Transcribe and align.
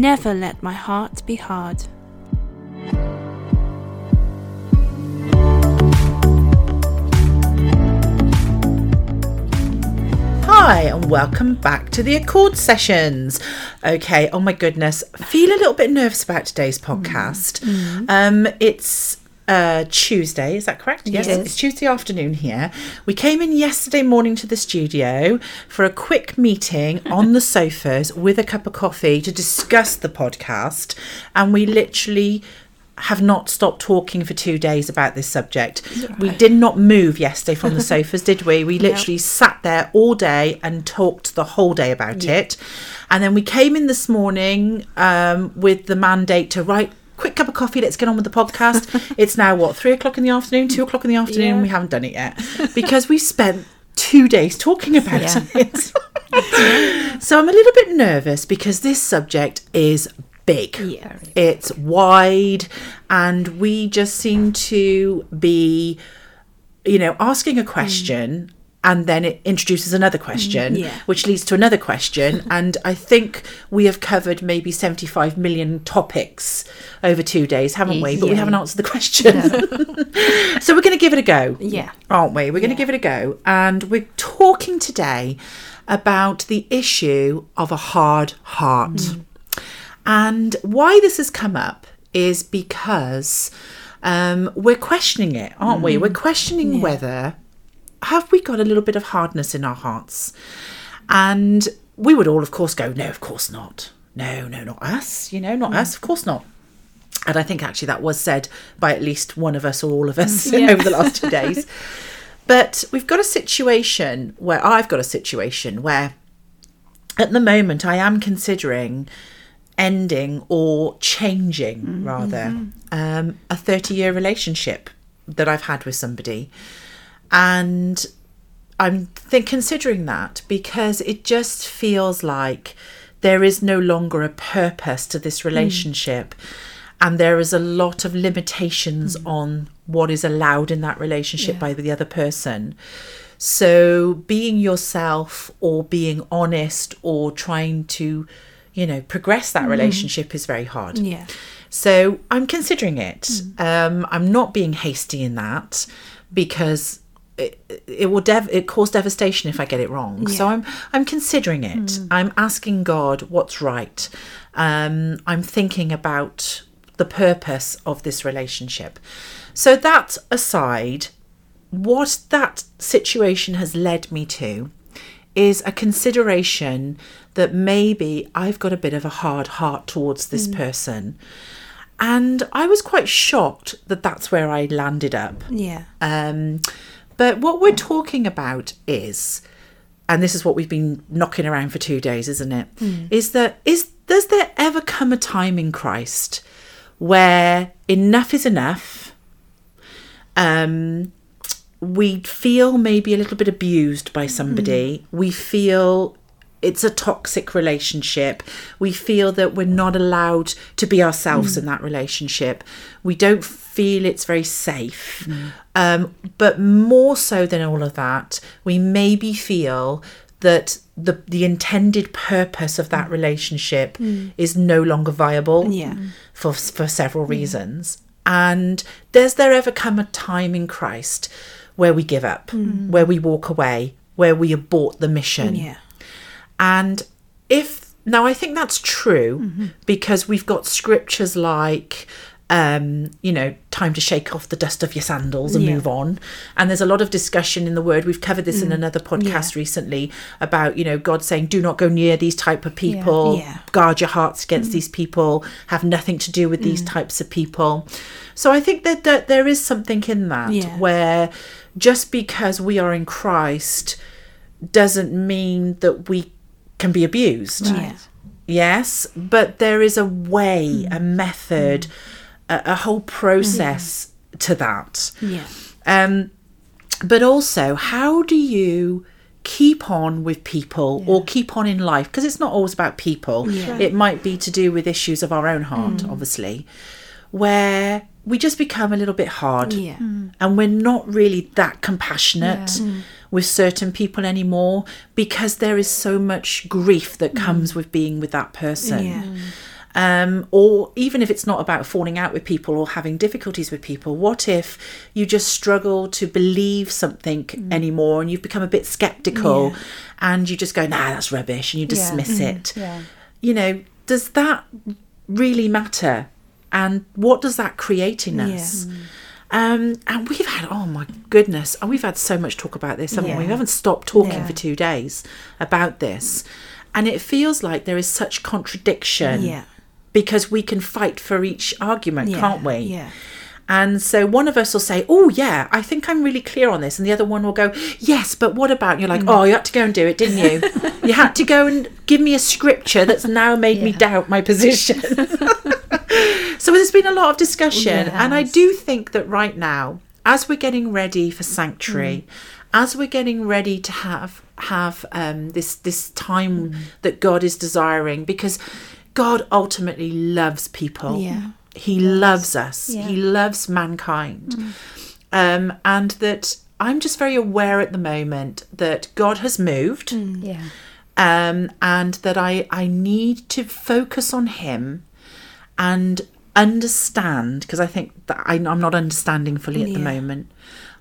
Never 0.00 0.32
let 0.32 0.62
my 0.62 0.72
heart 0.72 1.26
be 1.26 1.36
hard. 1.36 1.84
Hi, 10.46 10.84
and 10.84 11.10
welcome 11.10 11.56
back 11.56 11.90
to 11.90 12.02
the 12.02 12.16
Accord 12.16 12.56
Sessions. 12.56 13.40
Okay, 13.84 14.30
oh 14.32 14.40
my 14.40 14.54
goodness, 14.54 15.04
feel 15.18 15.50
a 15.50 15.58
little 15.58 15.74
bit 15.74 15.90
nervous 15.90 16.24
about 16.24 16.46
today's 16.46 16.78
podcast. 16.78 17.62
Um, 18.08 18.48
it's 18.58 19.18
uh, 19.50 19.84
Tuesday, 19.90 20.56
is 20.56 20.64
that 20.66 20.78
correct? 20.78 21.08
Yes, 21.08 21.26
Yes. 21.26 21.38
it's 21.38 21.56
Tuesday 21.56 21.84
afternoon 21.86 22.34
here. 22.34 22.70
We 23.04 23.14
came 23.14 23.42
in 23.42 23.50
yesterday 23.52 24.02
morning 24.02 24.36
to 24.36 24.46
the 24.46 24.56
studio 24.56 25.38
for 25.68 25.84
a 25.84 25.90
quick 25.90 26.38
meeting 26.38 27.00
on 27.10 27.32
the 27.32 27.40
sofas 27.40 28.14
with 28.14 28.38
a 28.38 28.44
cup 28.44 28.66
of 28.66 28.72
coffee 28.72 29.20
to 29.20 29.32
discuss 29.32 29.96
the 29.96 30.08
podcast, 30.08 30.94
and 31.34 31.52
we 31.52 31.66
literally 31.66 32.42
have 33.04 33.22
not 33.22 33.48
stopped 33.48 33.80
talking 33.80 34.24
for 34.24 34.34
two 34.34 34.58
days 34.58 34.88
about 34.90 35.14
this 35.14 35.26
subject. 35.26 35.80
We 36.18 36.28
did 36.28 36.52
not 36.52 36.78
move 36.78 37.18
yesterday 37.18 37.54
from 37.56 37.72
the 37.74 37.80
sofas, 37.92 38.22
did 38.22 38.42
we? 38.42 38.62
We 38.62 38.78
literally 38.78 39.16
sat 39.18 39.58
there 39.62 39.90
all 39.94 40.14
day 40.14 40.60
and 40.62 40.86
talked 40.86 41.34
the 41.34 41.44
whole 41.44 41.72
day 41.72 41.92
about 41.92 42.24
it. 42.24 42.56
And 43.10 43.22
then 43.22 43.32
we 43.32 43.40
came 43.42 43.74
in 43.74 43.86
this 43.86 44.06
morning 44.06 44.84
um, 44.98 45.50
with 45.56 45.86
the 45.86 45.96
mandate 45.96 46.50
to 46.52 46.62
write. 46.62 46.92
Quick 47.20 47.36
cup 47.36 47.48
of 47.48 47.54
coffee. 47.54 47.80
Let's 47.80 47.96
get 47.96 48.08
on 48.08 48.16
with 48.16 48.24
the 48.24 48.30
podcast. 48.30 49.14
it's 49.18 49.36
now 49.36 49.54
what 49.54 49.76
three 49.76 49.92
o'clock 49.92 50.16
in 50.16 50.24
the 50.24 50.30
afternoon, 50.30 50.68
two 50.68 50.82
o'clock 50.82 51.04
in 51.04 51.10
the 51.10 51.16
afternoon. 51.16 51.56
Yeah. 51.56 51.62
We 51.62 51.68
haven't 51.68 51.90
done 51.90 52.04
it 52.04 52.12
yet 52.12 52.40
because 52.74 53.08
we 53.08 53.18
spent 53.18 53.66
two 53.94 54.26
days 54.26 54.56
talking 54.56 54.96
about 54.96 55.20
Yeah. 55.20 55.44
it. 55.54 55.76
so 57.22 57.38
I'm 57.38 57.48
a 57.48 57.52
little 57.52 57.72
bit 57.74 57.90
nervous 57.90 58.46
because 58.46 58.80
this 58.80 59.02
subject 59.02 59.62
is 59.74 60.08
big. 60.46 60.78
Yeah. 60.78 61.18
It's 61.34 61.76
wide, 61.76 62.66
and 63.08 63.60
we 63.60 63.88
just 63.88 64.16
seem 64.16 64.52
to 64.52 65.26
be, 65.38 65.98
you 66.84 66.98
know, 66.98 67.16
asking 67.20 67.58
a 67.58 67.62
mm. 67.62 67.66
question. 67.66 68.52
And 68.82 69.06
then 69.06 69.26
it 69.26 69.42
introduces 69.44 69.92
another 69.92 70.16
mm-hmm. 70.16 70.24
question, 70.24 70.76
yeah. 70.76 70.90
which 71.04 71.26
leads 71.26 71.44
to 71.46 71.54
another 71.54 71.76
question. 71.76 72.46
and 72.50 72.78
I 72.84 72.94
think 72.94 73.42
we 73.70 73.84
have 73.84 74.00
covered 74.00 74.40
maybe 74.40 74.72
75 74.72 75.36
million 75.36 75.84
topics 75.84 76.64
over 77.02 77.22
two 77.22 77.46
days, 77.46 77.74
haven't 77.74 78.00
we? 78.00 78.18
But 78.18 78.30
we 78.30 78.36
haven't 78.36 78.54
answered 78.54 78.78
the 78.78 78.88
question. 78.88 79.40
so 80.60 80.74
we're 80.74 80.80
going 80.80 80.96
to 80.96 81.00
give 81.00 81.12
it 81.12 81.18
a 81.18 81.22
go 81.22 81.56
Yeah. 81.60 81.92
aren't 82.08 82.34
we? 82.34 82.50
We're 82.50 82.60
going 82.60 82.70
to 82.70 82.74
Yeah. 82.74 82.76
give 82.76 82.88
it 82.88 82.94
a 82.94 82.98
go. 82.98 83.38
And 83.44 83.84
we're 83.84 84.08
talking 84.16 84.78
today 84.78 85.36
about 85.86 86.46
the 86.46 86.66
issue 86.70 87.46
of 87.56 87.70
a 87.70 87.76
hard 87.76 88.34
heart. 88.42 88.92
Mm. 88.94 89.24
And 90.06 90.56
why 90.62 90.98
this 91.00 91.18
has 91.18 91.28
come 91.28 91.56
up 91.56 91.86
is 92.14 92.42
because 92.42 93.50
um, 94.02 94.50
we're 94.54 94.76
questioning 94.76 95.36
it, 95.36 95.52
aren't 95.58 95.82
we? 95.82 95.94
Mm-hmm. 95.94 96.02
We're 96.02 96.10
questioning 96.10 96.80
whether 96.80 97.36
have 98.02 98.30
we 98.32 98.40
got 98.40 98.60
a 98.60 98.64
little 98.64 98.82
bit 98.82 98.96
of 98.96 99.04
hardness 99.04 99.54
in 99.54 99.64
our 99.64 99.74
hearts? 99.74 100.32
And 101.08 101.68
we 101.96 102.14
would 102.14 102.28
all, 102.28 102.42
of 102.42 102.50
course, 102.50 102.74
go, 102.74 102.92
no, 102.92 103.08
of 103.08 103.20
course 103.20 103.50
not. 103.50 103.90
No, 104.14 104.48
no, 104.48 104.64
not 104.64 104.82
us. 104.82 105.32
You 105.32 105.40
know, 105.40 105.56
not 105.56 105.72
hmm. 105.72 105.78
us. 105.78 105.94
Of 105.94 106.00
course 106.00 106.26
not. 106.26 106.44
And 107.26 107.36
I 107.36 107.42
think 107.42 107.62
actually 107.62 107.86
that 107.86 108.02
was 108.02 108.18
said 108.18 108.48
by 108.78 108.94
at 108.94 109.02
least 109.02 109.36
one 109.36 109.54
of 109.54 109.64
us 109.64 109.82
or 109.84 109.92
all 109.92 110.08
of 110.08 110.18
us 110.18 110.52
over 110.52 110.82
the 110.82 110.90
last 110.90 111.16
two 111.16 111.30
days. 111.40 111.66
But 112.46 112.84
we've 112.90 113.06
got 113.06 113.20
a 113.20 113.24
situation 113.24 114.34
where 114.38 114.64
I've 114.64 114.88
got 114.88 115.00
a 115.00 115.04
situation 115.04 115.82
where 115.82 116.14
at 117.18 117.32
the 117.32 117.40
moment 117.40 117.84
I 117.84 117.96
am 117.96 118.18
considering 118.18 119.08
ending 119.76 120.44
or 120.48 120.98
changing 120.98 121.80
mm-hmm. 121.80 122.04
rather 122.04 122.36
mm-hmm. 122.36 122.70
um, 122.92 123.38
a 123.48 123.56
30 123.56 123.94
year 123.94 124.12
relationship 124.12 124.90
that 125.26 125.48
I've 125.48 125.62
had 125.62 125.84
with 125.84 125.94
somebody. 125.94 126.50
And 127.32 128.04
I'm 128.78 129.06
think 129.06 129.46
considering 129.46 130.06
that 130.06 130.42
because 130.48 131.00
it 131.02 131.22
just 131.22 131.68
feels 131.68 132.22
like 132.22 132.74
there 133.20 133.44
is 133.44 133.62
no 133.62 133.78
longer 133.78 134.22
a 134.22 134.30
purpose 134.30 135.06
to 135.08 135.18
this 135.18 135.40
hmm. 135.40 135.48
relationship 135.48 136.34
and 137.00 137.18
there 137.18 137.38
is 137.38 137.52
a 137.52 137.58
lot 137.58 138.04
of 138.04 138.14
limitations 138.14 139.16
hmm. 139.16 139.26
on 139.26 139.68
what 139.86 140.10
is 140.10 140.24
allowed 140.24 140.70
in 140.70 140.80
that 140.80 140.98
relationship 140.98 141.58
by 141.58 141.74
the 141.74 141.90
other 141.90 142.04
person. 142.04 142.74
So 143.38 144.14
being 144.14 144.58
yourself 144.58 145.50
or 145.60 145.84
being 145.84 146.26
honest 146.30 146.94
or 147.02 147.32
trying 147.32 147.84
to, 147.84 148.26
you 148.74 148.86
know, 148.86 149.02
progress 149.02 149.52
that 149.52 149.64
hmm. 149.64 149.70
relationship 149.70 150.34
is 150.34 150.46
very 150.46 150.64
hard. 150.64 150.98
Yeah. 150.98 151.26
So 151.68 152.18
I'm 152.30 152.46
considering 152.46 152.98
it. 152.98 153.42
Um, 153.58 154.06
I'm 154.10 154.32
not 154.32 154.52
being 154.52 154.72
hasty 154.72 155.22
in 155.22 155.36
that 155.36 155.86
because 156.32 156.99
it, 157.40 157.82
it 157.86 158.10
will 158.10 158.20
dev- 158.20 158.48
it 158.52 158.66
cause 158.66 158.90
devastation 158.90 159.50
if 159.50 159.58
I 159.58 159.64
get 159.64 159.80
it 159.80 159.90
wrong. 159.90 160.26
So 160.28 160.46
I'm 160.46 160.64
I'm 160.92 161.04
considering 161.04 161.64
it. 161.64 161.98
I'm 162.10 162.32
asking 162.36 162.84
God 162.84 163.22
what's 163.22 163.60
right. 163.60 164.08
Um, 164.54 165.18
I'm 165.26 165.42
thinking 165.42 165.90
about 165.92 166.62
the 166.96 167.04
purpose 167.04 167.76
of 167.86 168.02
this 168.02 168.24
relationship. 168.24 168.98
So 169.54 169.74
that 169.76 170.18
aside, 170.30 171.08
what 171.70 172.20
that 172.28 172.64
situation 172.78 173.54
has 173.54 173.74
led 173.74 174.12
me 174.12 174.26
to 174.26 174.70
is 175.34 175.62
a 175.64 175.72
consideration 175.72 176.98
that 177.34 177.54
maybe 177.54 178.28
I've 178.34 178.58
got 178.58 178.72
a 178.72 178.76
bit 178.76 178.92
of 178.92 179.04
a 179.04 179.08
hard 179.08 179.46
heart 179.46 179.86
towards 179.86 180.28
this 180.28 180.48
person. 180.48 181.16
And 182.00 182.42
I 182.52 182.66
was 182.66 182.82
quite 182.82 183.08
shocked 183.08 183.74
that 183.86 184.02
that's 184.02 184.32
where 184.32 184.50
I 184.50 184.64
landed 184.66 185.14
up. 185.14 185.44
Yeah. 185.50 185.84
Um, 186.00 186.60
but 187.20 187.36
what 187.36 187.60
we're 187.60 187.76
talking 187.76 188.26
about 188.26 188.72
is, 188.86 189.42
and 190.08 190.22
this 190.22 190.34
is 190.34 190.42
what 190.42 190.56
we've 190.56 190.70
been 190.70 191.04
knocking 191.10 191.44
around 191.44 191.68
for 191.68 191.76
two 191.76 192.00
days, 192.00 192.30
isn't 192.30 192.50
it? 192.50 192.66
Hmm. 192.78 193.08
Is 193.10 193.32
that 193.32 193.60
is 193.66 193.90
does 194.06 194.28
there 194.28 194.50
ever 194.56 194.80
come 194.80 195.12
a 195.12 195.18
time 195.18 195.58
in 195.58 195.70
Christ 195.70 196.42
where 196.98 197.72
enough 197.88 198.32
is 198.32 198.46
enough? 198.46 199.14
Um, 200.34 201.12
we 201.80 202.20
feel 202.20 202.78
maybe 202.78 203.12
a 203.12 203.18
little 203.18 203.36
bit 203.36 203.48
abused 203.48 204.14
by 204.14 204.26
somebody. 204.26 205.04
Hmm. 205.10 205.16
We 205.18 205.30
feel 205.30 206.16
it's 206.62 206.84
a 206.84 206.90
toxic 206.90 207.54
relationship. 207.54 208.42
We 208.78 208.92
feel 208.92 209.30
that 209.32 209.54
we're 209.54 209.66
not 209.66 209.94
allowed 209.94 210.54
to 210.76 210.86
be 210.86 211.02
ourselves 211.02 211.56
hmm. 211.56 211.58
in 211.58 211.66
that 211.66 211.82
relationship. 211.82 212.64
We 213.02 213.14
don't 213.14 213.44
feel 213.70 214.04
it's 214.04 214.24
very 214.24 214.42
safe. 214.42 215.24
Mm. 215.26 215.52
Um, 215.74 216.14
but 216.38 216.58
more 216.58 217.16
so 217.16 217.46
than 217.46 217.62
all 217.62 217.82
of 217.82 217.94
that, 217.94 218.40
we 218.64 218.78
maybe 218.78 219.32
feel 219.32 220.02
that 220.40 220.78
the 220.96 221.22
the 221.28 221.44
intended 221.44 222.12
purpose 222.12 222.78
of 222.78 222.88
that 222.88 223.10
relationship 223.10 223.98
mm. 223.98 224.32
is 224.36 224.56
no 224.56 224.82
longer 224.82 225.12
viable 225.12 225.70
Yeah. 225.70 225.94
Mm. 225.94 226.10
for 226.32 226.52
for 226.52 226.88
several 226.88 227.26
reasons. 227.26 228.02
And 228.26 228.82
does 229.12 229.34
there 229.34 229.52
ever 229.52 229.72
come 229.72 229.98
a 229.98 230.04
time 230.04 230.54
in 230.54 230.66
Christ 230.66 231.32
where 231.76 231.94
we 231.94 232.02
give 232.02 232.24
up, 232.24 232.52
where 232.52 233.06
we 233.06 233.18
walk 233.18 233.48
away, 233.48 233.94
where 234.16 234.34
we 234.34 234.52
abort 234.52 235.00
the 235.00 235.08
mission? 235.08 235.54
Yeah. 235.54 235.76
And 236.58 237.02
if 237.48 237.94
now 238.04 238.26
I 238.26 238.34
think 238.34 238.54
that's 238.54 238.78
true 238.78 239.38
mm-hmm. 239.38 239.66
because 239.86 240.28
we've 240.28 240.46
got 240.46 240.66
scriptures 240.66 241.36
like 241.36 242.06
um, 242.50 243.12
you 243.22 243.32
know, 243.32 243.54
time 243.70 243.94
to 243.94 244.00
shake 244.00 244.34
off 244.34 244.48
the 244.48 244.56
dust 244.56 244.82
of 244.82 244.96
your 244.96 245.02
sandals 245.02 245.54
and 245.54 245.64
Yeah. 245.64 245.74
move 245.74 245.86
on. 245.86 246.18
And 246.56 246.68
there's 246.68 246.80
a 246.80 246.86
lot 246.86 247.00
of 247.00 247.08
discussion 247.08 247.68
in 247.68 247.76
the 247.76 247.80
word. 247.80 248.04
We've 248.04 248.20
covered 248.20 248.44
this 248.44 248.60
in 248.60 248.70
mm. 248.70 248.74
another 248.74 248.98
podcast 248.98 249.54
recently 249.54 250.10
about, 250.40 250.76
you 250.76 250.84
know, 250.84 250.98
God 250.98 251.22
saying, 251.22 251.46
do 251.46 251.62
not 251.62 251.78
go 251.78 251.88
near 251.88 252.16
these 252.16 252.34
type 252.34 252.66
of 252.66 252.74
people. 252.74 253.38
Yeah. 253.38 253.58
Guard 253.70 254.00
your 254.00 254.10
hearts 254.10 254.42
against 254.42 254.70
mm. 254.70 254.74
these 254.74 254.88
people. 254.88 255.44
Have 255.68 255.84
nothing 255.84 256.18
to 256.18 256.32
do 256.32 256.48
with 256.48 256.62
these 256.62 256.82
mm. 256.82 256.90
types 256.90 257.20
of 257.20 257.30
people. 257.30 257.86
So 258.34 258.50
I 258.50 258.58
think 258.58 258.82
that, 258.82 259.04
that 259.04 259.28
there 259.28 259.46
is 259.46 259.64
something 259.64 260.02
in 260.08 260.28
that 260.30 260.52
Yeah. 260.52 260.76
where 260.76 261.30
just 261.78 262.10
because 262.10 262.60
we 262.60 262.80
are 262.80 262.92
in 262.92 263.06
Christ 263.06 263.96
doesn't 264.72 265.12
mean 265.12 265.78
that 265.80 266.08
we 266.08 266.32
can 266.78 266.90
be 266.90 267.04
abused. 267.04 267.68
Yeah. 267.68 267.92
Yes, 268.48 269.06
but 269.14 269.60
there 269.60 269.80
is 269.80 269.96
a 269.96 270.04
way, 270.04 270.88
a 270.90 270.98
method, 270.98 271.86
a, 272.50 272.72
a 272.72 272.74
whole 272.74 273.00
process 273.00 274.12
to 274.38 274.54
that. 274.56 275.12
Yeah. 275.20 275.46
Um, 275.86 276.30
but 277.04 277.22
also, 277.22 277.74
how 277.74 278.22
do 278.22 278.36
you 278.36 279.06
keep 279.42 279.90
on 279.90 280.22
with 280.22 280.44
people 280.44 281.02
or 281.06 281.24
keep 281.24 281.56
on 281.56 281.66
in 281.66 281.78
life? 281.78 282.08
Because 282.08 282.24
it's 282.24 282.40
not 282.40 282.52
always 282.52 282.74
about 282.74 282.98
people. 282.98 283.50
Yeah. 283.50 283.78
It 283.78 283.94
might 283.94 284.22
be 284.22 284.36
to 284.36 284.50
do 284.50 284.70
with 284.72 284.86
issues 284.86 285.22
of 285.22 285.32
our 285.32 285.46
own 285.48 285.62
heart, 285.62 285.98
mm. 285.98 286.10
obviously, 286.10 286.66
where 287.30 288.08
we 288.24 288.36
just 288.38 288.58
become 288.58 288.92
a 288.92 288.96
little 288.96 289.14
bit 289.14 289.28
hard 289.28 289.72
Yeah. 289.72 289.96
Mm. 289.96 290.34
and 290.40 290.58
we're 290.58 290.68
not 290.68 291.12
really 291.12 291.50
that 291.54 291.80
compassionate 291.80 292.68
mm. 292.68 293.00
with 293.30 293.46
certain 293.46 293.92
people 293.92 294.26
anymore 294.26 294.84
because 295.14 295.56
there 295.56 295.78
is 295.78 295.88
so 295.88 296.18
much 296.18 296.68
grief 296.68 297.16
that 297.18 297.34
comes 297.34 297.74
with 297.74 297.90
being 297.90 298.20
with 298.20 298.30
that 298.32 298.52
person. 298.52 299.38
Yeah. 299.94 300.22
Um, 300.22 300.46
or 300.50 300.92
even 300.96 301.20
if 301.22 301.30
it's 301.30 301.46
not 301.46 301.60
about 301.60 301.84
falling 301.84 302.16
out 302.18 302.32
with 302.32 302.44
people 302.44 302.76
or 302.78 302.88
having 302.90 303.16
difficulties 303.16 303.70
with 303.70 303.82
people, 303.82 304.16
what 304.16 304.48
if 304.48 304.78
you 305.14 305.26
just 305.26 305.48
struggle 305.48 306.06
to 306.08 306.26
believe 306.26 306.90
something 306.92 307.48
anymore 307.72 308.20
and 308.22 308.30
you've 308.30 308.42
become 308.42 308.62
a 308.62 308.68
bit 308.68 308.86
skeptical 308.86 309.74
and 310.20 310.48
you 310.48 310.56
just 310.56 310.74
go, 310.74 310.86
nah, 310.86 311.08
that's 311.10 311.32
rubbish, 311.32 311.74
and 311.74 311.80
you 311.80 311.86
dismiss 311.86 312.38
it? 312.40 312.72
Yeah. 312.76 313.02
You 313.40 313.54
know, 313.54 313.84
does 314.06 314.30
that 314.30 314.64
really 315.28 315.68
matter? 315.68 316.28
And 316.72 317.04
what 317.16 317.40
does 317.42 317.56
that 317.56 317.76
create 317.76 318.28
in 318.28 318.38
us? 318.38 318.86
Um, 319.50 319.96
and 320.06 320.28
we've 320.28 320.46
had, 320.46 320.68
oh 320.70 320.86
my 320.86 321.06
goodness, 321.28 321.74
and 321.80 321.90
we've 321.90 322.02
had 322.02 322.16
so 322.16 322.38
much 322.38 322.56
talk 322.56 322.76
about 322.76 322.96
this, 322.98 323.16
haven't 323.16 323.36
we? 323.36 323.44
We 323.44 323.50
haven't 323.50 323.68
stopped 323.68 324.06
talking 324.06 324.34
Yeah. 324.34 324.46
for 324.46 324.52
two 324.52 324.76
days 324.76 325.24
about 325.58 325.98
this. 325.98 326.44
And 326.94 327.08
it 327.08 327.20
feels 327.20 327.62
like 327.62 327.84
there 327.84 327.96
is 327.96 328.06
such 328.06 328.42
contradiction 328.44 329.42
Yeah. 329.42 329.64
Because 330.12 330.50
we 330.50 330.62
can 330.62 330.80
fight 330.80 331.20
for 331.20 331.44
each 331.44 331.74
argument, 331.80 332.30
Yeah, 332.30 332.40
can't 332.40 332.64
we? 332.64 332.78
yeah. 332.78 333.10
And 333.70 334.02
so 334.02 334.26
one 334.26 334.48
of 334.48 334.56
us 334.56 334.72
will 334.72 334.80
say, 334.80 335.06
Oh, 335.08 335.28
yeah, 335.28 335.68
I 335.70 335.80
think 335.80 336.08
I'm 336.08 336.24
really 336.24 336.40
clear 336.40 336.68
on 336.70 336.80
this. 336.80 336.98
And 336.98 337.06
the 337.06 337.12
other 337.12 337.24
one 337.24 337.44
will 337.44 337.52
go, 337.52 337.72
Yes, 338.00 338.34
but 338.34 338.56
what 338.56 338.72
about? 338.72 338.92
And 338.92 339.00
you're 339.00 339.08
like, 339.08 339.20
mm. 339.20 339.32
Oh, 339.32 339.44
you 339.44 339.52
had 339.52 339.64
to 339.66 339.72
go 339.72 339.84
and 339.84 339.94
do 339.94 340.08
it, 340.08 340.18
didn't 340.18 340.38
you? 340.38 340.90
you 341.08 341.12
had 341.12 341.36
to 341.36 341.44
go 341.44 341.68
and 341.68 341.88
give 342.06 342.20
me 342.20 342.34
a 342.34 342.40
scripture 342.40 343.04
that's 343.04 343.24
now 343.24 343.54
made 343.54 343.80
me 343.80 343.92
doubt 343.92 344.28
my 344.28 344.40
position. 344.40 345.00
so 346.58 346.72
there's 346.72 346.90
been 346.90 347.06
a 347.06 347.12
lot 347.12 347.30
of 347.30 347.36
discussion. 347.36 348.06
Yeah, 348.06 348.24
and 348.24 348.34
I 348.34 348.42
do 348.42 348.72
think 348.72 349.12
that 349.12 349.28
right 349.28 349.56
now, 349.56 350.00
as 350.26 350.48
we're 350.48 350.56
getting 350.56 350.90
ready 350.90 351.30
for 351.30 351.44
sanctuary, 351.44 352.24
mm. 352.26 352.32
as 352.74 352.96
we're 352.96 353.06
getting 353.06 353.46
ready 353.46 353.78
to 353.78 353.92
have 353.92 354.42
have 354.58 355.06
um, 355.12 355.50
this 355.50 355.76
this 355.76 356.10
time 356.10 356.72
mm. 356.72 356.78
that 357.02 357.20
God 357.20 357.44
is 357.44 357.56
desiring, 357.56 358.24
because 358.24 358.58
God 359.22 359.40
ultimately 359.50 360.10
loves 360.40 360.64
people. 360.68 361.14
Yeah. 361.20 361.50
He 361.74 362.00
loves 362.00 362.56
us. 362.56 362.78
Yeah. 362.90 363.06
He 363.08 363.16
loves 363.16 363.68
mankind. 363.68 364.46
Um, 365.32 365.64
and 365.84 366.10
that 366.24 366.56
I'm 366.86 366.98
just 367.00 367.18
very 367.18 367.36
aware 367.36 367.78
at 367.80 367.92
the 367.92 367.98
moment 368.14 368.56
that 368.72 369.02
God 369.14 369.36
has 369.38 369.58
moved 369.58 370.12
Yeah. 370.50 370.64
um, 371.16 371.70
and 371.80 372.14
that 372.24 372.36
I, 372.50 372.66
I 372.70 372.86
need 372.86 373.36
to 373.50 373.62
focus 373.64 374.32
on 374.38 374.46
Him 374.46 375.04
and 375.78 376.16
understand, 376.56 377.60
because 377.60 377.80
I 377.80 377.86
think 377.86 378.12
that 378.26 378.42
I, 378.44 378.54
I'm 378.54 378.80
not 378.80 378.94
understanding 378.94 379.56
fully 379.58 379.82
at 379.82 379.92
the 379.92 379.98
moment. 380.12 380.50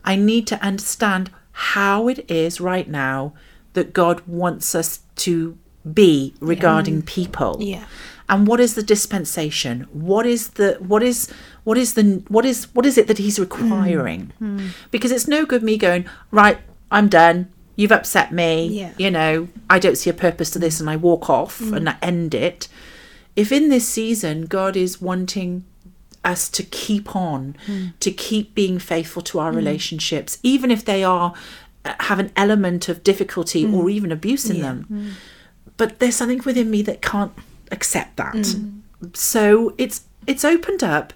I 0.05 0.15
need 0.15 0.45
to 0.47 0.61
understand 0.69 1.31
how 1.73 2.07
it 2.07 2.29
is 2.29 2.61
right 2.61 2.87
now 2.89 3.33
that 3.73 3.93
God 3.93 4.21
wants 4.27 4.75
us 4.75 4.99
to 5.25 5.57
be 5.93 6.33
regarding 6.39 7.01
people. 7.01 7.57
Yeah. 7.59 7.85
and 8.27 8.47
what 8.47 8.59
is 8.59 8.75
the 8.75 8.83
dispensation? 8.83 9.87
What 9.91 10.25
is 10.25 10.49
the 10.51 10.77
what 10.79 11.03
is 11.03 11.31
what 11.63 11.77
is 11.77 11.95
the 11.95 12.23
what 12.27 12.45
is 12.45 12.65
what 12.73 12.85
is 12.85 12.97
it 12.97 13.07
that 13.07 13.17
he's 13.17 13.39
requiring? 13.39 14.31
Hmm. 14.39 14.59
Hmm. 14.59 14.67
Because 14.91 15.11
it's 15.11 15.27
no 15.27 15.45
good 15.45 15.63
me 15.63 15.77
going 15.77 16.05
right 16.31 16.59
i'm 16.91 17.07
done. 17.07 17.51
You've 17.75 17.93
upset 17.93 18.31
me. 18.33 18.67
Yeah. 18.67 18.93
you 18.97 19.11
know 19.11 19.47
i 19.69 19.79
don't 19.79 19.97
see 19.97 20.09
a 20.09 20.13
purpose 20.13 20.49
to 20.51 20.59
this 20.59 20.79
and 20.79 20.89
i 20.89 20.95
walk 20.95 21.29
off 21.29 21.59
hmm. 21.59 21.73
and 21.73 21.89
I 21.89 21.97
end 22.01 22.33
it. 22.33 22.67
If 23.35 23.51
in 23.51 23.69
this 23.69 23.87
season 23.87 24.45
god 24.45 24.75
is 24.75 25.01
wanting 25.01 25.63
us 26.25 26.49
to 26.49 26.63
keep 26.63 27.15
on 27.15 27.55
to 27.99 28.11
keep 28.11 28.53
being 28.53 28.77
faithful 28.77 29.21
to 29.21 29.39
our 29.39 29.53
relationships 29.53 30.37
even 30.43 30.69
if 30.69 30.83
they 30.83 31.01
are 31.01 31.33
uh, 31.85 31.93
have 32.01 32.19
an 32.19 32.29
element 32.35 32.89
of 32.89 33.03
difficulty 33.03 33.65
or 33.65 33.89
even 33.89 34.11
abuse 34.11 34.49
in 34.49 34.59
them 34.61 35.15
but 35.79 35.99
there's 35.99 36.15
something 36.15 36.41
within 36.45 36.69
me 36.69 36.83
that 36.83 37.01
can't 37.01 37.31
accept 37.71 38.17
that. 38.17 38.35
Mm. 38.35 38.81
So 39.13 39.73
it's 39.79 40.03
it's 40.27 40.43
opened 40.45 40.83
up 40.83 41.13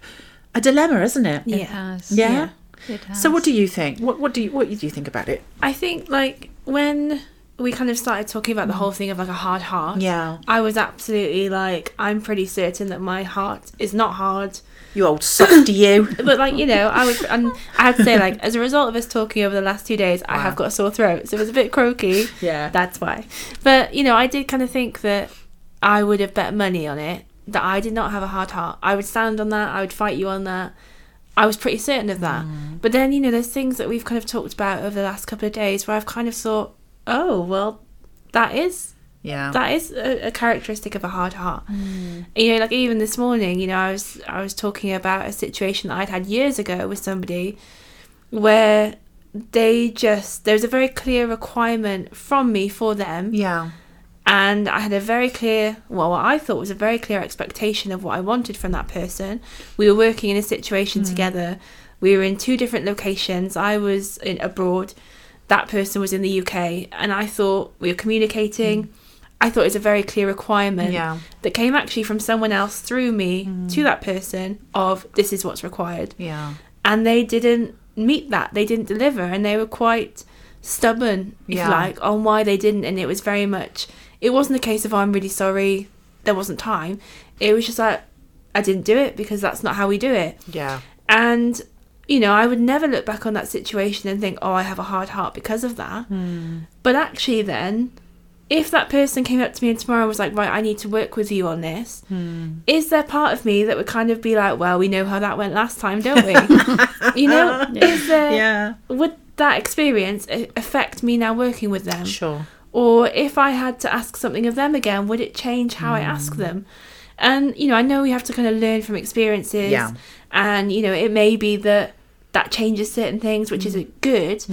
a 0.54 0.60
dilemma, 0.60 1.02
isn't 1.02 1.26
it? 1.26 1.42
It 1.46 1.58
Yeah. 1.58 1.64
has. 1.66 2.10
Yeah. 2.10 2.48
It 2.88 3.04
has. 3.04 3.20
So 3.22 3.30
what 3.30 3.44
do 3.44 3.52
you 3.52 3.68
think? 3.68 4.00
What 4.00 4.18
what 4.18 4.32
do 4.34 4.40
you 4.42 4.50
what 4.50 4.68
do 4.68 4.86
you 4.86 4.90
think 4.90 5.06
about 5.06 5.28
it? 5.28 5.42
I 5.62 5.72
think 5.72 6.08
like 6.08 6.50
when 6.64 7.20
we 7.58 7.70
kind 7.70 7.90
of 7.90 7.98
started 7.98 8.26
talking 8.26 8.52
about 8.52 8.66
the 8.66 8.74
mm. 8.74 8.78
whole 8.78 8.90
thing 8.90 9.10
of 9.10 9.18
like 9.18 9.28
a 9.28 9.40
hard 9.46 9.62
heart. 9.62 10.00
Yeah. 10.00 10.38
I 10.48 10.62
was 10.62 10.76
absolutely 10.78 11.48
like 11.50 11.94
I'm 11.98 12.20
pretty 12.22 12.46
certain 12.46 12.88
that 12.88 13.00
my 13.00 13.22
heart 13.22 13.70
is 13.78 13.92
not 13.92 14.14
hard. 14.14 14.60
You 14.94 15.06
old 15.06 15.22
softy 15.22 15.72
you. 15.72 16.08
But 16.24 16.38
like, 16.38 16.54
you 16.54 16.66
know, 16.66 16.88
I 16.88 17.04
was 17.04 17.22
and 17.24 17.52
I 17.76 17.82
had 17.82 17.96
to 17.96 18.04
say 18.04 18.18
like 18.18 18.38
as 18.38 18.54
a 18.54 18.60
result 18.60 18.88
of 18.88 18.96
us 18.96 19.06
talking 19.06 19.42
over 19.42 19.54
the 19.54 19.60
last 19.60 19.86
two 19.86 19.96
days, 19.96 20.22
I 20.28 20.38
have 20.38 20.56
got 20.56 20.68
a 20.68 20.70
sore 20.70 20.90
throat. 20.90 21.28
So 21.28 21.36
it 21.36 21.40
was 21.40 21.48
a 21.48 21.52
bit 21.52 21.72
croaky. 21.72 22.26
Yeah. 22.40 22.70
That's 22.70 23.00
why. 23.00 23.26
But, 23.62 23.94
you 23.94 24.04
know, 24.04 24.14
I 24.14 24.26
did 24.26 24.48
kind 24.48 24.62
of 24.62 24.70
think 24.70 25.00
that 25.02 25.30
I 25.82 26.02
would 26.02 26.20
have 26.20 26.32
bet 26.32 26.54
money 26.54 26.86
on 26.86 26.98
it, 26.98 27.26
that 27.48 27.62
I 27.62 27.80
did 27.80 27.92
not 27.92 28.12
have 28.12 28.22
a 28.22 28.28
hard 28.28 28.52
heart. 28.52 28.78
I 28.82 28.96
would 28.96 29.04
stand 29.04 29.40
on 29.40 29.50
that, 29.50 29.74
I 29.74 29.80
would 29.80 29.92
fight 29.92 30.16
you 30.16 30.28
on 30.28 30.44
that. 30.44 30.72
I 31.36 31.46
was 31.46 31.56
pretty 31.56 31.78
certain 31.78 32.10
of 32.10 32.20
that. 32.20 32.44
Mm. 32.44 32.80
But 32.80 32.92
then, 32.92 33.12
you 33.12 33.20
know, 33.20 33.32
there's 33.32 33.48
things 33.48 33.76
that 33.78 33.88
we've 33.88 34.04
kind 34.04 34.18
of 34.18 34.24
talked 34.24 34.54
about 34.54 34.84
over 34.84 34.94
the 34.94 35.02
last 35.02 35.26
couple 35.26 35.46
of 35.46 35.52
days 35.52 35.86
where 35.86 35.96
I've 35.96 36.06
kind 36.06 36.28
of 36.28 36.34
thought, 36.34 36.76
oh, 37.08 37.40
well, 37.40 37.80
that 38.32 38.54
is 38.54 38.93
Yeah. 39.24 39.52
that 39.52 39.72
is 39.72 39.90
a, 39.90 40.26
a 40.26 40.30
characteristic 40.30 40.94
of 40.94 41.02
a 41.02 41.08
hard 41.08 41.32
heart. 41.32 41.66
Mm. 41.66 42.26
You 42.36 42.52
know, 42.52 42.58
like 42.58 42.72
even 42.72 42.98
this 42.98 43.16
morning, 43.16 43.58
you 43.58 43.66
know, 43.66 43.78
I 43.78 43.90
was 43.90 44.20
I 44.28 44.42
was 44.42 44.52
talking 44.52 44.92
about 44.92 45.26
a 45.26 45.32
situation 45.32 45.88
that 45.88 45.96
I'd 45.96 46.10
had 46.10 46.26
years 46.26 46.58
ago 46.58 46.86
with 46.86 46.98
somebody 46.98 47.56
where 48.28 48.96
they 49.52 49.88
just 49.88 50.44
there 50.44 50.52
was 50.52 50.62
a 50.62 50.68
very 50.68 50.88
clear 50.88 51.26
requirement 51.26 52.14
from 52.14 52.52
me 52.52 52.68
for 52.68 52.94
them 52.94 53.32
yeah. 53.32 53.70
and 54.26 54.68
I 54.68 54.80
had 54.80 54.92
a 54.92 55.00
very 55.00 55.30
clear, 55.30 55.78
well, 55.88 56.10
what 56.10 56.24
I 56.24 56.38
thought 56.38 56.58
was 56.58 56.70
a 56.70 56.74
very 56.74 56.98
clear 56.98 57.20
expectation 57.20 57.92
of 57.92 58.04
what 58.04 58.16
I 58.16 58.20
wanted 58.20 58.58
from 58.58 58.72
that 58.72 58.88
person. 58.88 59.40
We 59.78 59.90
were 59.90 59.96
working 59.96 60.30
in 60.30 60.36
a 60.36 60.42
situation 60.42 61.02
mm. 61.02 61.08
together. 61.08 61.58
We 62.00 62.14
were 62.16 62.22
in 62.22 62.36
two 62.36 62.56
different 62.56 62.84
locations. 62.84 63.56
I 63.56 63.78
was 63.78 64.18
in 64.18 64.38
abroad. 64.40 64.92
That 65.48 65.68
person 65.68 66.00
was 66.00 66.12
in 66.12 66.22
the 66.22 66.40
UK, 66.40 66.88
and 66.92 67.12
I 67.12 67.26
thought 67.26 67.74
we 67.78 67.88
were 67.88 67.94
communicating. 67.94 68.84
Mm. 68.84 68.88
I 69.40 69.50
thought 69.50 69.60
it 69.62 69.64
was 69.64 69.76
a 69.76 69.80
very 69.80 70.02
clear 70.02 70.26
requirement 70.26 70.92
Yeah. 70.92 71.18
that 71.42 71.52
came 71.52 71.74
actually 71.74 72.04
from 72.04 72.18
someone 72.18 72.52
else 72.52 72.80
through 72.80 73.12
me 73.12 73.44
mm. 73.46 73.70
to 73.72 73.82
that 73.82 74.00
person 74.00 74.58
of 74.74 75.06
this 75.14 75.32
is 75.32 75.44
what's 75.44 75.62
required. 75.64 76.14
Yeah. 76.18 76.54
and 76.84 77.06
they 77.06 77.24
didn't 77.24 77.74
meet 77.96 78.30
that. 78.30 78.52
They 78.52 78.64
didn't 78.66 78.86
deliver. 78.88 79.22
And 79.22 79.44
they 79.44 79.56
were 79.56 79.66
quite 79.66 80.24
stubborn 80.62 81.36
if 81.48 81.56
Yeah. 81.58 81.68
like 81.68 82.02
on 82.02 82.24
why 82.24 82.42
they 82.42 82.56
didn't. 82.56 82.84
And 82.84 82.98
it 82.98 83.06
was 83.06 83.20
very 83.20 83.46
much 83.46 83.86
it 84.20 84.30
wasn't 84.30 84.56
a 84.56 84.60
case 84.60 84.84
of 84.86 84.94
oh, 84.94 84.98
i'm 84.98 85.12
really 85.12 85.28
sorry 85.28 85.88
there 86.24 86.34
wasn't 86.34 86.58
time. 86.58 86.98
It 87.40 87.52
was 87.52 87.66
just 87.66 87.78
like 87.78 88.02
i 88.54 88.60
didn't 88.62 88.84
do 88.84 88.96
it 88.96 89.14
because 89.16 89.40
that's 89.42 89.62
not 89.62 89.74
how 89.76 89.86
we 89.88 89.98
do 89.98 90.12
it. 90.12 90.38
Yeah. 90.48 90.80
and 91.08 91.60
you 92.08 92.20
know 92.20 92.32
i 92.32 92.46
would 92.46 92.60
never 92.60 92.86
look 92.86 93.04
back 93.06 93.24
on 93.26 93.32
that 93.34 93.48
situation 93.48 94.08
and 94.10 94.20
think 94.20 94.38
oh 94.42 94.52
i 94.52 94.62
have 94.62 94.78
a 94.78 94.84
hard 94.84 95.10
heart 95.10 95.34
because 95.34 95.64
of 95.64 95.76
that. 95.76 96.06
Hmm. 96.06 96.60
But 96.82 96.94
actually 96.96 97.42
then 97.42 97.92
if 98.50 98.70
that 98.70 98.88
person 98.90 99.24
came 99.24 99.40
up 99.40 99.52
to 99.54 99.64
me 99.64 99.70
and 99.70 99.78
tomorrow 99.78 100.06
was 100.06 100.18
like 100.18 100.34
right 100.36 100.50
i 100.50 100.60
need 100.60 100.76
to 100.78 100.88
work 100.88 101.16
with 101.16 101.32
you 101.32 101.46
on 101.46 101.60
this 101.62 102.02
is 102.66 102.90
there 102.90 103.02
part 103.02 103.32
of 103.32 103.44
me 103.44 103.64
that 103.64 103.76
would 103.76 103.86
kind 103.86 104.10
of 104.10 104.20
be 104.20 104.36
like 104.36 104.58
well 104.58 104.78
we 104.78 104.86
know 104.88 105.04
how 105.04 105.18
that 105.18 105.38
went 105.38 105.54
last 105.54 105.78
time 105.80 106.00
don't 106.00 106.24
we 106.26 106.34
you 107.22 107.28
know 107.28 107.66
is 107.74 108.06
there 108.06 108.32
Yeah. 108.32 108.74
would 108.88 109.14
that 109.36 109.58
experience 109.58 110.26
affect 110.56 111.02
me 111.02 111.16
now 111.16 111.32
working 111.34 111.70
with 111.70 111.84
them 111.84 112.04
Sure. 112.04 112.46
or 112.72 113.08
if 113.08 113.38
i 113.38 113.50
had 113.50 113.80
to 113.80 113.92
ask 113.92 114.16
something 114.16 114.46
of 114.46 114.54
them 114.54 114.74
again 114.74 115.08
would 115.08 115.20
it 115.20 115.34
change 115.34 115.74
how 115.74 115.94
i 115.94 116.00
Hmm. 116.02 116.10
ask 116.10 116.36
them 116.36 116.66
and 117.18 117.56
you 117.56 117.68
know 117.68 117.74
i 117.76 117.82
know 117.82 118.02
we 118.02 118.10
have 118.10 118.24
to 118.24 118.32
kind 118.32 118.46
of 118.46 118.56
learn 118.56 118.82
from 118.82 118.96
experiences 118.96 119.70
Yeah. 119.72 119.92
and 120.32 120.70
you 120.70 120.82
know 120.82 120.92
it 120.92 121.10
may 121.10 121.36
be 121.36 121.56
that 121.56 121.94
that 122.34 122.50
changes 122.50 122.92
certain 122.92 123.18
things 123.18 123.50
which 123.50 123.62
Hmm. 123.62 123.68
isn't 123.68 124.00
good 124.02 124.44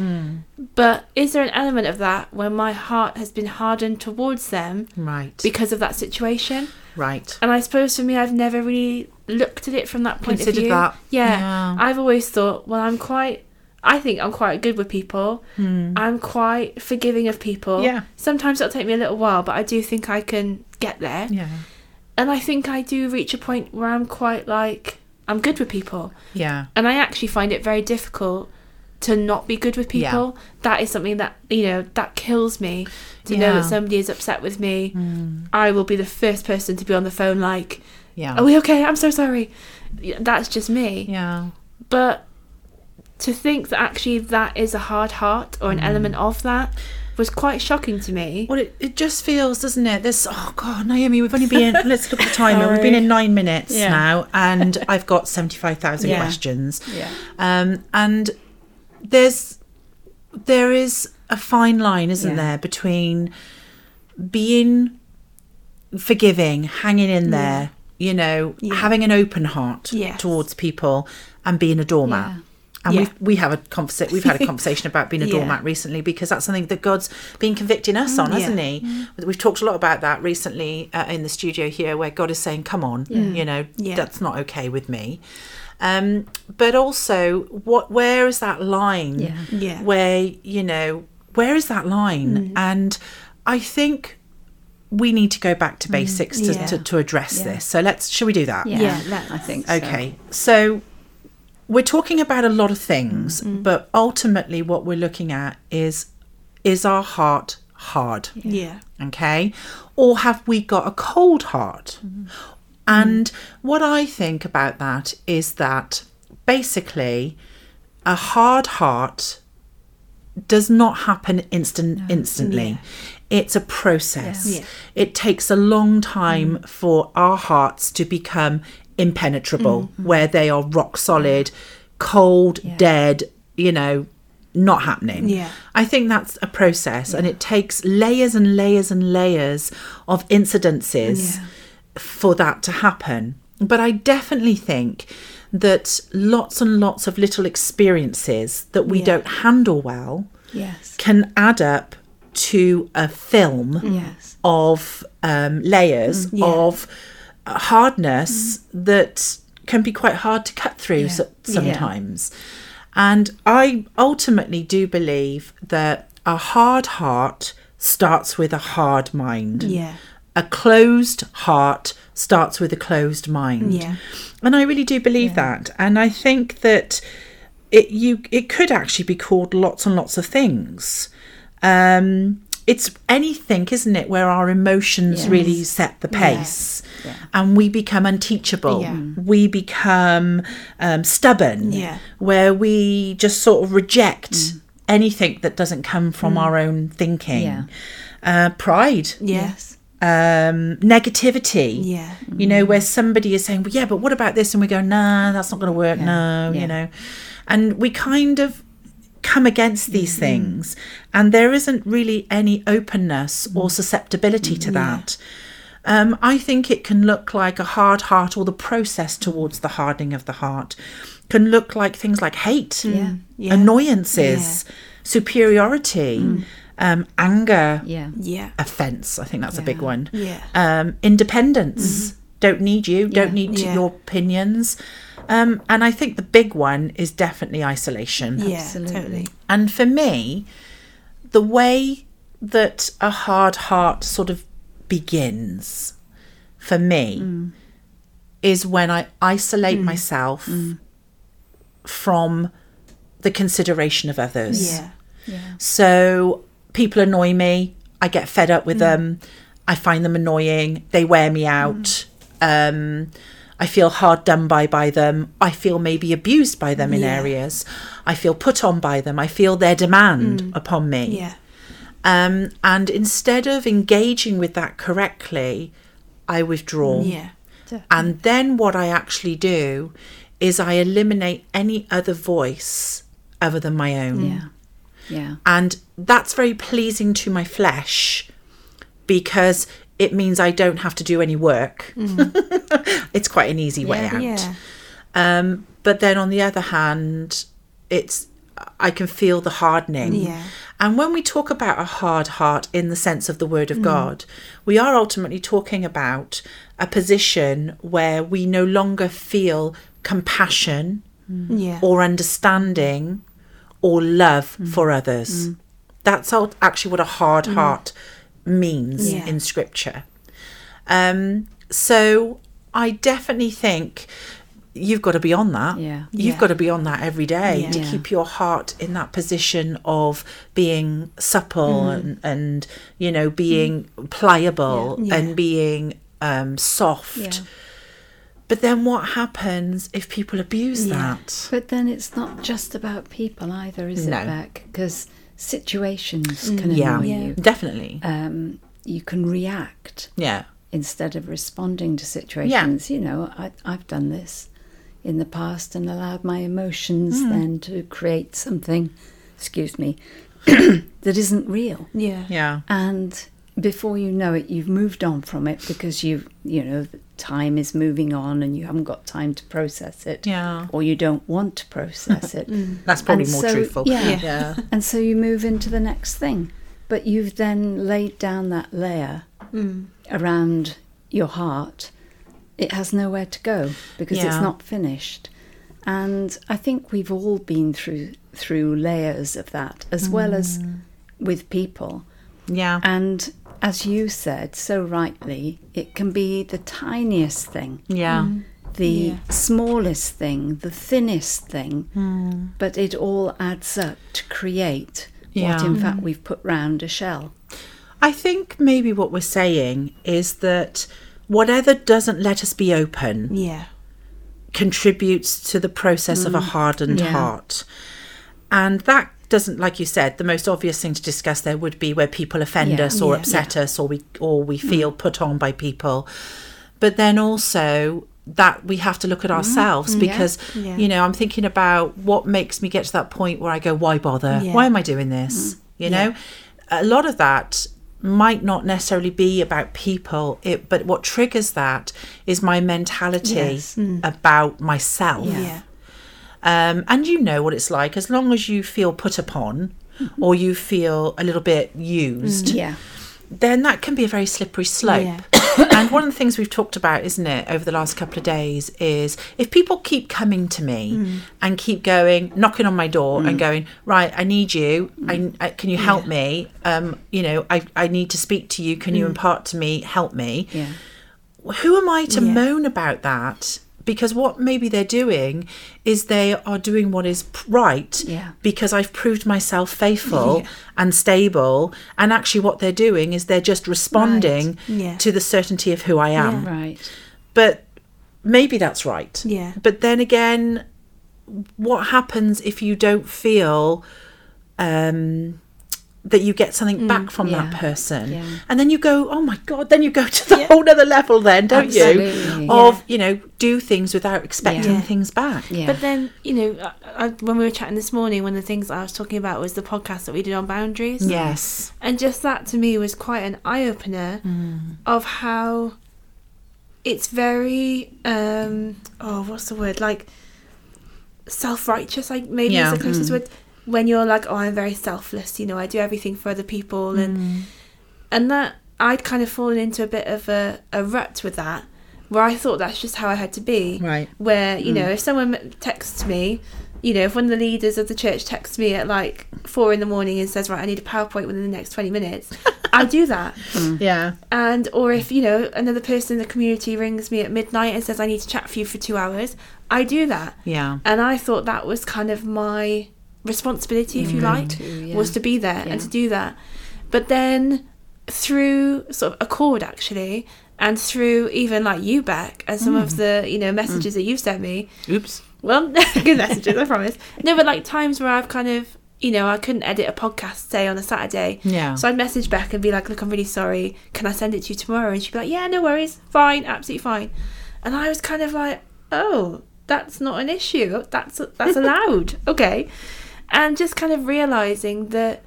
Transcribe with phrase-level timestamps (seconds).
[0.75, 4.87] but is there an element of that where my heart has been hardened towards them
[4.95, 5.33] Right.
[5.43, 7.37] because of that situation right.
[7.41, 10.57] and I suppose for me, I've never really looked at it from that point Considered
[10.59, 10.69] of view.
[10.69, 10.95] that.
[11.09, 11.39] Yeah.
[11.39, 11.75] Yeah.
[11.79, 13.45] I've always thought, well, I'm quite.
[13.83, 15.43] I think I'm quite good with people.
[15.57, 17.81] I'm quite forgiving of people.
[17.83, 18.01] Yeah.
[18.15, 21.27] Sometimes it'll take me a little while, but I do think I can get there.
[21.31, 21.47] Yeah.
[22.17, 24.99] And I think I do reach a point where I'm quite like
[25.31, 26.65] I'm good with people, Yeah.
[26.75, 28.49] and I actually find it very difficult
[29.01, 30.11] to not be good with Yeah.
[30.11, 30.37] people.
[30.61, 32.85] That is something that you know that kills me
[33.25, 34.93] to know that somebody is upset with me.
[35.51, 37.81] I will be the first person to be on the phone like.
[38.15, 38.35] Yeah.
[38.37, 38.83] Are we okay?
[38.83, 39.49] I'm so sorry.
[40.19, 41.07] That's just me.
[41.09, 41.47] yeah.
[41.89, 42.25] But
[43.19, 45.83] to think that actually that is a hard heart or an Mm.
[45.89, 46.73] element of that,
[47.17, 48.47] was quite shocking to me.
[48.49, 50.01] Well, it, it just feels, doesn't it?
[50.03, 52.71] This, oh God, Naomi, we've only been, let's look at the timer.
[52.71, 53.89] We've been in nine minutes Yeah.
[53.89, 56.17] now, and I've got 75,000 Yeah.
[56.21, 56.81] questions.
[56.95, 57.09] Yeah.
[57.37, 58.31] Um, and
[59.03, 59.59] there's,
[60.45, 62.35] there is a fine line, isn't Yeah.
[62.35, 63.31] there, between
[64.29, 64.99] being
[65.97, 70.19] forgiving, hanging in there, you know, having an open heart Yes.
[70.19, 71.07] towards people,
[71.45, 72.37] and being a doormat.
[72.83, 72.89] Yeah.
[72.89, 73.01] And Yeah.
[73.19, 75.33] we we have a conversa- we've had a conversation about being a Yeah.
[75.33, 77.09] doormat recently because that's something that God's
[77.39, 78.63] been convicting us on, Mm, hasn't yeah.
[78.63, 79.07] He?
[79.25, 82.39] We've talked a lot about that recently uh, in the studio here, where God is
[82.39, 83.95] saying, "Come on, you know, Yeah.
[83.95, 85.19] that's not okay with me."
[85.79, 86.25] Um,
[86.57, 89.19] but also, what where is that line?
[89.19, 89.35] Yeah.
[89.51, 89.81] Yeah.
[89.83, 91.03] Where you know
[91.35, 92.51] where is that line?
[92.55, 92.97] And
[93.45, 94.17] I think
[94.89, 96.65] we need to go back to basics to, Yeah.
[96.65, 97.53] to, to address Yeah.
[97.53, 97.63] this.
[97.65, 98.67] So let's shall we do that?
[98.67, 99.31] Yeah, Yeah, let's.
[99.31, 99.73] I think so.
[99.75, 100.81] Okay, so
[101.71, 103.61] we're talking about a lot of things, mm-hmm.
[103.61, 106.07] but ultimately, what we're looking at is
[106.65, 108.29] is our heart hard?
[108.35, 108.81] Yeah.
[109.01, 109.53] Okay,
[109.95, 111.99] or have we got a cold heart?
[112.05, 112.25] Mm-hmm.
[112.87, 116.03] And what I think about that is that
[116.45, 117.37] basically,
[118.05, 119.39] a hard heart
[120.47, 122.79] does not happen instant instantly.
[123.29, 124.45] It's a process.
[124.45, 124.59] Yeah.
[124.59, 124.65] Yeah.
[124.95, 126.67] It takes a long time mm.
[126.67, 128.61] for our hearts to become
[129.01, 131.51] impenetrable, where they are rock solid,
[131.97, 133.23] cold, dead,
[133.57, 134.05] you know,
[134.53, 135.29] not happening.
[135.29, 135.49] Yeah.
[135.75, 139.71] I think that's a process and it takes layers and layers and layers
[140.07, 141.39] of incidences
[141.95, 143.35] for that to happen.
[143.59, 145.05] But I definitely think
[145.53, 149.05] that lots and lots of little experiences that we Yeah.
[149.05, 150.95] don't handle well Yes.
[150.97, 151.95] can add up
[152.33, 154.35] to a film Yes.
[154.43, 156.45] of um, layers Yeah.
[156.45, 156.87] of
[157.47, 161.07] hardness that can be quite hard to cut through Yeah.
[161.07, 162.31] so- sometimes.
[162.95, 169.63] And I ultimately do believe that a hard heart starts with a hard mind.
[169.63, 169.93] Yeah.
[170.35, 173.73] A closed heart starts with a closed mind.
[173.73, 173.95] Yeah.
[174.43, 175.69] And I really do believe that.
[175.79, 177.01] And I think that
[177.71, 181.09] it you it could actually be called lots and lots of things.
[181.63, 185.29] Um it's anything, isn't it, where our emotions Yes.
[185.29, 187.15] really set the pace Yeah.
[187.33, 188.81] and we become unteachable.
[188.81, 188.93] Yeah.
[188.93, 189.25] Mm.
[189.25, 190.43] We become
[190.79, 191.71] um, stubborn.
[191.71, 191.97] Yeah.
[192.19, 194.61] Where we just sort of reject mm.
[194.87, 196.39] anything that doesn't come from mm.
[196.39, 197.43] our own thinking.
[197.43, 197.63] Yeah.
[198.23, 199.77] Uh, pride Yes.
[200.01, 201.79] um, negativity.
[201.81, 202.15] Yeah.
[202.37, 204.53] You know, where somebody is saying, well, yeah, but what about this?
[204.53, 205.99] And we go, nah, that's not going to work.
[205.99, 206.61] No, Yeah.
[206.61, 206.87] you know.
[207.47, 208.63] And we kind of
[209.21, 210.75] come against these things.
[211.13, 215.17] And there isn't really any openness or susceptibility to that.
[215.85, 219.67] Um, I think it can look like a hard heart or the process towards the
[219.69, 220.75] hardening of the heart
[221.29, 223.13] can look like things like hate, Yeah.
[223.37, 223.53] Yeah.
[223.55, 224.65] annoyances,
[225.03, 226.43] superiority,
[226.77, 228.09] um, anger, Yeah.
[228.17, 228.49] Yeah.
[228.59, 229.17] offense.
[229.17, 230.09] I think that's a big one.
[230.11, 230.41] Yeah.
[230.53, 232.15] Um, independence.
[232.41, 233.07] Don't need you.
[233.07, 233.33] Don't Yeah.
[233.33, 233.73] need Yeah.
[233.73, 234.77] your opinions.
[235.29, 238.39] Um, and I think the big one is definitely isolation.
[238.39, 238.57] Yeah.
[238.57, 238.93] Absolutely.
[238.93, 239.27] Totally.
[239.47, 240.45] And for me,
[241.31, 242.05] the way
[242.41, 244.43] that a hard heart sort of
[244.91, 245.93] begins
[246.57, 247.51] for me
[248.41, 249.85] is when I isolate mm.
[249.85, 250.79] myself mm.
[251.85, 252.51] from
[253.21, 254.73] the consideration of others.
[254.73, 254.89] Yeah.
[255.27, 255.39] Yeah.
[255.59, 256.43] So
[256.73, 257.73] people annoy me.
[258.01, 258.79] I get fed up with mm.
[258.79, 259.19] them.
[259.65, 260.85] I find them annoying.
[260.91, 262.05] They wear me out.
[262.41, 263.11] Um,
[263.61, 265.33] I feel hard done by by them.
[265.39, 267.63] I feel maybe abused by them in areas.
[268.05, 269.19] I feel put on by them.
[269.19, 271.19] I feel their demand upon me.
[271.19, 271.35] Yeah.
[272.03, 275.71] Um, and instead of engaging with that correctly,
[276.27, 277.01] I withdraw.
[277.03, 277.29] Yeah.
[277.89, 279.93] And then what I actually do
[280.39, 283.03] is I eliminate any other voice
[283.41, 284.41] other than my own Yeah.
[285.09, 285.35] Yeah.
[285.45, 288.29] and that's very pleasing to my flesh
[289.07, 289.67] because
[289.99, 291.93] it means I don't have to do any work.
[293.13, 294.15] it's quite an easy way Yeah.
[294.15, 294.21] out.
[294.21, 294.53] Yeah.
[295.39, 297.45] Um, but then on the other hand,
[297.89, 298.27] it's
[298.79, 300.13] I can feel the hardening.
[300.13, 300.43] Yeah.
[300.81, 303.77] And when we talk about a hard heart in the sense of the word of
[303.77, 303.83] mm.
[303.83, 304.25] God,
[304.65, 306.41] we are ultimately talking about
[306.79, 311.47] a position where we no longer feel compassion mm.
[311.63, 311.79] Yeah.
[311.83, 313.21] or understanding
[313.83, 314.67] or love mm.
[314.67, 315.49] for others.
[316.03, 316.33] That's
[316.63, 317.93] actually what a hard heart
[318.43, 319.27] means Yeah.
[319.27, 320.03] in scripture.
[320.87, 322.39] Um, so
[322.73, 324.07] I definitely think
[324.73, 325.77] you've got to be on that.
[325.79, 326.05] Yeah.
[326.11, 326.39] You've Yeah.
[326.39, 327.71] got to be on that every day Yeah.
[327.71, 327.91] to Yeah.
[327.91, 330.23] keep your heart in that position of
[330.53, 332.65] being supple and, and,
[332.97, 335.15] you know, being pliable Yeah.
[335.15, 337.17] and being um, soft.
[337.17, 337.31] Yeah.
[338.47, 340.95] But then what happens if people abuse Yeah.
[341.17, 341.47] that?
[341.49, 344.19] But then it's not just about people either, is No.
[344.19, 344.63] it, Beck?
[344.67, 347.19] Because situations can Yeah, annoy Yeah.
[347.27, 347.33] you.
[347.33, 347.99] definitely.
[348.03, 352.89] Um, you can react Yeah, instead of responding to situations.
[352.89, 354.49] You know, I, I've done this
[355.03, 358.89] in the past and allowed my emotions then to create something,
[359.35, 359.97] excuse me,
[360.45, 361.87] that isn't real.
[361.93, 362.25] Yeah.
[362.29, 363.25] yeah, And
[363.59, 367.75] before you know it, you've moved on from it because you've, you know, time is
[367.75, 370.25] moving on and you haven't got time to process it.
[370.25, 370.67] yeah.
[370.71, 372.47] Or you don't want to process it.
[372.85, 373.83] That's probably And more so- truthful.
[373.85, 374.09] yeah.
[374.09, 374.19] Yeah.
[374.23, 376.51] yeah, And so you move into the next thing.
[376.87, 379.87] But you've then laid down that layer Mm.
[380.09, 380.77] around
[381.09, 381.91] your heart.
[382.61, 384.27] It has nowhere to go because Yeah.
[384.27, 385.29] it's not finished.
[385.85, 390.79] And I think we've all been through through layers of that as well as Mm.
[391.19, 392.05] with people.
[392.47, 398.27] yeah, And as you said so rightly, it can be the tiniest thing, yeah,
[398.77, 399.17] the Yeah.
[399.29, 402.31] smallest thing, the thinnest thing, Hmm.
[402.57, 405.65] but it all adds up to create what Yeah.
[405.65, 407.33] in fact we've put round a shell.
[408.01, 410.87] I think maybe what we're saying is that
[411.31, 413.65] whatever doesn't let us be open Yeah.
[414.53, 416.49] contributes to the process of a mm.
[416.53, 417.11] hardened Yeah.
[417.11, 417.63] heart.
[418.51, 421.93] And that doesn't like you said the most obvious thing to discuss there would be
[421.93, 422.87] where people offend Yeah.
[422.87, 423.19] us or Yeah.
[423.19, 424.69] upset us or we or we mm.
[424.69, 426.05] feel put on by people
[426.81, 429.35] but then also that we have to look at mm.
[429.35, 430.75] ourselves because Yeah.
[430.75, 433.73] you know i'm thinking about what makes me get to that point where i go
[433.73, 436.13] why bother why am i doing this you know
[436.69, 437.67] a lot of that
[438.03, 440.39] might not necessarily be about people.
[440.43, 441.91] It but what triggers that
[442.25, 443.75] is my mentality Yes.
[443.75, 443.99] Hmm.
[444.03, 445.27] about myself.
[445.27, 445.61] Yeah.
[446.43, 447.95] um, and you know what it's like.
[447.97, 450.07] As long as you feel put upon hmm.
[450.19, 452.57] or you feel a little bit used hmm.
[452.57, 452.75] Yeah.
[453.31, 455.03] Then that can be a very slippery slope.
[455.03, 455.21] Yeah.
[455.71, 458.23] and one of the things we've talked about isn't it over the last couple of
[458.23, 461.17] days is if people keep coming to me hmm.
[461.41, 463.37] and keep going knocking on my door and hmm.
[463.37, 464.91] going right i need you.
[464.99, 465.09] Hmm.
[465.09, 466.51] I, I can you help me?
[466.63, 468.77] Um you know I, I need to speak to you.
[468.77, 470.47] Can you impart to me help me?
[470.51, 470.73] Yeah.
[471.61, 472.33] who am I to Yeah.
[472.33, 473.59] moan about that?
[473.85, 475.47] Because what maybe they're doing
[475.85, 478.31] is they are doing what is right Yeah.
[478.41, 480.43] because I've proved myself faithful
[480.77, 481.73] and stable.
[481.97, 484.97] And actually, what they're doing is they're just responding Yeah.
[484.97, 486.45] to the certainty of who I am.
[486.45, 486.77] Right.
[487.33, 487.63] But
[488.23, 489.23] maybe that's right.
[489.25, 489.53] Yeah.
[489.61, 490.65] But then again,
[491.57, 493.83] what happens if you don't feel
[494.59, 495.39] um,
[496.03, 498.11] that you get something back mm, from that person?
[498.11, 498.25] yeah.
[498.49, 501.21] And then you go, oh my God, then you go to the whole other level,
[501.21, 501.83] then, don't you?
[501.83, 502.47] Absolutely.
[502.49, 504.81] Of, you know, do things without expecting Yeah.
[504.81, 505.49] things back.
[505.51, 505.67] Yeah.
[505.67, 508.47] But then, you know, I, I, when we were chatting this morning, one of the
[508.47, 511.05] things I was talking about was the podcast that we did on boundaries.
[511.05, 511.71] Yes.
[511.81, 514.77] And just that to me was quite an eye opener mm.
[514.85, 515.73] of how
[516.83, 520.07] it's very um oh what's the word like
[521.27, 522.71] self righteous like maybe Yeah.
[522.71, 523.19] is the closest mm.
[523.19, 523.29] word
[523.71, 526.97] when you're like oh I'm very selfless you know I do everything for other people
[526.99, 527.45] and
[528.11, 531.63] and that I'd kind of fallen into a bit of a, a rut with that
[532.09, 534.09] where I thought that's just how I had to be Right.
[534.17, 534.93] where you know mm.
[534.93, 536.41] if someone texts me
[536.81, 539.71] you know if one of the leaders of the church texts me at like four
[539.71, 542.31] in the morning and says right i need a powerpoint within the next 20 minutes
[542.73, 543.79] i do that mm.
[543.79, 544.13] Yeah.
[544.31, 547.83] and or if you know another person in the community rings me at midnight and
[547.83, 549.35] says i need to chat for you for two hours
[549.69, 550.79] i do that Yeah.
[550.83, 552.87] and i thought that was kind of my
[553.23, 554.25] responsibility if you mm-hmm.
[554.25, 554.95] like to, yeah.
[554.95, 555.73] was to be there Yeah.
[555.73, 556.35] and to do that
[556.89, 557.67] but then
[558.07, 560.25] through sort of accord actually
[560.61, 562.97] and through even like you Beck and some of mm.
[562.97, 563.95] the you know messages mm.
[563.95, 565.21] that you've sent me Oops.
[565.41, 565.67] well,
[566.03, 566.97] good messages, I promise.
[567.23, 570.49] No, but like times where I've kind of, you know, I couldn't edit a podcast,
[570.49, 571.39] say on a Saturday.
[571.43, 571.73] Yeah.
[571.73, 573.75] So I'd message back and be like, look, I'm really sorry.
[573.93, 574.91] Can I send it to you tomorrow?
[574.91, 575.99] And she'd be like, yeah, no worries.
[576.11, 576.45] Fine.
[576.45, 577.09] Absolutely fine.
[577.63, 580.83] And I was kind of like, oh, that's not an issue.
[580.91, 582.17] That's that's allowed.
[582.27, 582.69] okay.
[583.31, 585.23] And just kind of realizing that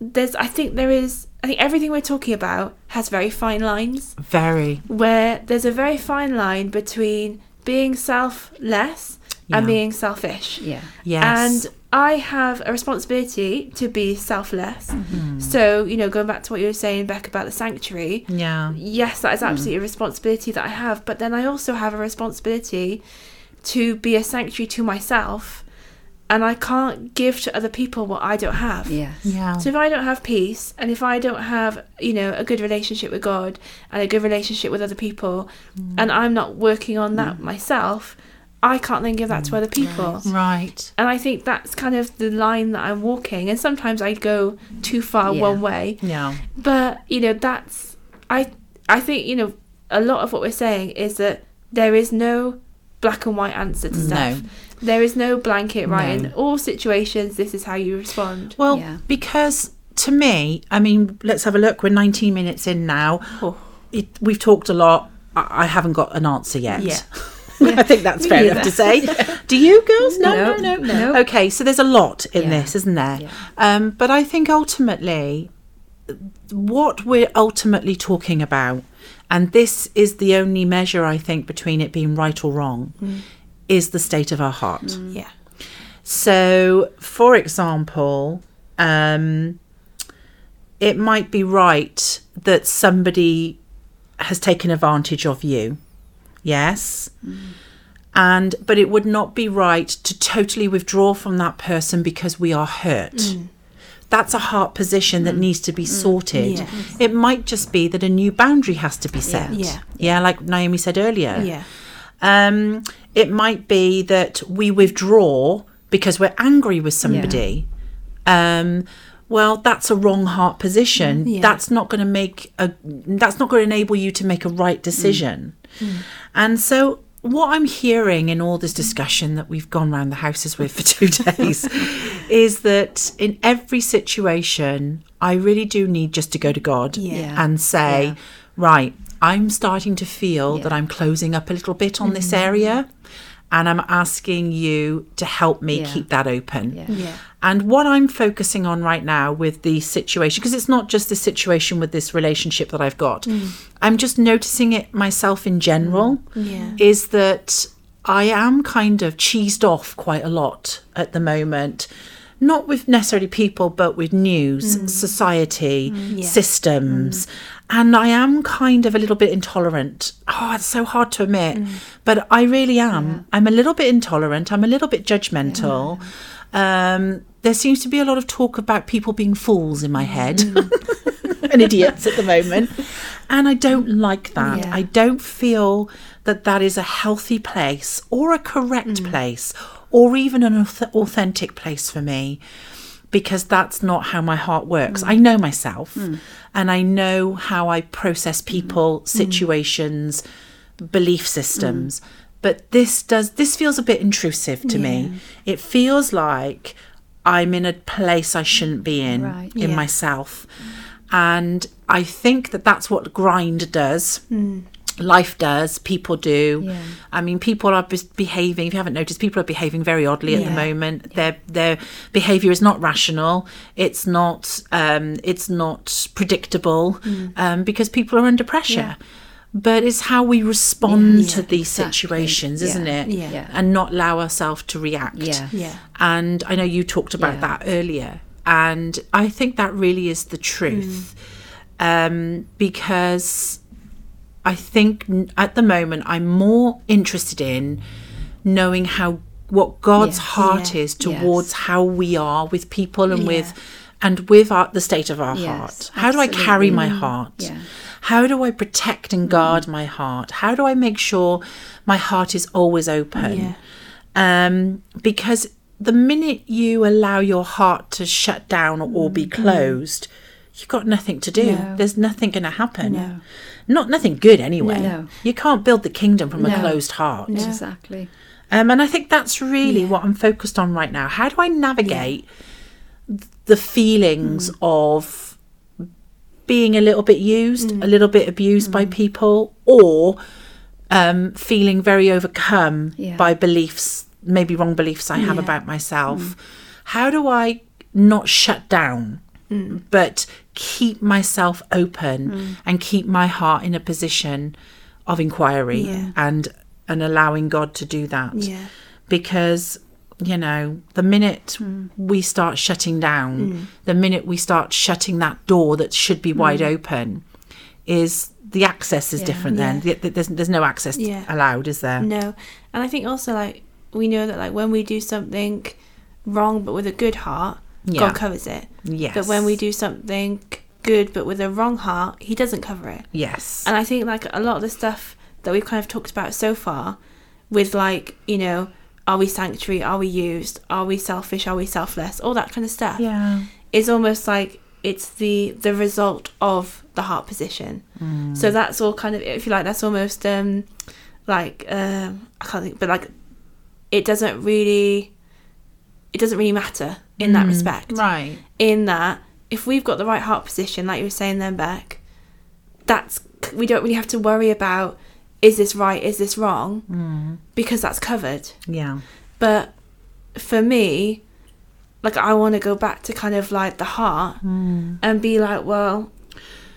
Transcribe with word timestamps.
there's, 0.00 0.34
I 0.36 0.46
think 0.46 0.74
there 0.74 0.90
is, 0.90 1.26
I 1.42 1.48
think 1.48 1.60
everything 1.60 1.90
we're 1.90 2.00
talking 2.00 2.34
about 2.34 2.76
has 2.88 3.08
very 3.08 3.30
fine 3.30 3.60
lines 3.60 4.14
Very. 4.20 4.76
where 4.86 5.42
there's 5.46 5.64
a 5.64 5.72
very 5.72 5.96
fine 5.96 6.36
line 6.36 6.68
between 6.68 7.40
being 7.64 7.94
selfless 7.96 9.18
Yeah. 9.46 9.58
and 9.58 9.66
being 9.66 9.92
selfish. 9.92 10.58
Yeah. 10.60 10.82
Yes. 11.04 11.24
And 11.64 11.74
I 11.92 12.12
have 12.16 12.62
a 12.66 12.70
responsibility 12.72 13.72
to 13.76 13.88
be 13.88 14.14
selfless. 14.14 14.90
Mm-hmm. 14.90 15.40
So, 15.40 15.84
you 15.84 15.96
know, 15.96 16.08
going 16.10 16.26
back 16.26 16.42
to 16.44 16.52
what 16.52 16.60
you 16.60 16.66
were 16.66 16.72
saying, 16.74 17.06
Beck, 17.06 17.26
about 17.26 17.46
the 17.46 17.50
sanctuary, 17.52 18.26
yeah. 18.28 18.72
yes, 18.76 19.22
that 19.22 19.32
is 19.34 19.42
absolutely 19.42 19.76
a 19.76 19.80
responsibility 19.80 20.52
that 20.52 20.64
I 20.64 20.68
have. 20.68 21.04
But 21.06 21.18
then 21.18 21.32
I 21.32 21.46
also 21.46 21.72
have 21.74 21.94
a 21.94 21.96
responsibility 21.96 23.02
to 23.64 23.96
be 23.96 24.16
a 24.16 24.22
sanctuary 24.22 24.66
to 24.68 24.82
myself. 24.82 25.64
And 26.30 26.44
I 26.44 26.54
can't 26.54 27.14
give 27.14 27.40
to 27.42 27.56
other 27.56 27.70
people 27.70 28.04
what 28.06 28.22
I 28.22 28.36
don't 28.36 28.56
have. 28.56 28.90
Yes. 28.90 29.24
Yeah. 29.24 29.56
So 29.56 29.70
if 29.70 29.74
I 29.74 29.88
don't 29.88 30.04
have 30.04 30.22
peace 30.22 30.74
and 30.76 30.90
if 30.90 31.02
I 31.02 31.18
don't 31.18 31.42
have, 31.42 31.86
you 32.00 32.12
know, 32.12 32.34
a 32.36 32.44
good 32.44 32.60
relationship 32.60 33.10
with 33.10 33.22
God 33.22 33.58
and 33.90 34.02
a 34.02 34.06
good 34.06 34.22
relationship 34.22 34.70
with 34.70 34.82
other 34.82 34.94
people 34.94 35.48
mm. 35.78 35.94
and 35.96 36.12
I'm 36.12 36.34
not 36.34 36.56
working 36.56 36.98
on 36.98 37.16
that 37.16 37.38
mm. 37.38 37.40
myself, 37.40 38.14
I 38.62 38.76
can't 38.76 39.02
then 39.04 39.16
give 39.16 39.30
that 39.30 39.44
to 39.44 39.52
mm. 39.52 39.56
other 39.56 39.68
people. 39.68 40.20
Right. 40.26 40.92
And 40.98 41.08
I 41.08 41.16
think 41.16 41.44
that's 41.44 41.74
kind 41.74 41.94
of 41.94 42.16
the 42.18 42.30
line 42.30 42.72
that 42.72 42.84
I'm 42.84 43.00
walking 43.00 43.48
and 43.48 43.58
sometimes 43.58 44.02
I 44.02 44.12
go 44.12 44.58
too 44.82 45.00
far 45.00 45.32
Yeah. 45.32 45.40
one 45.40 45.62
way. 45.62 45.96
Yeah. 46.02 46.34
But, 46.58 47.00
you 47.08 47.20
know, 47.20 47.32
that's 47.32 47.96
I 48.28 48.50
I 48.88 49.00
think, 49.00 49.26
you 49.26 49.36
know, 49.36 49.54
a 49.90 50.00
lot 50.00 50.22
of 50.22 50.32
what 50.32 50.42
we're 50.42 50.52
saying 50.52 50.90
is 50.90 51.16
that 51.16 51.44
there 51.72 51.94
is 51.94 52.12
no 52.12 52.60
black 53.00 53.26
and 53.26 53.36
white 53.36 53.56
answer 53.56 53.88
to 53.88 53.94
stuff. 53.94 54.42
No. 54.42 54.48
Stuff. 54.78 54.86
There 54.86 55.02
is 55.02 55.16
no 55.16 55.36
blanket 55.38 55.88
right 55.88 56.20
No. 56.20 56.28
in 56.28 56.32
all 56.34 56.58
situations. 56.58 57.36
This 57.36 57.54
is 57.54 57.64
how 57.64 57.74
you 57.74 57.96
respond. 57.96 58.54
Well, 58.58 58.78
Yeah. 58.78 58.98
because 59.06 59.72
to 59.96 60.10
me, 60.12 60.62
I 60.70 60.78
mean, 60.80 61.18
let's 61.22 61.44
have 61.44 61.54
a 61.54 61.58
look. 61.58 61.82
We're 61.82 61.88
19 61.92 62.32
minutes 62.34 62.66
in 62.66 62.86
now. 62.86 63.20
Oh. 63.42 63.56
It, 63.92 64.06
we've 64.20 64.38
talked 64.38 64.68
a 64.68 64.74
lot. 64.74 65.10
I, 65.34 65.46
I 65.64 65.66
haven't 65.66 65.94
got 65.94 66.14
an 66.16 66.26
answer 66.26 66.58
yet. 66.58 66.82
Yeah. 66.82 67.00
I 67.60 67.82
think 67.82 68.04
that's 68.04 68.22
Me 68.22 68.28
fair 68.28 68.38
neither. 68.42 68.50
enough 68.52 68.64
to 68.64 68.70
say. 68.70 69.04
Do 69.48 69.56
you, 69.56 69.82
girls? 69.82 70.18
No, 70.20 70.32
no, 70.32 70.56
No, 70.56 70.74
no, 70.76 71.12
no. 71.12 71.20
Okay, 71.22 71.50
so 71.50 71.64
there's 71.64 71.80
a 71.80 71.84
lot 71.84 72.24
in 72.26 72.44
Yeah. 72.44 72.50
this, 72.50 72.76
isn't 72.76 72.94
there? 72.94 73.18
Yeah. 73.22 73.30
Um, 73.56 73.90
but 73.90 74.10
I 74.12 74.22
think 74.22 74.48
ultimately, 74.48 75.50
what 76.52 77.04
we're 77.04 77.30
ultimately 77.34 77.96
talking 77.96 78.40
about, 78.42 78.82
and 79.30 79.50
this 79.52 79.88
is 79.94 80.16
the 80.16 80.36
only 80.36 80.64
measure 80.64 81.04
I 81.04 81.18
think 81.18 81.46
between 81.46 81.80
it 81.80 81.90
being 81.92 82.14
right 82.14 82.42
or 82.44 82.52
wrong, 82.52 82.92
is 83.68 83.90
the 83.90 83.98
state 83.98 84.32
of 84.32 84.40
our 84.40 84.52
heart. 84.52 84.82
Mm. 84.86 85.14
Yeah. 85.14 85.30
So, 86.02 86.90
for 86.98 87.36
example, 87.36 88.42
um, 88.78 89.58
it 90.80 90.96
might 90.96 91.30
be 91.30 91.44
right 91.44 92.20
that 92.34 92.66
somebody 92.66 93.58
has 94.20 94.40
taken 94.40 94.70
advantage 94.70 95.26
of 95.26 95.44
you. 95.44 95.76
Yes. 96.42 97.10
Mm. 97.26 97.38
And 98.14 98.54
but 98.64 98.78
it 98.78 98.88
would 98.88 99.04
not 99.04 99.34
be 99.34 99.48
right 99.48 99.88
to 99.88 100.18
totally 100.18 100.66
withdraw 100.66 101.14
from 101.14 101.36
that 101.38 101.58
person 101.58 102.02
because 102.02 102.40
we 102.40 102.52
are 102.52 102.66
hurt. 102.66 103.12
Mm. 103.12 103.48
That's 104.10 104.32
a 104.32 104.38
heart 104.38 104.74
position 104.74 105.24
that 105.24 105.36
needs 105.36 105.60
to 105.60 105.72
be 105.72 105.84
sorted. 105.84 106.58
Yes. 106.58 106.96
It 106.98 107.12
might 107.12 107.44
just 107.44 107.70
be 107.72 107.88
that 107.88 108.02
a 108.02 108.08
new 108.08 108.32
boundary 108.32 108.74
has 108.74 108.96
to 108.98 109.08
be 109.10 109.20
set. 109.20 109.52
Yeah. 109.52 109.80
Yeah, 109.98 110.20
like 110.20 110.40
Naomi 110.40 110.78
said 110.78 110.96
earlier. 110.96 111.42
Yeah. 111.44 111.64
Um, 112.20 112.84
it 113.14 113.30
might 113.30 113.68
be 113.68 114.02
that 114.02 114.42
we 114.48 114.70
withdraw 114.70 115.62
because 115.90 116.18
we're 116.20 116.34
angry 116.38 116.80
with 116.80 116.94
somebody. 116.94 117.66
Um, 118.26 118.84
well, 119.28 119.58
that's 119.58 119.90
a 119.90 119.94
wrong 119.96 120.26
heart 120.26 120.58
position. 120.58 121.26
Yeah. 121.26 121.40
That's 121.42 121.70
not 121.70 121.88
going 121.90 122.00
to 122.00 122.04
make 122.06 122.52
a. 122.58 122.72
That's 122.82 123.38
not 123.38 123.48
going 123.48 123.60
to 123.68 123.74
enable 123.74 123.96
you 123.96 124.10
to 124.12 124.26
make 124.26 124.44
a 124.44 124.48
right 124.48 124.82
decision. 124.82 125.54
And 126.34 126.58
so, 126.58 127.00
what 127.22 127.50
I'm 127.50 127.66
hearing 127.66 128.28
in 128.30 128.40
all 128.40 128.58
this 128.58 128.72
discussion 128.72 129.34
that 129.34 129.48
we've 129.48 129.68
gone 129.68 129.90
round 129.90 130.10
the 130.12 130.16
houses 130.16 130.56
with 130.58 130.72
for 130.72 130.82
two 130.82 131.08
days 131.36 131.68
is 132.30 132.60
that 132.60 133.12
in 133.18 133.38
every 133.42 133.80
situation, 133.80 135.04
I 135.20 135.34
really 135.34 135.64
do 135.66 135.86
need 135.86 136.12
just 136.12 136.32
to 136.32 136.38
go 136.38 136.52
to 136.52 136.60
God 136.60 136.96
Yeah. 136.96 137.34
and 137.42 137.60
say, 137.60 138.04
Yeah. 138.06 138.14
Right, 138.58 138.92
I'm 139.22 139.48
starting 139.48 139.96
to 139.96 140.04
feel 140.04 140.56
Yeah. 140.56 140.62
that 140.64 140.72
I'm 140.72 140.86
closing 140.86 141.34
up 141.34 141.48
a 141.48 141.54
little 141.54 141.74
bit 141.74 142.00
on 142.00 142.12
this 142.12 142.32
mm-hmm. 142.32 142.46
area. 142.48 142.88
And 143.50 143.66
I'm 143.66 143.80
asking 143.88 144.52
you 144.52 145.06
to 145.16 145.24
help 145.24 145.62
me 145.62 145.80
Yeah. 145.80 145.86
keep 145.86 146.10
that 146.10 146.26
open. 146.26 146.76
Yeah. 146.76 146.84
Yeah. 146.88 147.12
And 147.42 147.62
what 147.62 147.86
I'm 147.86 148.06
focusing 148.06 148.66
on 148.66 148.82
right 148.82 149.02
now 149.02 149.32
with 149.32 149.62
the 149.62 149.80
situation, 149.80 150.42
because 150.42 150.52
it's 150.52 150.68
not 150.68 150.90
just 150.90 151.08
the 151.08 151.16
situation 151.16 151.80
with 151.80 151.90
this 151.90 152.12
relationship 152.12 152.68
that 152.72 152.82
I've 152.82 152.98
got, 152.98 153.22
mm. 153.22 153.48
I'm 153.80 153.96
just 153.96 154.18
noticing 154.18 154.74
it 154.74 154.92
myself 154.92 155.46
in 155.46 155.60
general, 155.60 156.18
mm. 156.34 156.50
Yeah. 156.50 156.72
is 156.78 157.08
that 157.08 157.66
I 158.04 158.24
am 158.24 158.62
kind 158.62 159.00
of 159.02 159.16
cheesed 159.16 159.64
off 159.64 159.96
quite 159.96 160.24
a 160.24 160.28
lot 160.28 160.82
at 160.94 161.14
the 161.14 161.20
moment. 161.20 161.88
Not 162.40 162.68
with 162.68 162.86
necessarily 162.86 163.28
people, 163.28 163.70
but 163.70 163.96
with 163.96 164.12
news, 164.12 164.76
mm. 164.76 164.90
society, 164.90 165.92
Yeah. 165.94 166.26
systems. 166.28 167.26
And 167.70 167.94
I 167.94 168.08
am 168.08 168.42
kind 168.42 168.86
of 168.86 168.94
a 168.94 168.98
little 168.98 169.16
bit 169.16 169.30
intolerant. 169.30 170.12
Oh, 170.26 170.52
it's 170.54 170.64
so 170.64 170.84
hard 170.84 171.12
to 171.12 171.22
admit, 171.22 171.58
mm. 171.58 171.68
but 172.04 172.26
I 172.30 172.42
really 172.42 172.78
am. 172.78 173.26
I'm 173.32 173.46
a 173.46 173.50
little 173.50 173.74
bit 173.74 173.88
intolerant. 173.88 174.50
I'm 174.50 174.64
a 174.64 174.66
little 174.66 174.88
bit 174.88 175.04
judgmental. 175.04 176.00
Um, 176.54 177.26
there 177.42 177.52
seems 177.54 177.82
to 177.82 177.88
be 177.88 177.98
a 177.98 178.04
lot 178.06 178.16
of 178.16 178.26
talk 178.26 178.56
about 178.56 178.86
people 178.86 179.12
being 179.12 179.34
fools 179.34 179.82
in 179.82 179.92
my 179.92 180.04
mm. 180.04 180.08
head 180.08 180.40
and 181.52 181.60
idiots 181.60 182.06
at 182.06 182.16
the 182.16 182.22
moment. 182.22 182.70
And 183.28 183.46
I 183.46 183.54
don't 183.54 183.88
like 183.88 184.32
that. 184.32 184.58
Yeah. 184.60 184.74
I 184.74 184.82
don't 184.82 185.20
feel 185.20 185.90
that 186.24 186.44
that 186.44 186.62
is 186.62 186.78
a 186.78 186.82
healthy 186.82 187.38
place 187.38 188.00
or 188.10 188.32
a 188.32 188.38
correct 188.38 189.02
mm. 189.02 189.10
place 189.10 189.52
or 189.90 190.16
even 190.16 190.42
an 190.42 190.66
authentic 190.94 191.54
place 191.54 191.90
for 191.90 192.00
me 192.02 192.40
because 193.10 193.44
that's 193.44 193.82
not 193.82 194.04
how 194.06 194.20
my 194.20 194.36
heart 194.36 194.66
works. 194.66 195.02
Mm. 195.02 195.08
I 195.08 195.14
know 195.16 195.38
myself 195.38 195.94
mm. 195.94 196.18
and 196.54 196.70
I 196.70 196.82
know 196.82 197.34
how 197.34 197.68
I 197.68 197.82
process 197.82 198.40
mm-hmm. 198.40 198.52
people, 198.52 199.00
mm-hmm. 199.00 199.06
situations, 199.06 200.22
belief 200.90 201.26
systems. 201.26 202.00
Mm. 202.00 202.04
But 202.40 202.70
this 202.70 203.02
does 203.02 203.32
this 203.32 203.56
feels 203.56 203.78
a 203.78 203.82
bit 203.82 204.00
intrusive 204.00 204.62
to 204.68 204.78
me. 204.78 205.18
It 205.44 205.58
feels 205.58 206.12
like 206.12 206.74
I'm 207.26 207.52
in 207.52 207.66
a 207.66 207.72
place 207.72 208.36
I 208.36 208.44
shouldn't 208.44 208.84
be 208.84 209.00
in 209.00 209.22
Right. 209.22 209.52
in 209.56 209.70
Yeah. 209.70 209.76
myself. 209.76 210.46
And 211.10 211.66
I 211.88 212.04
think 212.04 212.50
that 212.50 212.64
that's 212.64 212.90
what 212.90 213.12
grind 213.12 213.72
does. 213.72 214.20
Life 214.98 215.38
does, 215.38 215.78
people 215.78 216.16
do. 216.16 216.62
Yeah. 216.64 216.82
I 217.12 217.20
mean, 217.20 217.38
people 217.38 217.70
are 217.70 217.86
behaving. 218.16 218.66
If 218.66 218.74
you 218.74 218.78
haven't 218.78 218.94
noticed, 218.94 219.20
people 219.20 219.40
are 219.40 219.44
behaving 219.44 219.82
very 219.82 220.04
oddly 220.06 220.34
at 220.34 220.44
the 220.44 220.50
Yeah. 220.50 220.66
moment. 220.66 221.14
Their 221.14 221.36
their 221.46 221.78
behaviour 222.12 222.50
is 222.50 222.60
not 222.60 222.80
rational. 222.80 223.46
It's 223.76 224.06
not. 224.06 224.60
Um, 224.72 225.16
it's 225.22 225.48
not 225.48 226.08
predictable 226.14 227.00
um, 227.36 227.64
because 227.64 227.88
people 227.88 228.18
are 228.18 228.24
under 228.26 228.44
pressure. 228.44 228.96
But 229.54 229.82
it's 229.82 230.02
how 230.02 230.22
we 230.22 230.42
respond 230.42 231.20
Yeah, 231.20 231.28
to 231.36 231.42
these 231.42 231.68
exactly. 231.78 231.92
situations, 231.92 232.60
Yeah. 232.60 232.68
isn't 232.68 232.86
it? 232.86 233.08
Yeah. 233.08 233.30
Yeah. 233.30 233.48
And 233.52 233.72
not 233.72 233.92
allow 233.92 234.20
ourselves 234.20 234.62
to 234.64 234.78
react. 234.78 235.16
Yeah. 235.16 235.48
Yeah. 235.52 235.72
And 235.98 236.44
I 236.46 236.54
know 236.54 236.64
you 236.64 236.84
talked 236.84 237.14
about 237.14 237.34
Yeah. 237.34 237.40
that 237.40 237.62
earlier. 237.66 238.20
And 238.44 238.98
I 239.14 239.28
think 239.30 239.56
that 239.56 239.72
really 239.74 240.08
is 240.10 240.24
the 240.24 240.36
truth. 240.36 241.14
Um, 241.80 242.46
because 242.58 243.60
I 244.44 244.54
think 244.54 245.06
at 245.36 245.54
the 245.54 245.62
moment 245.62 246.04
I'm 246.06 246.26
more 246.26 246.80
interested 246.88 247.40
in 247.40 247.80
knowing 248.44 248.84
how 248.84 249.20
what 249.50 249.80
God's 249.80 250.18
Yes. 250.18 250.26
heart 250.26 250.74
Yeah. 250.74 250.82
is 250.82 250.94
towards 250.94 251.48
Yes. 251.48 251.52
how 251.52 251.82
we 251.82 252.16
are 252.16 252.46
with 252.46 252.70
people 252.70 253.12
and 253.12 253.22
Yeah. 253.22 253.28
with 253.28 253.52
and 254.00 254.30
with 254.30 254.52
our, 254.52 254.70
the 254.72 254.80
state 254.80 255.10
of 255.10 255.20
our 255.20 255.36
Yes, 255.36 255.46
heart. 255.46 255.90
How 255.94 256.12
do 256.12 256.20
I 256.20 256.28
carry 256.28 256.70
my 256.70 256.88
mm. 256.88 256.98
heart? 256.98 257.32
Yeah. 257.38 257.56
How 258.02 258.28
do 258.28 258.44
I 258.44 258.52
protect 258.52 259.12
and 259.12 259.28
guard 259.28 259.64
mm. 259.64 259.68
my 259.68 259.86
heart? 259.86 260.30
How 260.30 260.54
do 260.54 260.64
I 260.66 260.74
make 260.74 260.98
sure 260.98 261.40
my 261.84 261.96
heart 261.96 262.34
is 262.34 262.46
always 262.54 262.88
open? 262.88 263.56
Um, 264.14 264.82
because 265.02 265.48
the 265.80 265.92
minute 265.92 266.42
you 266.46 266.86
allow 266.86 267.18
your 267.18 267.44
heart 267.44 267.90
to 267.92 268.06
shut 268.06 268.48
down 268.48 268.80
or 268.80 269.10
be 269.10 269.26
mm-hmm. 269.26 269.42
closed, 269.42 270.08
you've 270.58 270.68
got 270.68 270.86
nothing 270.86 271.20
to 271.20 271.30
do. 271.30 271.52
No. 271.52 271.76
There's 271.76 271.96
nothing 271.96 272.30
going 272.30 272.42
to 272.42 272.50
happen. 272.50 272.92
No. 272.92 273.20
Not 273.66 273.88
nothing 273.88 274.16
good 274.16 274.40
anyway. 274.40 274.80
No. 274.80 275.08
You 275.22 275.34
can't 275.34 275.64
build 275.64 275.82
the 275.82 275.90
kingdom 275.90 276.30
from 276.30 276.44
a 276.44 276.58
closed 276.58 276.92
heart. 276.92 277.30
Exactly. 277.30 278.08
Um, 278.50 278.70
and 278.70 278.80
I 278.80 278.86
think 278.86 279.10
that's 279.10 279.40
really 279.42 279.82
Yeah. 279.82 279.88
what 279.88 280.04
I'm 280.04 280.14
focused 280.14 280.58
on 280.58 280.72
right 280.72 280.90
now. 280.90 281.06
How 281.08 281.28
do 281.28 281.36
I 281.38 281.48
navigate 281.48 282.26
the 283.44 283.56
feelings 283.56 284.50
mm. 284.50 284.56
of 284.62 285.36
being 286.46 286.76
a 286.76 286.80
little 286.80 287.02
bit 287.02 287.18
used, 287.18 287.70
mm. 287.70 287.84
a 287.84 287.86
little 287.86 288.08
bit 288.08 288.28
abused 288.28 288.72
by 288.72 288.86
mm. 288.86 288.90
people, 288.90 289.54
or 289.66 290.16
um, 290.90 291.32
feeling 291.32 291.82
very 291.82 292.10
overcome 292.10 292.94
Yeah. 292.96 293.16
by 293.16 293.34
beliefs, 293.34 294.06
maybe 294.22 294.56
wrong 294.56 294.74
beliefs 294.74 295.10
I 295.10 295.18
have 295.18 295.36
Yeah. 295.36 295.42
about 295.42 295.66
myself? 295.66 296.34
How 296.84 297.10
do 297.10 297.28
I 297.28 297.60
not 297.92 298.28
shut 298.28 298.68
down? 298.68 299.20
But 299.90 300.26
keep 300.58 301.00
myself 301.00 301.62
open 301.70 302.30
mm. 302.30 302.56
and 302.66 302.80
keep 302.80 303.06
my 303.06 303.28
heart 303.28 303.62
in 303.62 303.76
a 303.76 303.80
position 303.80 304.56
of 305.06 305.20
inquiry 305.20 305.82
Yeah. 305.82 306.10
and 306.16 306.48
and 306.88 307.00
allowing 307.00 307.48
God 307.48 307.74
to 307.74 307.84
do 307.84 308.08
that 308.08 308.34
Yeah. 308.34 308.66
because 309.08 309.78
you 310.30 310.36
know 310.36 310.80
the 310.94 311.02
minute 311.04 311.58
mm. 311.60 311.90
we 311.96 312.20
start 312.22 312.58
shutting 312.58 312.98
down 312.98 313.32
mm. 313.38 313.66
the 313.84 313.94
minute 313.94 314.26
we 314.26 314.36
start 314.36 314.72
shutting 314.72 315.18
that 315.18 315.36
door 315.46 315.76
that 315.76 315.92
should 315.94 316.20
be 316.20 316.32
wide 316.32 316.60
open 316.60 317.22
is 317.86 318.30
the 318.50 318.64
access 318.64 319.12
is 319.12 319.20
Yeah. 319.20 319.26
different 319.26 319.56
then. 319.58 319.80
There's, 319.80 320.28
there's 320.28 320.48
no 320.48 320.64
access 320.64 320.98
allowed 321.28 321.68
is 321.68 321.80
there 321.82 322.00
No. 322.02 322.34
And 322.72 322.82
I 322.82 322.88
think 322.88 323.06
also 323.06 323.32
like 323.32 323.62
we 323.92 324.08
know 324.08 324.26
that 324.26 324.38
like 324.38 324.52
when 324.52 324.72
we 324.72 324.82
do 324.82 325.00
something 325.00 325.66
wrong 326.26 326.64
but 326.64 326.72
with 326.72 326.86
a 326.86 326.92
good 327.04 327.14
heart, 327.26 327.58
Yeah. 327.84 328.00
God 328.00 328.14
covers 328.14 328.46
it. 328.46 328.66
yes 328.84 329.14
But 329.14 329.26
when 329.26 329.44
we 329.44 329.56
do 329.56 329.72
something 329.72 330.40
good 330.82 331.12
but 331.12 331.26
with 331.26 331.40
a 331.40 331.50
wrong 331.50 331.76
heart, 331.78 332.22
he 332.22 332.34
doesn't 332.34 332.62
cover 332.62 332.88
it. 332.88 333.04
yes 333.12 333.64
And 333.66 333.76
I 333.76 333.84
think 333.84 334.04
like 334.06 334.26
a 334.32 334.40
lot 334.40 334.56
of 334.56 334.62
the 334.62 334.70
stuff 334.70 335.16
that 335.42 335.52
we've 335.52 335.64
kind 335.64 335.78
of 335.80 335.88
talked 335.88 336.10
about 336.10 336.34
so 336.34 336.54
far 336.54 336.98
with 337.50 337.74
like, 337.74 338.16
you 338.26 338.38
know, 338.38 338.68
are 339.06 339.16
we 339.16 339.26
sanctuary, 339.26 339.82
are 339.82 339.98
we 339.98 340.06
used, 340.06 340.60
are 340.68 340.84
we 340.84 340.98
selfish, 340.98 341.46
are 341.46 341.56
we 341.56 341.64
selfless, 341.66 342.20
all 342.20 342.34
that 342.34 342.52
kind 342.52 342.64
of 342.64 342.70
stuff. 342.70 343.00
yeah 343.00 343.42
is 343.72 343.88
almost 343.90 344.26
like 344.26 344.60
it's 344.82 345.10
the 345.10 345.54
the 345.60 345.74
result 345.74 346.30
of 346.40 346.82
the 346.94 347.02
heart 347.02 347.26
position. 347.26 347.82
Mm. 348.00 348.34
So 348.36 348.50
that's 348.50 348.80
all 348.80 348.94
kind 348.94 349.14
of 349.14 349.20
if 349.22 349.44
you 349.46 349.50
like 349.52 349.64
that's 349.64 349.82
almost 349.82 350.24
um 350.24 350.64
like 351.26 351.64
um 351.68 352.28
I 352.40 352.44
can't 352.46 352.64
think, 352.64 352.78
but 352.78 352.88
like 352.88 353.08
it 353.90 354.04
doesn't 354.06 354.42
really 354.42 355.12
it 356.12 356.18
doesn't 356.18 356.38
really 356.38 356.52
matter 356.52 356.98
in 357.18 357.32
that 357.32 357.46
mm, 357.46 357.48
respect. 357.48 357.92
Right. 357.92 358.38
In 358.58 358.86
that 358.86 359.22
if 359.50 359.66
we've 359.66 359.84
got 359.84 359.98
the 359.98 360.06
right 360.06 360.22
heart 360.22 360.44
position, 360.44 360.86
like 360.86 360.98
you 360.98 361.04
were 361.04 361.10
saying 361.10 361.38
then 361.38 361.56
Beck, 361.56 362.00
that's 362.86 363.20
we 363.54 363.66
don't 363.66 363.82
really 363.82 363.94
have 363.94 364.06
to 364.08 364.18
worry 364.18 364.50
about 364.50 364.98
is 365.40 365.56
this 365.56 365.74
right, 365.74 366.02
is 366.02 366.18
this 366.18 366.36
wrong, 366.36 366.82
mm. 366.90 367.38
because 367.54 367.80
that's 367.80 368.00
covered. 368.00 368.50
Yeah. 368.66 369.00
But 369.38 369.72
for 370.34 370.60
me, 370.62 371.22
like 372.02 372.16
I 372.16 372.34
want 372.34 372.54
to 372.54 372.58
go 372.58 372.74
back 372.74 373.02
to 373.04 373.12
kind 373.12 373.34
of 373.34 373.52
like 373.52 373.78
the 373.78 373.84
heart 373.84 374.38
mm. 374.44 374.98
and 375.02 375.22
be 375.22 375.38
like, 375.38 375.64
well, 375.64 376.10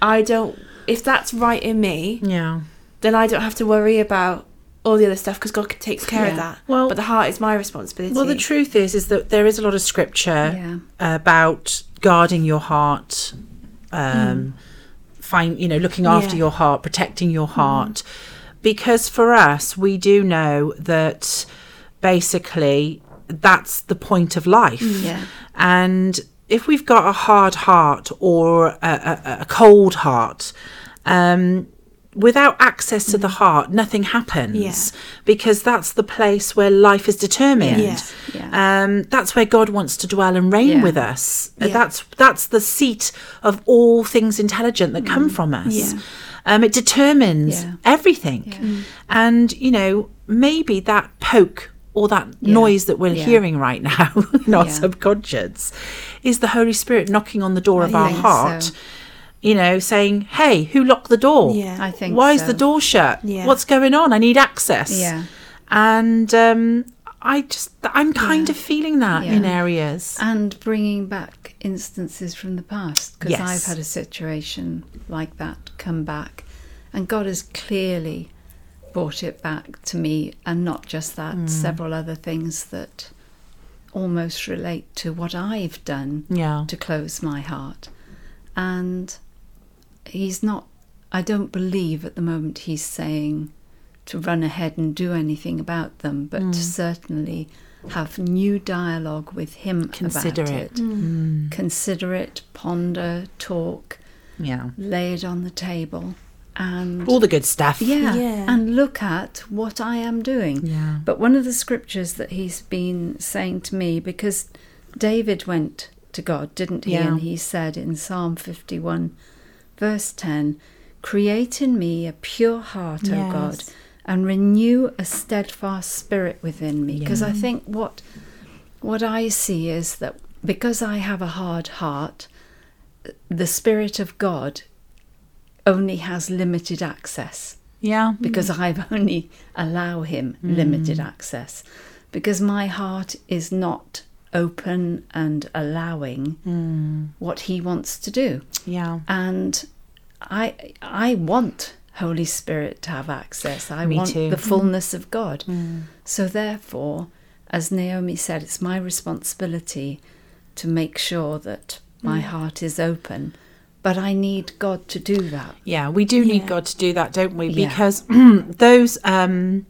I 0.01 0.21
don't. 0.21 0.57
If 0.87 1.03
that's 1.03 1.33
right 1.33 1.61
in 1.61 1.79
me, 1.79 2.19
Yeah. 2.23 2.61
then 3.01 3.15
I 3.15 3.27
don't 3.27 3.41
have 3.41 3.55
to 3.55 3.65
worry 3.65 3.99
about 3.99 4.45
all 4.83 4.97
the 4.97 5.05
other 5.05 5.15
stuff 5.15 5.35
because 5.39 5.51
God 5.51 5.69
takes 5.79 6.05
care 6.05 6.25
of 6.27 6.35
that. 6.37 6.57
Well- 6.67 6.87
but 6.87 6.95
the 6.95 7.03
heart 7.03 7.29
is 7.29 7.39
my 7.39 7.53
responsibility. 7.53 8.15
Well, 8.15 8.25
the 8.25 8.35
truth 8.35 8.75
is, 8.75 8.95
is 8.95 9.07
that 9.09 9.29
there 9.29 9.45
is 9.45 9.59
a 9.59 9.61
lot 9.61 9.75
of 9.75 9.81
scripture 9.81 10.53
Yeah. 10.99 11.15
about 11.15 11.83
guarding 12.01 12.43
your 12.43 12.59
heart, 12.59 13.33
um, 13.91 14.55
find 15.19 15.59
you 15.59 15.67
know, 15.67 15.77
looking 15.77 16.05
after 16.07 16.31
Yeah. 16.35 16.39
your 16.45 16.51
heart, 16.51 16.81
protecting 16.81 17.29
your 17.29 17.47
heart, 17.47 18.01
because 18.63 19.07
for 19.07 19.33
us, 19.33 19.77
we 19.77 19.97
do 19.97 20.23
know 20.23 20.73
that 20.79 21.45
basically 22.01 23.01
that's 23.27 23.81
the 23.81 23.95
point 23.95 24.35
of 24.35 24.45
life, 24.47 24.81
Yeah. 24.81 25.21
and 25.55 26.19
if 26.49 26.67
we've 26.67 26.85
got 26.85 27.07
a 27.07 27.11
hard 27.13 27.55
heart 27.55 28.11
or 28.19 28.67
a, 28.81 29.19
a, 29.23 29.37
a 29.41 29.45
cold 29.45 29.95
heart, 29.95 30.51
um, 31.05 31.67
without 32.15 32.55
access 32.59 33.05
to 33.05 33.17
the 33.17 33.27
heart, 33.27 33.71
nothing 33.71 34.03
happens 34.03 34.55
Yeah. 34.57 34.99
because 35.25 35.63
that's 35.63 35.93
the 35.93 36.03
place 36.03 36.55
where 36.55 36.69
life 36.69 37.07
is 37.07 37.15
determined. 37.15 37.81
Yeah. 37.81 37.99
Yeah. 38.33 38.83
Um, 38.83 39.03
that's 39.03 39.35
where 39.35 39.45
God 39.45 39.69
wants 39.69 39.95
to 39.97 40.07
dwell 40.07 40.35
and 40.35 40.51
reign 40.51 40.67
Yeah. 40.79 40.83
with 40.83 40.97
us. 40.97 41.51
Yeah. 41.57 41.67
That's 41.69 42.03
that's 42.17 42.47
the 42.47 42.59
seat 42.59 43.11
of 43.43 43.61
all 43.65 44.03
things 44.03 44.39
intelligent 44.39 44.93
that 44.93 45.05
come 45.05 45.29
from 45.29 45.53
us. 45.53 45.73
Yeah. 45.93 45.99
Um, 46.45 46.63
it 46.63 46.73
determines 46.73 47.63
Yeah. 47.63 47.73
everything. 47.85 48.83
And 49.09 49.51
you 49.53 49.71
know, 49.71 50.09
maybe 50.27 50.79
that 50.81 51.09
poke 51.19 51.71
or 51.93 52.07
that 52.09 52.27
Yeah. 52.41 52.53
noise 52.53 52.85
that 52.85 52.99
we're 52.99 53.13
Yeah. 53.13 53.23
hearing 53.25 53.57
right 53.57 53.81
now 53.81 54.11
in 54.47 54.53
our 54.53 54.65
Yeah. 54.65 54.71
subconscious 54.71 55.71
is 56.23 56.39
the 56.39 56.47
Holy 56.49 56.73
Spirit 56.73 57.09
knocking 57.09 57.41
on 57.43 57.53
the 57.53 57.61
door 57.61 57.83
of 57.83 57.93
I 57.95 57.99
our 58.01 58.09
heart. 58.09 58.63
so. 58.63 58.73
You 59.41 59.55
know, 59.55 59.79
saying, 59.79 60.21
"Hey, 60.21 60.65
who 60.65 60.83
locked 60.83 61.09
the 61.09 61.17
door? 61.17 61.55
Yeah. 61.55 61.77
I 61.79 61.89
think 61.91 62.15
Why 62.15 62.33
is 62.33 62.45
the 62.45 62.53
door 62.53 62.79
shut? 62.79 63.23
Yeah. 63.23 63.45
What's 63.47 63.65
going 63.65 63.93
on? 63.93 64.13
I 64.13 64.17
need 64.19 64.37
access." 64.37 64.91
Yeah. 64.99 65.23
and 65.73 66.33
um, 66.33 66.85
I 67.21 67.43
just 67.43 67.71
I'm 67.83 68.11
kind 68.13 68.47
Yeah. 68.49 68.51
of 68.51 68.57
feeling 68.57 68.99
that 68.99 69.25
Yeah. 69.25 69.33
in 69.33 69.45
areas. 69.45 70.17
and 70.19 70.59
bringing 70.59 71.07
back 71.07 71.55
instances 71.61 72.35
from 72.35 72.55
the 72.57 72.61
past 72.61 73.17
because 73.17 73.31
Yes. 73.31 73.41
I've 73.49 73.63
had 73.71 73.77
a 73.79 73.83
situation 73.83 74.83
like 75.07 75.37
that 75.37 75.71
come 75.77 76.03
back, 76.03 76.43
and 76.93 77.07
God 77.07 77.25
has 77.25 77.41
clearly 77.43 78.29
brought 78.93 79.23
it 79.23 79.41
back 79.41 79.81
to 79.83 79.97
me, 79.97 80.33
and 80.45 80.65
not 80.65 80.85
just 80.85 81.15
that, 81.15 81.35
Hmm. 81.35 81.47
several 81.47 81.93
other 81.93 82.15
things 82.15 82.65
that 82.65 83.09
almost 83.93 84.47
relate 84.47 84.93
to 84.97 85.13
what 85.13 85.33
I've 85.33 85.83
done 85.85 86.25
Yeah, 86.29 86.65
to 86.67 86.75
close 86.77 87.23
my 87.23 87.39
heart, 87.41 87.87
and 88.55 89.15
He's 90.05 90.41
not. 90.43 90.67
I 91.11 91.21
don't 91.21 91.51
believe 91.51 92.05
at 92.05 92.15
the 92.15 92.21
moment 92.21 92.59
He's 92.59 92.83
saying 92.83 93.51
to 94.05 94.17
run 94.19 94.43
ahead 94.43 94.77
and 94.77 94.95
do 94.95 95.13
anything 95.13 95.59
about 95.59 95.99
them, 95.99 96.25
but 96.25 96.39
to 96.39 96.63
certainly 96.63 97.47
have 97.89 98.17
new 98.17 98.59
dialogue 98.59 99.33
with 99.33 99.55
him 99.55 99.87
Consider 99.89 100.41
about 100.43 100.53
it. 100.53 100.71
it. 100.73 100.77
Hmm. 100.79 100.91
Hmm. 101.43 101.49
Consider 101.49 102.13
it, 102.15 102.41
ponder, 102.53 103.25
talk, 103.39 103.99
yeah, 104.39 104.69
lay 104.77 105.13
it 105.13 105.23
on 105.23 105.43
the 105.43 105.49
table, 105.49 106.15
and 106.55 107.07
all 107.07 107.19
the 107.19 107.27
good 107.27 107.45
stuff. 107.45 107.81
yeah, 107.81 108.15
Yeah. 108.15 108.45
and 108.51 108.75
look 108.75 109.01
at 109.03 109.39
what 109.49 109.79
I 109.81 109.97
am 109.97 110.21
doing. 110.23 110.65
Yeah. 110.65 110.99
But 111.05 111.19
one 111.19 111.35
of 111.35 111.43
the 111.45 111.53
scriptures 111.53 112.13
that 112.13 112.31
he's 112.31 112.61
been 112.61 113.19
saying 113.19 113.61
to 113.61 113.75
me, 113.75 113.99
because 113.99 114.49
David 114.97 115.45
went 115.45 115.89
to 116.13 116.21
God, 116.21 116.53
didn't 116.55 116.85
he? 116.85 116.93
Yeah. 116.93 117.07
And 117.07 117.21
he 117.21 117.35
said 117.37 117.77
in 117.77 117.95
Psalm 117.95 118.35
51, 118.35 119.15
verse 119.81 120.13
10, 120.13 120.61
Create 121.01 121.61
in 121.61 121.77
me 121.79 122.05
a 122.07 122.13
pure 122.13 122.61
heart, 122.61 123.09
O 123.09 123.31
God, 123.31 123.63
and 124.05 124.25
renew 124.25 124.91
a 124.99 125.03
steadfast 125.03 125.91
spirit 125.91 126.37
within 126.43 126.85
me. 126.85 126.99
Because 126.99 127.23
I 127.23 127.31
think 127.31 127.63
what 127.65 128.03
what 128.81 129.01
I 129.01 129.27
see 129.27 129.69
is 129.69 129.95
that 129.95 130.15
because 130.45 130.81
I 130.83 130.97
have 130.97 131.21
a 131.21 131.35
hard 131.41 131.67
heart, 131.81 132.27
the 133.29 133.47
Spirit 133.47 133.99
of 133.99 134.17
God 134.19 134.61
only 135.65 135.97
has 135.97 136.29
limited 136.29 136.83
access. 136.83 137.57
Yeah, 137.79 138.13
because 138.21 138.51
I've 138.51 138.85
only 138.91 139.31
allow 139.55 140.03
him 140.03 140.37
mm. 140.43 140.55
limited 140.55 140.99
access. 140.99 141.63
Because 142.11 142.39
my 142.41 142.67
heart 142.67 143.15
is 143.27 143.51
not 143.51 144.03
open 144.33 145.05
and 145.13 145.49
allowing 145.53 146.37
hmm. 146.43 147.05
what 147.19 147.41
he 147.41 147.59
wants 147.59 147.99
to 147.99 148.11
do 148.11 148.41
yeah, 148.65 148.99
and 149.07 149.67
I 150.21 150.73
I 150.81 151.15
want 151.15 151.75
Holy 151.95 152.25
Spirit 152.25 152.81
to 152.83 152.91
have 152.91 153.09
access 153.09 153.69
I 153.69 153.85
Me 153.85 153.97
want 153.97 154.09
too. 154.11 154.29
the 154.29 154.37
fullness 154.37 154.93
of 154.93 155.11
God 155.11 155.43
hmm. 155.43 155.81
so 156.05 156.27
therefore 156.27 157.07
as 157.49 157.71
Naomi 157.71 158.15
said 158.15 158.41
it's 158.43 158.61
my 158.61 158.77
responsibility 158.77 159.99
to 160.55 160.67
make 160.67 160.97
sure 160.97 161.37
that 161.39 161.79
my 162.01 162.19
hmm. 162.21 162.27
heart 162.27 162.63
is 162.63 162.79
open 162.79 163.35
but 163.83 163.97
I 163.97 164.13
need 164.13 164.53
God 164.59 164.87
to 164.89 164.99
do 164.99 165.17
that 165.29 165.55
yeah. 165.63 165.89
We 165.89 166.05
do 166.05 166.23
need 166.23 166.43
Yeah. 166.43 166.47
God 166.47 166.65
to 166.67 166.77
do 166.77 166.93
that, 166.93 167.13
don't 167.13 167.35
we? 167.35 167.47
Yeah. 167.47 167.69
Because 167.69 168.03
those 168.09 168.97
um, 169.03 169.65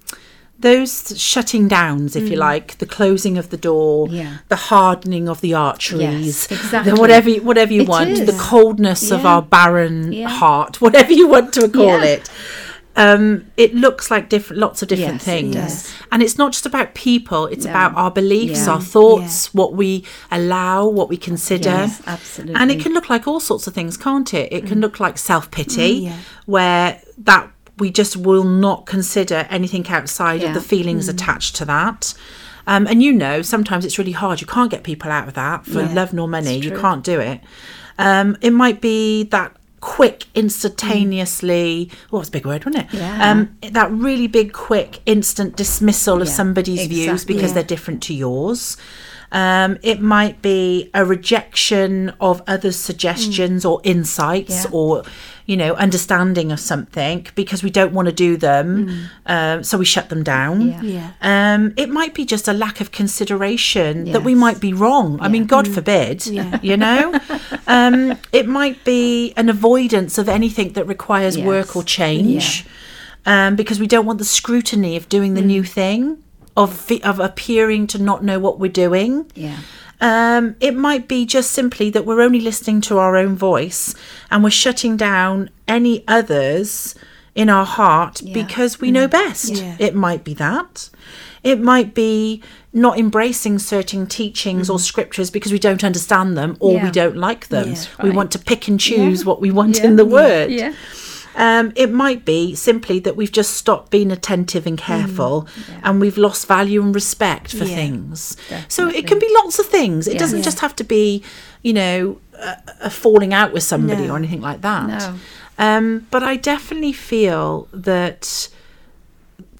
those 0.62 1.14
shutting 1.20 1.68
downs, 1.68 2.16
if 2.16 2.30
you 2.30 2.36
like, 2.38 2.78
the 2.78 2.86
closing 2.86 3.38
of 3.38 3.50
the 3.50 3.58
door, 3.58 4.08
Mm. 4.08 4.14
Yeah. 4.14 4.34
the 4.50 4.56
hardening 4.56 5.28
of 5.30 5.42
the 5.42 5.54
arteries, 5.54 6.48
Yes, 6.50 6.52
exactly. 6.52 6.92
the 6.94 7.00
whatever 7.00 7.30
whatever 7.50 7.74
you 7.74 7.82
It 7.82 7.88
want, 7.90 8.16
the 8.16 8.34
is. 8.34 8.42
coldness 8.42 9.12
of 9.12 9.26
our 9.26 9.42
barren 9.42 10.12
Yeah. 10.14 10.30
heart, 10.30 10.82
whatever 10.86 11.12
you 11.14 11.28
want 11.28 11.54
to 11.54 11.68
call 11.70 11.86
Yeah. 12.00 12.04
it. 12.16 12.30
Um, 12.94 13.46
it 13.56 13.74
looks 13.74 14.12
like 14.12 14.28
different, 14.28 14.60
lots 14.60 14.82
of 14.82 14.90
different 14.90 15.14
Yes, 15.22 15.24
things, 15.24 15.56
does. 15.56 15.88
and 16.12 16.22
it's 16.22 16.38
not 16.38 16.52
just 16.52 16.66
about 16.66 16.94
people. 16.94 17.46
It's 17.46 17.64
No. 17.64 17.72
about 17.72 17.96
our 17.96 18.12
beliefs, 18.12 18.66
Yeah. 18.66 18.74
our 18.74 18.82
thoughts, 18.82 19.54
what 19.54 19.74
we 19.74 20.04
allow, 20.30 20.86
what 20.88 21.08
we 21.08 21.16
consider. 21.16 21.70
Yes, 21.70 22.02
absolutely. 22.06 22.56
And 22.56 22.70
it 22.70 22.82
can 22.82 22.94
look 22.94 23.10
like 23.10 23.28
all 23.30 23.40
sorts 23.40 23.66
of 23.66 23.74
things, 23.74 23.96
can't 23.96 24.34
it? 24.34 24.50
It 24.52 24.68
can 24.68 24.82
look 24.82 25.00
like 25.00 25.18
self 25.18 25.50
pity, 25.52 26.02
Mm, 26.02 26.04
yeah. 26.04 26.16
where 26.46 27.02
that 27.24 27.50
we 27.82 27.90
just 27.92 28.16
will 28.16 28.44
not 28.46 28.86
consider 28.86 29.40
anything 29.50 29.86
outside 29.90 30.44
of 30.44 30.54
the 30.54 30.62
feelings 30.62 31.08
attached 31.10 31.56
to 31.58 31.66
that. 31.66 32.14
Um, 32.68 32.86
and 32.86 33.02
you 33.02 33.12
know, 33.12 33.42
sometimes 33.42 33.84
it's 33.86 33.98
really 33.98 34.12
hard. 34.24 34.40
You 34.40 34.46
can't 34.48 34.70
get 34.70 34.84
people 34.84 35.10
out 35.12 35.28
of 35.28 35.34
that 35.34 35.66
for 35.66 35.82
Yeah, 35.82 35.92
love 35.94 36.14
nor 36.14 36.28
money. 36.28 36.58
You 36.60 36.78
can't 36.78 37.04
do 37.04 37.20
it. 37.20 37.42
Um, 37.98 38.38
it 38.40 38.52
might 38.52 38.80
be 38.82 39.24
that 39.36 39.50
quick, 39.80 40.26
instantaneously. 40.36 41.90
Oh, 42.12 42.20
it's 42.20 42.30
a 42.30 42.32
big 42.32 42.46
word, 42.46 42.66
wasn't 42.66 42.86
it? 42.86 42.94
Yeah. 43.00 43.32
Um, 43.32 43.58
that 43.72 43.92
really 43.92 44.28
big, 44.28 44.54
quick, 44.54 45.00
instant 45.06 45.56
dismissal 45.56 46.22
of 46.22 46.28
Yeah, 46.28 46.34
somebody's 46.34 46.86
views 46.88 47.26
because 47.26 47.50
Yeah. 47.50 47.54
they're 47.56 47.64
different 47.64 48.04
to 48.04 48.14
yours. 48.14 48.78
Um, 49.32 49.78
it 49.82 50.02
might 50.02 50.42
be 50.42 50.90
a 50.94 51.06
rejection 51.06 52.12
of 52.20 52.42
others' 52.48 52.76
suggestions 52.76 53.64
or 53.64 53.80
insights 53.84 54.54
Mm. 54.54 54.64
Yeah. 54.66 54.70
or, 54.78 55.04
you 55.52 55.58
know, 55.58 55.74
understanding 55.88 56.50
of 56.56 56.60
something 56.62 57.28
because 57.36 57.62
we 57.62 57.70
don't 57.70 57.92
want 57.98 58.06
to 58.08 58.14
do 58.14 58.38
them. 58.38 58.70
Um, 59.26 59.64
so 59.66 59.78
we 59.78 59.84
shut 59.84 60.08
them 60.08 60.24
down. 60.24 60.62
Mm. 60.62 60.72
Yeah. 60.72 60.82
Yeah. 60.98 61.54
Um, 61.54 61.74
it 61.76 61.90
might 61.90 62.14
be 62.14 62.24
just 62.34 62.48
a 62.48 62.54
lack 62.54 62.80
of 62.80 62.92
consideration 63.02 64.06
that 64.14 64.24
we 64.24 64.34
might 64.34 64.60
be 64.62 64.72
wrong. 64.72 65.20
I 65.20 65.28
mean, 65.28 65.46
God 65.56 65.68
forbid, 65.68 66.26
Yeah. 66.26 66.58
you 66.70 66.78
know? 66.78 67.20
um, 67.68 68.18
it 68.32 68.48
might 68.48 68.82
be 68.86 69.34
an 69.36 69.50
avoidance 69.50 70.18
of 70.18 70.30
anything 70.30 70.70
that 70.78 70.86
requires 70.88 71.38
work 71.38 71.76
or 71.76 71.84
change 71.84 72.66
um, 73.26 73.58
because 73.58 73.78
we 73.84 73.88
don't 73.88 74.06
want 74.06 74.20
the 74.20 74.32
scrutiny 74.40 74.96
of 74.96 75.10
doing 75.10 75.34
the 75.34 75.42
new 75.42 75.64
thing, 75.80 76.24
of, 76.56 76.90
of 77.04 77.20
appearing 77.20 77.88
to 77.88 77.98
not 78.02 78.24
know 78.24 78.40
what 78.40 78.58
we're 78.58 78.72
doing. 78.86 79.30
Yeah. 79.36 79.58
Um, 80.02 80.56
it 80.60 80.76
might 80.76 81.08
be 81.08 81.26
just 81.26 81.52
simply 81.52 81.90
that 81.92 82.06
we're 82.06 82.22
only 82.22 82.42
listening 82.42 82.82
to 82.82 82.98
our 82.98 83.16
own 83.16 83.36
voice 83.36 83.94
and 84.32 84.44
we're 84.44 84.50
shutting 84.50 84.98
down 84.98 85.50
any 85.68 86.04
others 86.08 86.96
in 87.36 87.50
our 87.50 87.66
heart 87.66 88.22
Yeah. 88.22 88.34
because 88.34 88.82
we 88.82 88.92
know 88.92 89.08
best. 89.08 89.52
Yeah. 89.58 89.76
It 89.80 89.96
might 89.96 90.24
be 90.24 90.34
that. 90.34 90.90
It 91.44 91.60
might 91.62 91.94
be 91.94 92.42
not 92.74 92.98
embracing 92.98 93.60
certain 93.60 94.08
teachings 94.08 94.70
or 94.70 94.80
scriptures 94.80 95.30
because 95.30 95.52
we 95.52 95.60
don't 95.60 95.84
understand 95.84 96.38
them 96.38 96.56
or 96.60 96.80
we 96.80 96.90
don't 96.92 97.18
like 97.18 97.48
them. 97.50 97.70
That's 97.70 97.98
We 98.02 98.10
want 98.12 98.32
to 98.32 98.40
pick 98.40 98.68
and 98.68 98.80
choose 98.80 99.22
Yeah. 99.22 99.26
what 99.28 99.40
we 99.42 99.52
want 99.52 99.78
Yeah. 99.78 99.86
in 99.86 99.96
the 99.98 100.06
word. 100.06 100.50
Yeah. 101.36 101.60
Um, 101.60 101.72
it 101.76 101.92
might 101.92 102.26
be 102.26 102.56
simply 102.56 103.00
that 103.00 103.16
we've 103.16 103.32
just 103.32 103.54
stopped 103.56 103.90
being 103.92 104.12
attentive 104.12 104.66
and 104.68 104.78
careful 104.78 105.48
and 105.84 106.00
we've 106.02 106.18
lost 106.18 106.48
value 106.48 106.82
and 106.82 106.94
respect 106.94 107.52
for 107.52 107.66
Yeah. 107.66 107.76
things. 107.76 108.38
So 108.68 108.88
it 108.90 109.08
can 109.08 109.20
be 109.20 109.30
lots 109.36 109.60
of 109.60 109.66
things. 109.68 110.08
It 110.08 110.18
doesn't 110.20 110.44
just 110.44 110.60
have 110.60 110.76
to 110.78 110.84
be, 110.84 111.24
you 111.62 111.74
know, 111.74 112.18
a, 112.34 112.58
a 112.82 112.90
falling 112.90 113.34
out 113.34 113.54
with 113.54 113.64
somebody 113.64 114.08
No. 114.08 114.14
or 114.14 114.18
anything 114.18 114.42
like 114.42 114.62
that. 114.62 114.88
No. 114.88 115.16
Um, 115.58 116.08
but 116.12 116.24
I 116.24 116.38
definitely 116.38 116.94
feel 116.94 117.68
that 117.72 118.50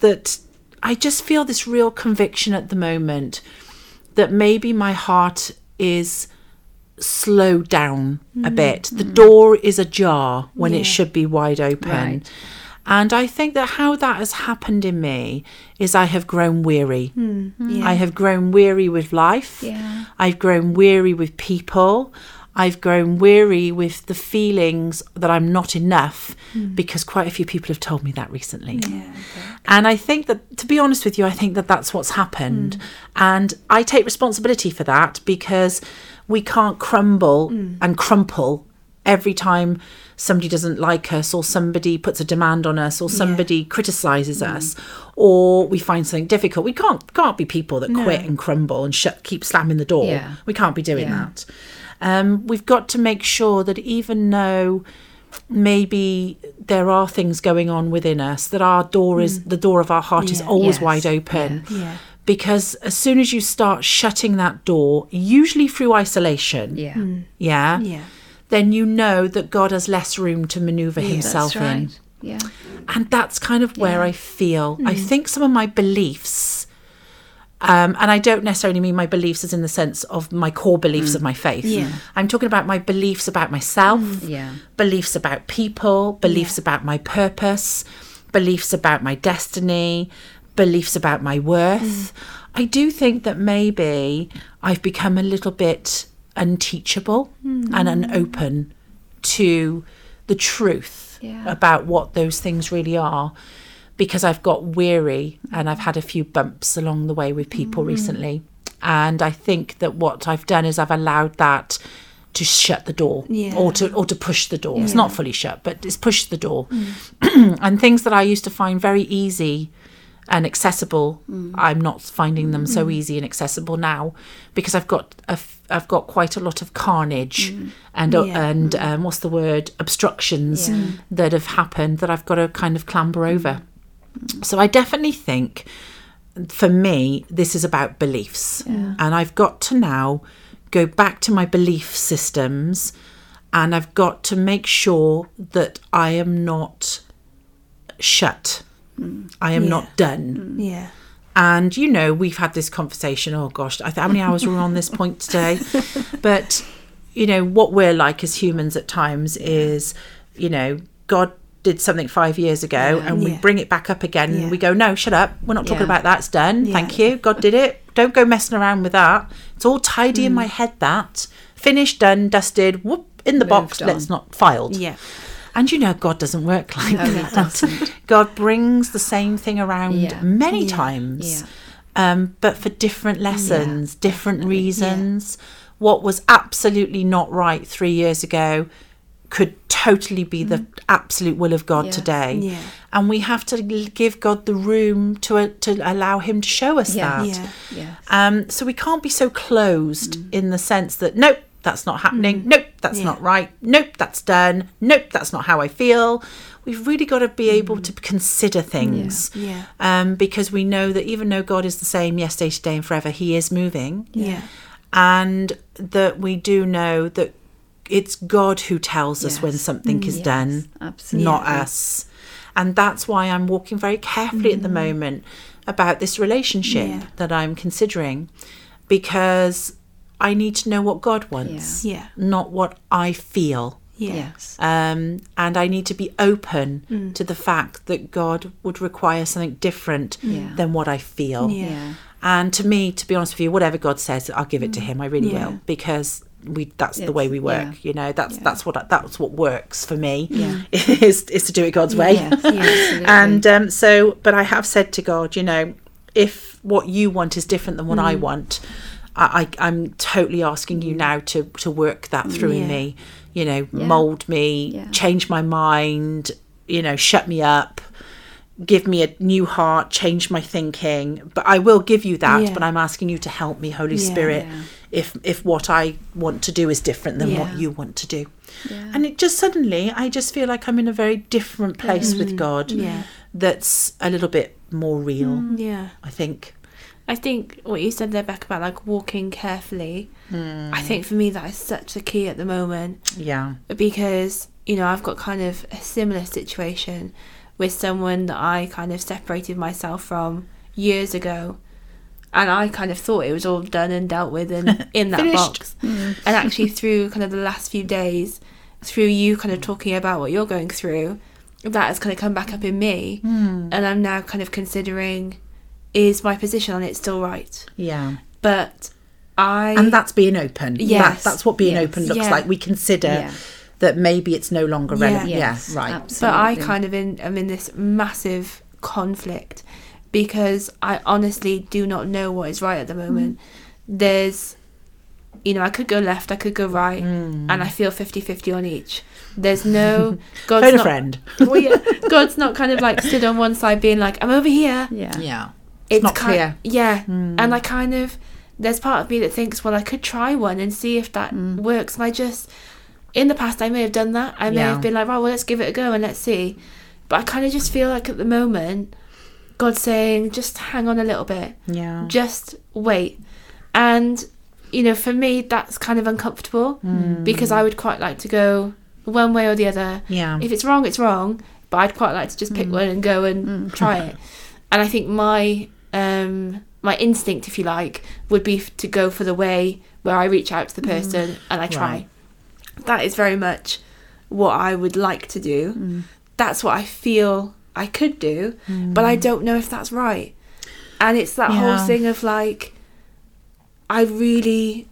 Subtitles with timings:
[0.00, 0.38] that
[0.82, 3.40] I just feel this real conviction at the moment
[4.16, 6.26] that maybe my heart is
[7.02, 8.54] slowed down a mm.
[8.54, 8.90] bit.
[8.92, 9.14] The mm.
[9.14, 10.80] door is ajar when Yeah.
[10.80, 11.90] it should be wide open.
[11.90, 12.30] Right.
[12.84, 15.44] And I think that how that has happened in me
[15.78, 17.08] is I have grown weary.
[17.08, 17.50] Hmm.
[17.58, 17.86] Yeah.
[17.86, 19.62] I have grown weary with life.
[19.62, 20.06] Yeah.
[20.18, 22.12] I've grown weary with people.
[22.54, 26.74] I've grown weary with the feelings that I'm not enough hmm.
[26.74, 28.80] because quite a few people have told me that recently.
[29.66, 32.74] And I think that, to be honest with you, I think that that's what's happened.
[32.74, 32.80] Hmm.
[33.16, 35.80] And I take responsibility for that because
[36.28, 37.74] we can't crumble hmm.
[37.80, 38.66] and crumple
[39.04, 39.80] every time
[40.16, 44.56] somebody doesn't like us or somebody puts a demand on us or somebody criticizes hmm.
[44.56, 44.76] us
[45.16, 46.64] or we find something difficult.
[46.64, 50.04] We can't can't be people that quit and crumble and shut keep slamming the door.
[50.04, 50.36] Yeah.
[50.46, 51.28] we can't be doing Yeah.
[51.30, 51.44] that.
[52.00, 54.84] Um, we've got to make sure that even though
[55.48, 59.48] maybe there are things going on within us that our door is hmm.
[59.48, 60.82] the door of our heart is always Yes.
[60.82, 61.64] wide open.
[61.70, 61.96] Yeah.
[62.24, 66.94] Because as soon as you start shutting that door usually through isolation Yeah.
[66.94, 67.18] Hmm.
[67.38, 68.04] yeah, Yeah.
[68.48, 72.00] then you know that God has less room to maneuver himself That's in.
[72.20, 72.38] Yeah.
[72.88, 74.08] And that's kind of where Yeah.
[74.10, 74.78] I feel.
[74.84, 75.04] I hmm.
[75.04, 76.66] think some of my beliefs,
[77.60, 80.78] um, and I don't necessarily mean my beliefs as in the sense of my core
[80.78, 81.16] beliefs hmm.
[81.16, 81.64] of my faith.
[81.64, 81.90] Yeah.
[82.14, 84.50] I'm talking about my beliefs about myself, Yeah.
[84.76, 87.84] beliefs about people, beliefs about my purpose,
[88.32, 90.08] beliefs about my destiny,
[90.56, 91.82] beliefs about my worth.
[91.82, 92.12] Mm.
[92.54, 94.28] I do think that maybe
[94.62, 97.68] I've become a little bit unteachable mm.
[97.72, 98.72] and unopen
[99.22, 99.84] to
[100.26, 101.44] the truth Yeah.
[101.50, 103.32] about what those things really are
[103.96, 107.84] because I've got weary and I've had a few bumps along the way with people
[107.84, 107.88] mm.
[107.88, 108.42] recently.
[108.82, 111.78] And I think that what I've done is I've allowed that
[112.34, 113.54] to shut the door Yeah.
[113.54, 114.80] or to or to push the door.
[114.80, 116.66] It's not fully shut, but it's pushed the door.
[117.20, 119.70] and things that I used to find very easy
[120.28, 121.52] and accessible, mm.
[121.56, 122.92] I'm not finding them so mm.
[122.92, 124.14] easy and accessible now
[124.54, 127.70] because I've got a I've got quite a lot of carnage mm.
[127.94, 128.48] and uh, Yeah.
[128.48, 130.86] and um, what's the word obstructions Yeah.
[131.10, 133.62] that have happened that I've got to kind of clamber over.
[134.42, 135.66] So I definitely think
[136.48, 138.62] for me, this is about beliefs.
[138.66, 140.22] And I've got to now
[140.70, 142.92] go back to my belief systems
[143.52, 147.00] and I've got to make sure that I am not
[147.98, 148.62] shut.
[149.40, 149.68] I am Yeah.
[149.68, 150.56] not done.
[150.58, 150.88] Yeah.
[151.34, 153.34] And you know, we've had this conversation.
[153.34, 155.58] Oh gosh, I th- how many hours were we on this point today?
[156.22, 156.64] But
[157.14, 159.94] you know, what we're like as humans at times is,
[160.36, 160.78] you know,
[161.08, 163.38] God did something five years ago, and we Yeah.
[163.40, 164.48] bring it back up again, Yeah.
[164.50, 165.36] we go, no, shut up.
[165.46, 165.92] We're not talking Yeah.
[165.92, 166.18] about that.
[166.20, 166.64] It's done.
[166.64, 166.72] Yeah.
[166.72, 167.16] Thank you.
[167.16, 167.82] God did it.
[167.94, 169.30] Don't go messing around with that.
[169.56, 170.26] It's all tidy Mm.
[170.26, 170.72] in my head.
[170.80, 172.82] That finished, done, dusted.
[172.84, 173.80] Whoop in the box.
[173.80, 173.88] Moved on.
[173.88, 174.76] Let's not filed.
[174.76, 174.96] Yeah.
[175.54, 177.32] And you know, God doesn't work like No, that.
[177.32, 177.92] doesn't.
[178.06, 180.20] God brings the same thing around Yeah.
[180.22, 180.76] many Yeah.
[180.76, 181.42] times,
[181.96, 182.12] Yeah.
[182.12, 185.38] um, but for different lessons, different reasons.
[185.78, 188.66] What was absolutely not right three years ago
[189.30, 191.90] could totally be the absolute will of God Yeah.
[191.92, 192.38] today.
[192.42, 192.58] Yeah.
[192.92, 196.78] And we have to give God the room to uh, to allow Him to show
[196.78, 197.22] us Yeah.
[197.24, 197.40] that.
[198.08, 202.42] Um, so we can't be so closed in the sense that nope, that's not happening.
[202.42, 202.46] Mm.
[202.46, 203.04] Nope, that's Yeah.
[203.04, 203.50] not right.
[203.60, 204.68] Nope, that's done.
[204.80, 206.22] Nope, that's not how I feel.
[206.64, 207.84] We've really got to be able mm.
[207.84, 209.30] to consider things.
[209.34, 209.64] Yeah.
[209.80, 213.10] Um, because we know that even though God is the same yesterday, today, and forever,
[213.10, 214.08] He is moving.
[214.12, 214.42] Yeah.
[214.92, 217.34] And that we do know that
[217.88, 219.60] it's God who tells us when Yes.
[219.62, 220.18] something is mm.
[220.18, 221.24] Yes, done, absolutely.
[221.24, 222.06] not us.
[222.54, 225.24] And that's why I'm walking very carefully at the moment
[225.66, 227.06] about this relationship Yeah.
[227.16, 228.28] that I'm considering
[228.88, 229.74] because
[230.30, 232.06] I need to know what God wants, Yeah.
[232.16, 233.80] not what I feel.
[233.98, 234.56] Yes.
[234.58, 239.54] Um, and I need to be open to the fact that God would require something
[239.60, 240.50] different Yeah.
[240.56, 241.50] than what I feel.
[241.50, 241.66] Yeah.
[241.68, 241.94] Yeah.
[242.22, 244.80] And to me, to be honest with you, whatever God says, I'll give it to
[244.80, 245.00] Him.
[245.00, 245.46] I really Yeah.
[245.48, 246.24] will because
[246.56, 247.68] we that's the way we work.
[247.74, 247.88] yeah.
[247.88, 248.42] You know, that's Yeah.
[248.44, 250.26] that's what that's what works for me.
[250.30, 250.62] Yeah.
[250.72, 252.14] Is is to do it God's way.
[252.14, 253.04] Yes, absolutely.
[253.06, 255.74] and um, so, but I have said to God, you know,
[256.14, 258.60] if what you want is different than what I want,
[259.16, 262.66] I, I I'm totally asking you now to to work that through in Yeah.
[262.68, 262.96] me.
[263.34, 263.86] You know, Yeah.
[263.86, 264.88] mold me, Yeah.
[264.90, 266.32] change my mind.
[266.68, 267.80] You know, shut me up.
[268.64, 271.30] Give me a new heart, change my thinking.
[271.34, 272.52] But I will give you that.
[272.54, 273.96] But I'm asking you to help me, Holy.
[273.96, 274.46] Spirit,
[274.90, 278.26] if if what I want to do is different than what you want to do.
[278.94, 282.36] And it just suddenly I just feel like I'm in a very different place with
[282.36, 282.82] God Mm.
[282.82, 283.02] Yeah.
[283.34, 285.88] that's a little bit more real, Yeah.
[286.04, 286.54] I think.
[287.12, 290.72] I think what you said there, Beck, about like walking carefully, I hmm.
[290.86, 293.56] think for me that is such a key at the moment Yeah.
[293.68, 297.12] because, you know, I've got kind of a similar situation
[297.58, 301.58] with someone that I kind of separated myself from years ago.
[302.32, 305.34] And I kind of thought it was all done and dealt with and in that
[305.34, 305.76] box.
[305.82, 308.40] And actually, through kind of the last few days,
[308.80, 311.20] through you kind of talking about what you're going through,
[311.62, 313.18] that has kind of come back up in me.
[313.20, 313.68] Hmm.
[313.70, 315.36] And I'm now kind of considering
[315.94, 317.64] is my position on it still right?
[317.76, 318.16] Yeah.
[318.40, 318.90] But
[319.38, 319.74] I.
[319.76, 320.76] And that's being open.
[320.78, 321.22] Yes.
[321.22, 321.84] That, that's what being Yes.
[321.84, 322.30] open looks Yeah.
[322.30, 322.46] like.
[322.46, 323.30] We consider Yeah.
[323.80, 325.06] that maybe it's no longer Yeah.
[325.06, 325.30] relevant.
[325.30, 325.94] Yes, yeah, right.
[325.94, 326.38] absolutely.
[326.38, 329.62] but I kind of in, am in this massive conflict
[330.12, 333.06] because I honestly do not know what is right at the mm-hmm.
[333.06, 333.40] moment.
[333.88, 334.56] There's,
[335.44, 337.46] you know, I could go left, I could go right, mm.
[337.48, 339.02] and I feel 50 50 on each.
[339.36, 340.18] There's no.
[340.46, 341.18] God's Phone a friend.
[341.40, 341.78] Well, yeah,
[342.08, 344.88] God's not kind of like stood on one side being like, I'm over here.
[344.90, 345.18] Yeah.
[345.18, 345.48] Yeah.
[345.92, 346.56] It's, not kind clear.
[346.64, 347.36] yeah, hmm.
[347.38, 348.18] and I kind of
[348.58, 351.30] there's part of me that thinks, well, I could try one and see if that
[351.30, 351.56] hmm.
[351.56, 351.94] works.
[351.94, 352.48] And I just,
[353.12, 354.34] in the past, I may have done that.
[354.38, 354.70] I may Yeah.
[354.70, 356.56] have been like, right, well, let's give it a go and let's see.
[357.08, 358.94] But I kind of just feel like at the moment,
[359.58, 362.04] God's saying, just hang on a little bit, Yeah.
[362.08, 363.20] just wait.
[363.74, 364.24] And
[364.70, 367.24] you know, for me, that's kind of uncomfortable hmm.
[367.24, 368.72] because I would quite like to go
[369.04, 370.02] one way or the other.
[370.08, 370.38] Yeah.
[370.40, 371.42] If it's wrong, it's wrong.
[371.68, 374.16] But I'd quite like to just pick one and go and try it.
[374.70, 379.24] And I think my um, my instinct, if you like, would be to go for
[379.24, 380.90] the way where I reach out to the mm.
[380.90, 381.90] person and I try.
[381.90, 382.86] Right.
[382.86, 383.78] That is very much
[384.28, 385.74] what I would like to do.
[385.74, 386.02] Mm.
[386.36, 388.94] That's what I feel I could do, mm.
[388.94, 390.34] but I don't know if that's right.
[391.00, 391.76] And it's that Yeah.
[391.76, 392.72] whole thing of like,
[393.88, 394.88] I really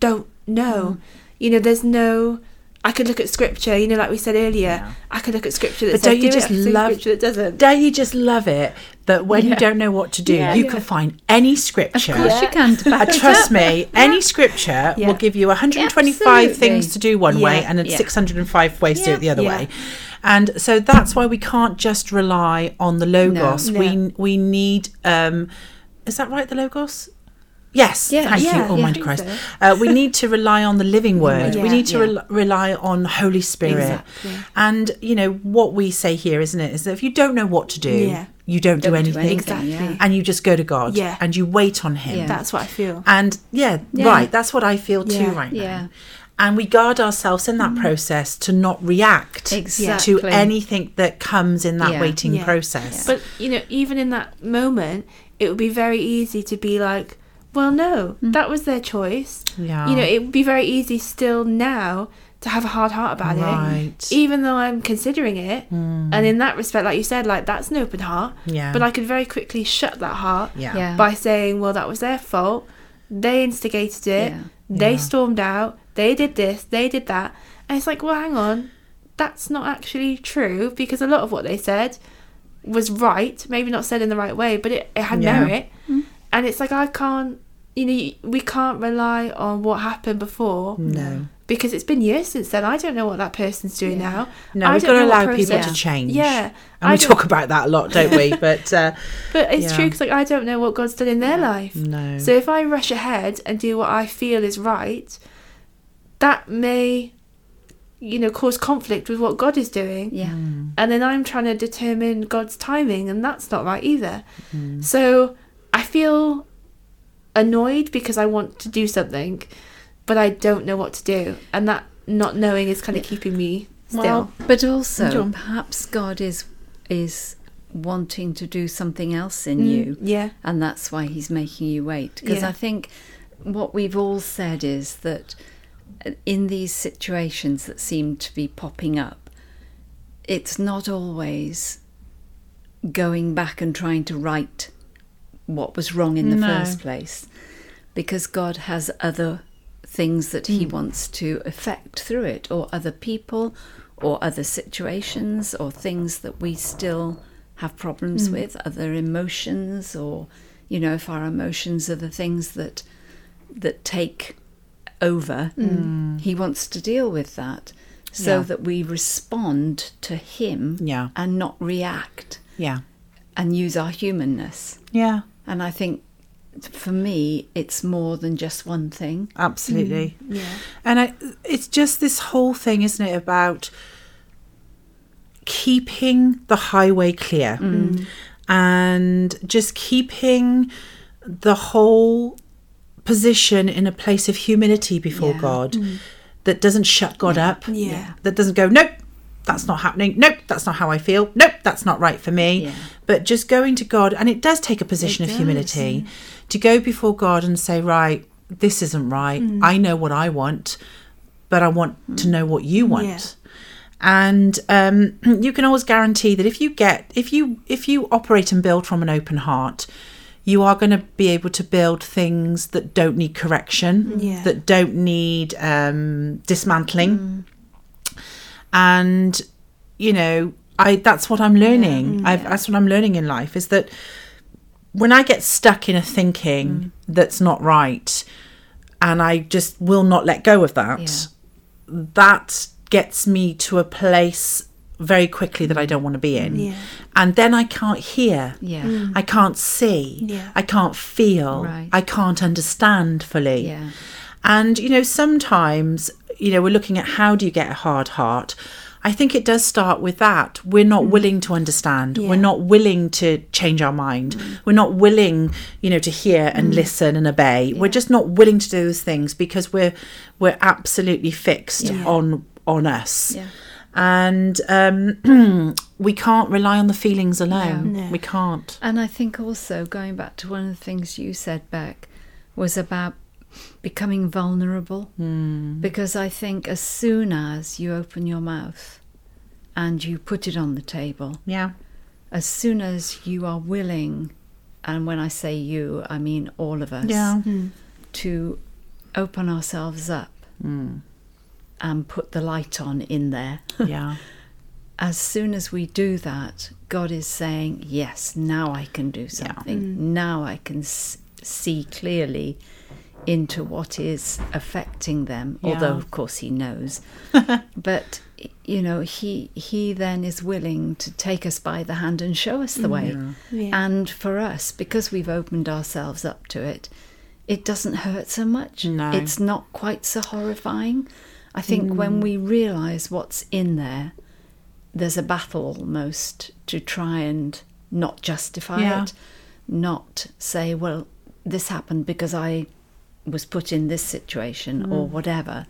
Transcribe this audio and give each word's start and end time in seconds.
don't 0.00 0.26
know. 0.46 0.96
You 1.38 1.50
know, 1.50 1.58
there's 1.58 1.84
no. 1.84 2.40
I 2.84 2.90
could 2.90 3.06
look 3.06 3.20
at 3.20 3.28
scripture, 3.28 3.78
you 3.78 3.86
know, 3.86 3.94
like 3.96 4.10
we 4.10 4.18
said 4.18 4.34
earlier. 4.34 4.68
Yeah. 4.68 4.92
I 5.10 5.20
could 5.20 5.34
look 5.34 5.46
at 5.46 5.52
scripture 5.52 5.86
that 5.86 5.92
But 5.92 6.00
says 6.00 6.12
don't 6.14 6.16
you 6.16 6.30
do 6.30 6.36
just 6.38 6.50
it, 6.50 6.66
I 6.66 6.70
love- 6.70 6.92
scripture 6.92 7.10
that 7.10 7.20
doesn't. 7.20 7.58
Don't 7.58 7.80
you 7.80 7.90
just 7.92 8.12
love 8.14 8.48
it 8.48 8.72
that 9.06 9.24
when 9.26 9.46
you 9.46 9.54
don't 9.54 9.78
know 9.78 9.92
what 9.92 10.10
to 10.14 10.22
do, 10.22 10.34
Yeah. 10.34 10.54
you 10.54 10.64
Yeah. 10.64 10.70
can 10.72 10.80
find 10.80 11.22
any 11.28 11.54
scripture? 11.54 12.12
Of 12.12 12.18
course 12.18 12.42
you 12.42 12.48
can. 12.48 12.76
to 12.78 12.90
back 12.90 13.12
trust 13.12 13.46
up. 13.46 13.50
me, 13.52 13.86
any 13.94 14.20
scripture 14.20 14.94
Yeah. 14.96 15.06
will 15.06 15.14
give 15.14 15.36
you 15.36 15.46
125 15.48 16.26
Absolutely. 16.26 16.54
things 16.54 16.92
to 16.92 16.98
do 16.98 17.18
one 17.18 17.40
way 17.40 17.62
and 17.64 17.78
then 17.78 17.86
Yeah. 17.86 17.96
605 17.96 18.82
ways 18.82 18.98
to 19.00 19.04
do 19.06 19.12
it 19.12 19.20
the 19.20 19.30
other 19.30 19.42
Yeah. 19.42 19.58
way. 19.58 19.68
And 20.24 20.50
so 20.56 20.80
that's 20.80 21.14
why 21.14 21.26
we 21.26 21.38
can't 21.38 21.76
just 21.78 22.10
rely 22.10 22.74
on 22.80 22.98
the 22.98 23.06
logos. 23.06 23.70
No. 23.70 23.78
We 23.78 24.12
we 24.16 24.36
need 24.36 24.88
um 25.04 25.48
is 26.04 26.16
that 26.16 26.28
right 26.30 26.48
the 26.48 26.56
logos? 26.56 27.08
Yes, 27.74 28.12
Yeah. 28.12 28.28
thank 28.28 28.42
Yeah, 28.44 28.56
you, 28.56 28.62
yeah, 28.64 28.68
Almighty 28.70 29.00
Christ. 29.00 29.24
think 29.24 29.38
Uh, 29.60 29.76
we 29.80 29.88
need 29.88 30.12
to 30.14 30.28
rely 30.28 30.62
on 30.64 30.76
the 30.78 30.84
living 30.84 31.18
word. 31.20 31.54
we 31.56 31.68
need 31.68 31.86
to 31.86 31.98
yeah. 31.98 32.04
rel- 32.04 32.24
rely 32.28 32.74
on 32.74 33.04
Holy 33.06 33.40
Spirit. 33.40 33.82
Exactly. 33.82 34.30
And, 34.54 34.90
you 35.00 35.14
know, 35.14 35.30
what 35.42 35.72
we 35.72 35.90
say 35.90 36.14
here, 36.14 36.40
isn't 36.40 36.60
it, 36.60 36.72
is 36.74 36.84
that 36.84 36.92
if 36.92 37.02
you 37.02 37.10
don't 37.10 37.34
know 37.34 37.46
what 37.46 37.68
to 37.70 37.80
do, 37.80 37.90
Yeah. 37.90 38.24
you 38.44 38.60
don't, 38.60 38.80
do 38.80 38.90
Don't 38.90 38.92
do 38.92 38.98
anything. 38.98 39.20
anything, 39.22 39.38
Exactly. 39.38 39.70
yeah. 39.72 39.96
And 40.00 40.14
you 40.14 40.22
just 40.22 40.44
go 40.44 40.54
to 40.56 40.64
God 40.64 40.96
Yeah. 40.96 41.16
and 41.20 41.34
you 41.34 41.46
wait 41.46 41.84
on 41.84 41.96
Him. 41.96 42.18
Yeah. 42.18 42.26
That's 42.26 42.52
what 42.52 42.62
I 42.62 42.66
feel. 42.66 43.02
And 43.06 43.38
yeah, 43.52 43.78
Yeah. 43.94 44.06
right, 44.06 44.30
that's 44.30 44.52
what 44.52 44.64
I 44.64 44.76
feel 44.76 45.04
too 45.04 45.14
Yeah. 45.14 45.34
right 45.34 45.52
now. 45.52 45.62
Yeah. 45.62 45.86
And 46.38 46.56
we 46.56 46.66
guard 46.66 46.98
ourselves 46.98 47.46
in 47.48 47.56
that 47.58 47.74
process 47.76 48.36
to 48.38 48.52
not 48.52 48.84
react 48.84 49.52
Exactly. 49.52 50.20
to 50.20 50.26
anything 50.26 50.90
that 50.96 51.20
comes 51.20 51.64
in 51.64 51.78
that 51.78 51.92
Yeah. 51.92 52.00
waiting 52.00 52.34
Yeah. 52.34 52.44
process. 52.44 53.06
But 53.06 53.20
you 53.38 53.48
know, 53.48 53.60
even 53.68 53.96
in 53.96 54.10
that 54.10 54.42
moment, 54.44 55.06
it 55.38 55.48
would 55.48 55.56
be 55.58 55.68
very 55.68 56.00
easy 56.00 56.42
to 56.42 56.56
be 56.56 56.78
like, 56.80 57.16
"Well, 57.54 57.70
no, 57.70 58.16
mm. 58.22 58.32
that 58.32 58.48
was 58.48 58.62
their 58.62 58.80
choice." 58.80 59.44
Yeah. 59.58 59.88
You 59.88 59.96
know, 59.96 60.02
it 60.02 60.20
would 60.22 60.32
be 60.32 60.42
very 60.42 60.64
easy 60.64 60.98
still 60.98 61.44
now 61.44 62.08
to 62.40 62.48
have 62.48 62.64
a 62.64 62.68
hard 62.68 62.90
heart 62.92 63.12
about 63.20 63.36
Right. 63.36 63.92
it, 63.98 64.12
even 64.12 64.42
though 64.42 64.56
I'm 64.56 64.82
considering 64.82 65.36
it. 65.36 65.70
Mm. 65.70 66.10
And 66.12 66.26
in 66.26 66.38
that 66.38 66.56
respect, 66.56 66.84
like 66.84 66.96
you 66.96 67.04
said, 67.04 67.24
like 67.26 67.46
that's 67.46 67.70
an 67.70 67.76
open 67.76 68.00
heart. 68.00 68.34
Yeah. 68.46 68.72
But 68.72 68.82
I 68.82 68.90
could 68.90 69.04
very 69.04 69.24
quickly 69.24 69.62
shut 69.64 70.00
that 70.00 70.14
heart 70.14 70.50
yeah. 70.56 70.76
Yeah. 70.76 70.96
by 70.96 71.14
saying, 71.14 71.60
"Well, 71.60 71.72
that 71.72 71.86
was 71.88 72.00
their 72.00 72.18
fault. 72.18 72.66
They 73.10 73.44
instigated 73.44 74.06
it. 74.06 74.32
Yeah. 74.32 74.40
They 74.68 74.92
Yeah. 74.92 74.96
stormed 75.08 75.38
out. 75.38 75.78
They 75.94 76.14
did 76.14 76.34
this. 76.34 76.64
They 76.64 76.88
did 76.88 77.06
that." 77.06 77.34
And 77.68 77.78
it's 77.78 77.86
like, 77.86 78.02
well, 78.02 78.14
hang 78.14 78.36
on, 78.36 78.70
that's 79.16 79.48
not 79.50 79.66
actually 79.66 80.16
true 80.18 80.70
because 80.74 81.00
a 81.00 81.06
lot 81.06 81.20
of 81.20 81.30
what 81.32 81.44
they 81.44 81.56
said 81.56 81.98
was 82.64 82.90
right. 82.90 83.46
Maybe 83.48 83.70
not 83.70 83.84
said 83.84 84.02
in 84.02 84.08
the 84.08 84.16
right 84.16 84.36
way, 84.36 84.56
but 84.56 84.72
it, 84.72 84.90
it 84.96 85.02
had 85.02 85.22
Yeah. 85.22 85.44
merit. 85.44 85.70
Mm. 85.88 86.02
And 86.32 86.46
it's 86.46 86.58
like 86.58 86.72
I 86.72 86.86
can't, 86.86 87.38
you 87.74 87.86
know, 87.86 88.12
we 88.30 88.40
can't 88.40 88.80
rely 88.80 89.30
on 89.30 89.62
what 89.62 89.80
happened 89.80 90.18
before 90.18 90.76
No. 90.78 91.26
because 91.46 91.72
it's 91.72 91.84
been 91.84 92.02
years 92.02 92.28
since 92.28 92.50
then. 92.50 92.64
I 92.64 92.76
don't 92.76 92.94
know 92.94 93.06
what 93.06 93.16
that 93.18 93.32
person's 93.32 93.78
doing 93.78 93.98
Yeah. 94.00 94.10
now. 94.10 94.28
No, 94.54 94.66
I 94.66 94.72
we've 94.74 94.82
got 94.84 94.92
to 94.92 95.04
allow 95.04 95.34
people 95.34 95.58
to 95.58 95.72
change. 95.72 96.12
Yeah, 96.12 96.46
And 96.46 96.52
I 96.82 96.92
we 96.92 96.98
don't- 96.98 97.08
talk 97.08 97.24
about 97.24 97.48
that 97.48 97.66
a 97.66 97.70
lot, 97.70 97.90
don't 97.90 98.10
we? 98.14 98.34
But 98.40 98.72
uh, 98.74 98.92
But 99.32 99.52
it's 99.54 99.64
Yeah. 99.70 99.76
true 99.76 99.84
because 99.86 100.00
like 100.00 100.10
I 100.10 100.24
don't 100.24 100.44
know 100.44 100.58
what 100.58 100.74
God's 100.74 100.94
done 100.94 101.08
in 101.08 101.20
their 101.20 101.38
life. 101.38 101.74
no. 101.74 102.18
So 102.18 102.32
if 102.32 102.46
I 102.48 102.62
rush 102.64 102.90
ahead 102.90 103.40
and 103.46 103.58
do 103.58 103.78
what 103.78 103.88
I 103.88 104.04
feel 104.06 104.44
is 104.44 104.58
right, 104.58 105.18
that 106.18 106.48
may, 106.48 107.12
you 108.00 108.18
know, 108.18 108.30
cause 108.30 108.58
conflict 108.58 109.08
with 109.08 109.18
what 109.18 109.36
God 109.38 109.56
is 109.56 109.68
doing. 109.68 110.10
Yeah. 110.14 110.32
And 110.32 110.92
then 110.92 111.02
I'm 111.02 111.24
trying 111.24 111.44
to 111.44 111.54
determine 111.54 112.22
God's 112.22 112.56
timing, 112.56 113.08
and 113.08 113.24
that's 113.24 113.50
not 113.50 113.64
right 113.64 113.82
either. 113.82 114.24
Mm-hmm. 114.54 114.82
So 114.82 115.36
I 115.72 115.82
feel 115.82 116.46
annoyed 117.34 117.90
because 117.92 118.16
I 118.18 118.26
want 118.26 118.58
to 118.60 118.68
do 118.68 118.86
something, 118.86 119.42
but 120.06 120.16
I 120.18 120.30
don't 120.30 120.64
know 120.66 120.76
what 120.76 120.92
to 120.94 121.04
do. 121.04 121.36
And 121.52 121.66
that 121.68 121.84
not 122.06 122.36
knowing 122.36 122.68
is 122.68 122.82
kind 122.82 122.98
of 122.98 123.04
keeping 123.04 123.36
me 123.36 123.68
still. 123.88 124.02
Well, 124.02 124.32
But 124.46 124.64
also, 124.64 125.22
on. 125.22 125.32
perhaps 125.32 125.86
God 125.86 126.20
is 126.20 126.44
is 126.90 127.36
wanting 127.72 128.34
to 128.34 128.46
do 128.46 128.68
something 128.68 129.14
else 129.14 129.46
in 129.46 129.58
Mm, 129.58 129.66
you, 129.66 129.96
Yeah. 130.02 130.30
and 130.44 130.60
that's 130.62 130.92
why 130.92 131.06
He's 131.06 131.30
making 131.30 131.68
you 131.68 131.84
wait. 131.84 132.16
Because 132.16 132.42
Yeah. 132.42 132.48
I 132.50 132.52
think 132.52 132.88
what 133.42 133.72
we've 133.72 133.96
all 133.96 134.20
said 134.20 134.62
is 134.62 134.96
that 134.96 135.34
uh, 136.04 136.10
in 136.26 136.48
these 136.48 136.74
situations 136.74 137.64
that 137.66 137.80
seem 137.80 138.16
to 138.16 138.34
be 138.34 138.46
popping 138.48 138.98
up, 138.98 139.30
it's 140.24 140.58
not 140.58 140.86
always 140.88 141.78
going 142.90 143.34
back 143.34 143.60
and 143.62 143.74
trying 143.74 144.04
to 144.04 144.16
right 144.18 144.68
what 145.46 145.76
was 145.76 145.94
wrong 145.94 146.16
in 146.18 146.30
the 146.30 146.36
No. 146.36 146.46
first 146.46 146.80
place, 146.80 147.26
because 147.94 148.26
God 148.26 148.56
has 148.58 148.90
other 149.00 149.42
things 149.86 150.30
that 150.30 150.46
He 150.46 150.64
Mm. 150.66 150.72
wants 150.72 151.08
to 151.08 151.42
affect 151.44 152.00
through 152.00 152.24
it, 152.24 152.50
or 152.50 152.68
other 152.72 152.92
people, 152.92 153.54
or 153.96 154.22
other 154.24 154.44
situations, 154.44 155.54
or 155.54 155.70
things 155.70 156.18
that 156.20 156.40
we 156.40 156.54
still 156.54 157.22
have 157.56 157.76
problems 157.76 158.28
Mm. 158.28 158.32
with, 158.32 158.56
other 158.64 158.94
emotions, 158.94 159.94
or 159.96 160.26
you 160.68 160.80
know, 160.80 160.94
if 160.94 161.08
our 161.10 161.24
emotions 161.26 161.90
are 161.90 161.96
the 161.96 162.08
things 162.10 162.52
that 162.52 162.82
that 163.54 163.84
take 163.84 164.36
over, 165.02 165.52
He 166.20 166.34
wants 166.34 166.66
to 166.68 166.80
deal 166.80 167.10
with 167.10 167.36
that, 167.36 167.72
so 168.10 168.22
Mm. 168.22 168.26
Yeah. 168.40 168.42
that 168.44 168.64
we 168.64 168.82
respond 168.82 169.90
to 170.00 170.16
Him 170.16 170.78
Yeah. 170.80 171.10
and 171.14 171.38
not 171.38 171.56
react 171.60 172.38
yeah. 172.56 172.78
and 173.36 173.54
use 173.54 173.76
our 173.76 173.90
humanness. 173.90 174.78
Yeah. 174.90 175.20
And 175.52 175.62
I 175.62 175.70
think 175.70 176.02
for 176.62 176.92
me, 176.92 177.50
it's 177.54 177.84
more 177.84 178.16
than 178.16 178.38
just 178.38 178.64
one 178.64 178.88
thing. 178.88 179.30
Absolutely. 179.36 180.16
Mm. 180.24 180.36
Yeah. 180.36 180.54
And 180.82 180.98
I, 180.98 181.14
it's 181.44 181.68
just 181.68 182.00
this 182.00 182.18
whole 182.18 182.54
thing, 182.54 182.80
isn't 182.80 183.06
it, 183.06 183.14
about 183.14 183.68
keeping 185.44 186.40
the 186.46 186.56
highway 186.56 187.12
clear 187.12 187.58
mm. 187.60 188.06
and 188.48 189.38
just 189.46 189.74
keeping 189.74 190.70
the 191.20 191.54
whole 191.54 192.38
position 193.04 193.68
in 193.68 193.86
a 193.86 193.92
place 193.92 194.26
of 194.26 194.36
humility 194.36 194.98
before 194.98 195.34
Yeah. 195.34 195.38
God 195.38 195.72
mm. 195.72 195.98
that 196.44 196.62
doesn't 196.62 196.84
shut 196.84 197.18
God 197.18 197.36
up, 197.36 197.64
Yeah. 197.68 198.14
that 198.22 198.36
doesn't 198.36 198.54
go, 198.54 198.70
nope, 198.70 198.92
that's 199.44 199.66
not 199.66 199.80
happening. 199.80 200.14
Nope, 200.16 200.38
that's 200.46 200.66
not 200.66 200.76
how 200.76 200.90
I 200.90 200.98
feel. 200.98 201.30
Nope, 201.34 201.52
that's 201.62 201.84
not 201.84 201.98
right 202.00 202.20
for 202.20 202.30
me. 202.30 202.64
Yeah. 202.64 202.74
But 203.06 203.24
just 203.24 203.48
going 203.48 203.74
to 203.76 203.84
God, 203.84 204.14
and 204.14 204.28
it 204.28 204.40
does 204.40 204.60
take 204.60 204.80
a 204.80 204.84
position 204.84 205.22
It 205.24 205.26
of 205.26 205.30
does, 205.30 205.36
humility 205.38 206.06
to 206.48 206.58
go 206.58 206.78
before 206.80 207.14
God 207.16 207.44
and 207.44 207.58
say, 207.58 207.80
right, 207.80 208.24
this 208.48 208.82
isn't 208.82 209.08
right. 209.10 209.42
I 209.62 209.78
know 209.78 209.96
what 209.96 210.12
I 210.12 210.28
want, 210.28 210.76
but 211.48 211.62
I 211.62 211.68
want 211.68 212.18
to 212.18 212.28
know 212.28 212.44
what 212.46 212.64
you 212.64 212.86
want. 212.86 213.06
Yeah. 213.06 213.18
And 214.00 214.58
um, 214.68 215.18
you 215.42 215.52
can 215.52 215.64
always 215.64 215.84
guarantee 215.84 216.34
that 216.34 216.46
if 216.46 216.60
you 216.60 216.70
get, 216.70 217.10
if 217.14 217.32
you 217.32 217.60
if 217.66 217.88
you 217.88 218.08
operate 218.10 218.52
and 218.52 218.62
build 218.62 218.86
from 218.86 219.02
an 219.02 219.08
open 219.08 219.38
heart, 219.38 219.86
you 220.44 220.62
are 220.62 220.74
going 220.74 220.90
to 220.90 220.98
be 221.16 221.28
able 221.28 221.50
to 221.50 221.62
build 221.62 222.02
things 222.02 222.68
that 222.68 222.94
don't 222.94 223.16
need 223.16 223.34
correction, 223.34 224.18
Yeah. 224.18 224.42
that 224.42 224.66
don't 224.66 224.94
need 224.94 225.54
um, 225.58 226.38
dismantling 226.46 227.44
and 228.72 229.42
you 229.98 230.12
know 230.12 230.52
i 230.78 230.96
that's 230.96 231.28
what 231.28 231.40
i'm 231.40 231.54
learning 231.54 232.24
I've, 232.24 232.42
that's 232.44 232.68
what 232.68 232.74
i'm 232.76 232.88
learning 232.88 233.14
in 233.14 233.26
life 233.26 233.56
is 233.56 233.68
that 233.68 233.88
when 234.92 235.12
i 235.12 235.22
get 235.22 235.42
stuck 235.42 235.88
in 235.88 235.96
a 235.96 236.02
thinking 236.02 236.68
mm. 236.68 236.90
that's 237.08 237.40
not 237.40 237.60
right 237.62 238.24
and 239.00 239.22
i 239.22 239.38
just 239.38 239.80
will 239.80 240.02
not 240.04 240.24
let 240.24 240.44
go 240.44 240.64
of 240.64 240.74
that 240.74 241.00
Yeah. 241.00 242.02
that 242.14 242.68
gets 242.90 243.26
me 243.26 243.54
to 243.54 243.78
a 243.78 243.84
place 243.84 244.68
very 244.98 245.26
quickly 245.26 245.66
that 245.66 245.76
i 245.78 245.84
don't 245.86 246.02
want 246.02 246.14
to 246.14 246.18
be 246.18 246.34
mm. 246.34 246.46
in 246.46 246.56
Yeah. 246.58 246.74
and 247.16 247.34
then 247.34 247.52
i 247.54 247.64
can't 247.64 247.98
hear 247.98 248.54
Yeah. 248.60 249.08
i 249.14 249.22
can't 249.22 249.56
see 249.56 250.20
Yeah. 250.26 250.52
i 250.54 250.62
can't 250.62 250.96
feel 250.96 251.64
Right. 251.64 251.88
i 251.92 252.00
can't 252.00 252.42
understand 252.42 253.22
fully 253.22 253.66
Yeah. 253.66 253.90
and, 254.44 254.76
you 254.76 254.88
know, 254.88 255.04
sometimes, 255.04 256.10
you 256.38 256.50
know, 256.50 256.62
we're 256.62 256.72
looking 256.72 256.98
at 256.98 257.06
how 257.06 257.36
do 257.36 257.44
you 257.44 257.50
get 257.50 257.70
a 257.70 257.74
hard 257.74 258.08
heart. 258.08 258.54
I 259.04 259.10
think 259.10 259.34
it 259.34 259.44
does 259.44 259.64
start 259.64 260.00
with 260.00 260.18
that. 260.18 260.64
We're 260.64 260.84
not 260.84 261.04
mm. 261.04 261.10
willing 261.10 261.40
to 261.40 261.54
understand. 261.54 262.18
Yeah. 262.18 262.28
We're 262.28 262.36
not 262.36 262.60
willing 262.60 263.10
to 263.10 263.42
change 263.52 263.82
our 263.82 263.92
mind. 263.92 264.36
Mm. 264.36 264.60
We're 264.64 264.72
not 264.74 264.94
willing, 264.94 265.52
you 265.80 265.90
know, 265.90 265.98
to 265.98 266.10
hear 266.10 266.52
and 266.54 266.72
mm. 266.72 266.74
listen 266.76 267.16
and 267.16 267.26
obey. 267.26 267.72
We're 267.72 267.88
just 267.88 268.10
not 268.10 268.28
willing 268.28 268.60
to 268.60 268.70
do 268.70 268.84
those 268.84 269.02
things 269.02 269.34
because 269.34 269.72
we're 269.72 269.92
we're 270.38 270.58
absolutely 270.60 271.32
fixed 271.32 271.84
Yeah. 271.84 272.04
on 272.06 272.46
on 272.66 272.86
us. 272.86 273.34
Yeah. 273.34 273.46
And 273.94 274.60
um, 274.68 275.74
we 275.98 276.12
can't 276.12 276.48
rely 276.48 276.78
on 276.78 276.86
the 276.86 276.94
feelings 276.94 277.40
alone. 277.40 277.92
No. 277.92 278.08
We 278.10 278.18
can't. 278.18 278.78
And 278.80 278.98
I 278.98 279.06
think 279.06 279.38
also 279.38 279.84
going 279.84 280.16
back 280.16 280.36
to 280.36 280.48
one 280.48 280.62
of 280.62 280.78
the 280.78 280.82
things 280.84 281.18
you 281.18 281.34
said, 281.34 281.68
Beck, 281.70 282.08
was 282.56 282.78
about 282.78 283.14
becoming 283.82 284.28
vulnerable. 284.30 285.10
Hmm. 285.16 285.80
Because 285.80 286.14
I 286.16 286.28
think 286.28 286.68
as 286.68 286.80
soon 286.80 287.32
as 287.32 287.78
you 287.80 287.92
open 287.94 288.26
your 288.26 288.40
mouth 288.40 289.00
and 289.76 290.02
you 290.04 290.18
put 290.18 290.46
it 290.46 290.56
on 290.56 290.74
the 290.74 290.82
table, 290.82 291.38
Yeah. 291.46 291.70
as 292.30 292.44
soon 292.46 292.80
as 292.80 293.26
you 293.26 293.46
are 293.46 293.58
willing, 293.58 294.32
and 294.84 295.06
when 295.06 295.18
I 295.18 295.28
say 295.28 295.54
you, 295.54 296.04
I 296.08 296.18
mean 296.18 296.50
all 296.58 296.82
of 296.82 296.92
us, 296.92 297.06
Yeah. 297.06 297.40
Hmm. 297.42 297.68
to 298.14 298.58
open 299.14 299.48
ourselves 299.48 300.08
up 300.10 300.30
hmm. 300.60 300.98
and 301.80 302.06
put 302.08 302.32
the 302.32 302.40
light 302.40 302.80
on 302.80 303.00
in 303.02 303.30
there. 303.30 303.60
Yeah. 303.78 304.16
as 304.98 305.18
soon 305.18 305.54
as 305.54 305.72
we 305.72 305.86
do 305.86 306.16
that, 306.18 306.70
God 306.88 307.10
is 307.10 307.26
saying, 307.26 307.84
Yes, 307.86 308.36
now 308.36 308.72
I 308.72 308.84
can 308.92 309.10
do 309.10 309.28
something. 309.28 310.12
Now 310.14 310.44
I 310.44 310.58
can 310.64 310.80
s- 310.80 311.18
see 311.42 311.84
clearly 311.84 312.56
into 313.26 313.62
what 313.62 313.98
is 313.98 314.40
affecting 314.52 315.26
them, 315.26 315.58
although, 315.62 315.96
of 315.96 316.10
course, 316.10 316.38
He 316.38 316.50
knows. 316.50 317.00
but, 317.76 318.20
you 318.64 318.82
know, 318.82 319.00
he, 319.00 319.50
he 319.54 319.92
then 319.92 320.24
is 320.24 320.42
willing 320.42 320.96
to 320.96 321.12
take 321.12 321.46
us 321.46 321.58
by 321.58 321.82
the 321.82 321.94
hand 321.94 322.20
and 322.20 322.36
show 322.36 322.62
us 322.62 322.74
the 322.74 322.88
mm, 322.88 322.90
way. 322.90 323.34
Yeah. 323.50 323.84
And 323.84 324.08
for 324.08 324.38
us, 324.38 324.72
because 324.72 325.12
we've 325.12 325.28
opened 325.28 325.68
ourselves 325.68 326.24
up 326.24 326.46
to 326.48 326.62
it, 326.62 326.88
it 327.48 327.64
doesn't 327.64 327.94
hurt 327.94 328.28
so 328.28 328.44
much. 328.44 328.84
No. 328.84 329.10
It's 329.10 329.38
not 329.38 329.72
quite 329.72 330.04
so 330.04 330.20
horrifying. 330.20 331.08
I 331.54 331.60
think 331.60 331.90
mm. 331.90 331.96
when 331.96 332.20
we 332.20 332.36
realize 332.36 333.10
what's 333.10 333.46
in 333.50 333.76
there, 333.76 334.12
there's 334.94 335.18
a 335.18 335.22
battle 335.22 335.76
almost 335.78 336.50
to 336.66 336.80
try 336.80 337.20
and 337.20 337.60
not 337.90 338.22
justify 338.22 338.80
Yeah. 338.80 339.02
it, 339.04 339.12
not 339.68 340.26
say, 340.38 340.74
well, 340.74 341.06
this 341.44 341.68
happened 341.68 342.06
because 342.06 342.34
I 342.34 342.66
was 343.24 343.44
put 343.44 343.72
in 343.72 343.88
this 343.88 344.02
situation 344.02 344.82
or 344.92 345.06
mm. 345.06 345.10
whatever. 345.10 345.66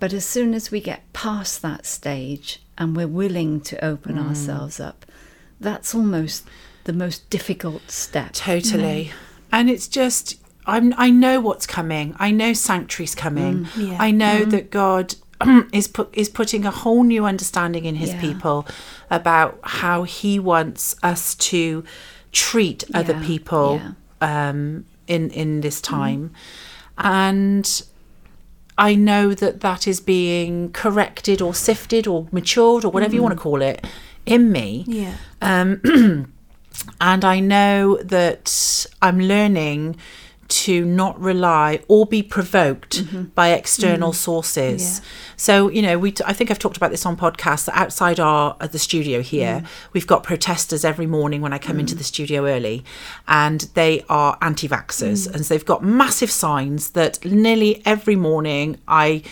But 0.00 0.12
as 0.12 0.24
soon 0.24 0.54
as 0.54 0.70
we 0.70 0.80
get 0.80 1.12
past 1.12 1.62
that 1.62 1.86
stage 1.86 2.62
and 2.76 2.96
we're 2.96 3.06
willing 3.06 3.60
to 3.62 3.84
open 3.84 4.16
mm. 4.16 4.28
ourselves 4.28 4.80
up, 4.80 5.06
that's 5.60 5.94
almost 5.94 6.48
the 6.84 6.92
most 6.92 7.28
difficult 7.30 7.90
step. 7.90 8.32
Totally. 8.32 9.10
Mm. 9.10 9.12
And 9.52 9.70
it's 9.70 9.86
just 9.86 10.38
I'm 10.66 10.94
I 10.96 11.10
know 11.10 11.40
what's 11.40 11.66
coming. 11.66 12.14
I 12.18 12.30
know 12.30 12.52
sanctuary's 12.52 13.14
coming. 13.14 13.68
yeah. 13.76 13.96
I 14.00 14.10
know 14.10 14.44
that 14.44 14.70
God 14.70 15.14
is 15.72 15.88
put 15.88 16.08
is 16.12 16.28
putting 16.28 16.64
a 16.64 16.70
whole 16.70 17.02
new 17.02 17.24
understanding 17.24 17.84
in 17.84 17.96
his 17.96 18.10
Yeah. 18.10 18.20
people 18.20 18.66
about 19.10 19.58
how 19.62 20.04
he 20.04 20.38
wants 20.38 20.96
us 21.02 21.34
to 21.36 21.84
treat 22.30 22.84
other 22.94 23.14
Yeah, 23.14 23.26
people 23.26 23.80
yeah. 24.20 24.48
um 24.48 24.84
in 25.06 25.30
in 25.30 25.60
this 25.60 25.80
time. 25.80 26.32
And 26.98 27.82
I 28.78 28.94
know 28.94 29.34
that 29.34 29.60
that 29.60 29.86
is 29.86 30.00
being 30.00 30.72
corrected 30.72 31.42
or 31.42 31.54
sifted 31.54 32.06
or 32.06 32.26
matured 32.32 32.84
or 32.84 32.90
whatever 32.90 33.14
you 33.14 33.22
want 33.22 33.36
to 33.36 33.40
call 33.40 33.62
it 33.62 33.84
in 34.26 34.50
me. 34.50 34.84
Yeah. 34.86 35.16
Um, 35.40 35.80
and 37.00 37.24
I 37.24 37.40
know 37.40 37.98
that 38.02 38.86
I'm 39.00 39.20
learning 39.20 39.96
to 40.52 40.84
not 40.84 41.18
rely 41.18 41.80
or 41.88 42.04
be 42.04 42.22
provoked 42.22 43.04
mm-hmm. 43.04 43.24
by 43.34 43.48
external 43.48 44.10
mm-hmm. 44.10 44.16
sources. 44.16 44.98
Yeah. 44.98 45.04
So 45.36 45.68
you 45.70 45.82
know, 45.82 45.98
we 45.98 46.12
t- 46.12 46.24
I 46.26 46.34
think 46.34 46.50
I've 46.50 46.58
talked 46.58 46.76
about 46.76 46.90
this 46.90 47.06
on 47.06 47.16
podcasts. 47.16 47.64
That 47.64 47.76
outside 47.76 48.20
our 48.20 48.56
at 48.60 48.72
the 48.72 48.78
studio 48.78 49.22
here, 49.22 49.62
mm. 49.62 49.66
we've 49.92 50.06
got 50.06 50.22
protesters 50.22 50.84
every 50.84 51.06
morning 51.06 51.40
when 51.40 51.52
I 51.52 51.58
come 51.58 51.80
into 51.80 51.94
mm. 51.94 51.98
the 51.98 52.04
studio 52.04 52.46
early, 52.46 52.84
and 53.26 53.62
they 53.74 54.04
are 54.08 54.36
anti-vaxxers, 54.42 55.26
mm. 55.26 55.34
and 55.34 55.46
so 55.46 55.54
they've 55.54 55.64
got 55.64 55.82
massive 55.82 56.30
signs 56.30 56.90
that 56.90 57.24
nearly 57.24 57.82
every 57.86 58.16
morning 58.16 58.78
I 58.86 59.22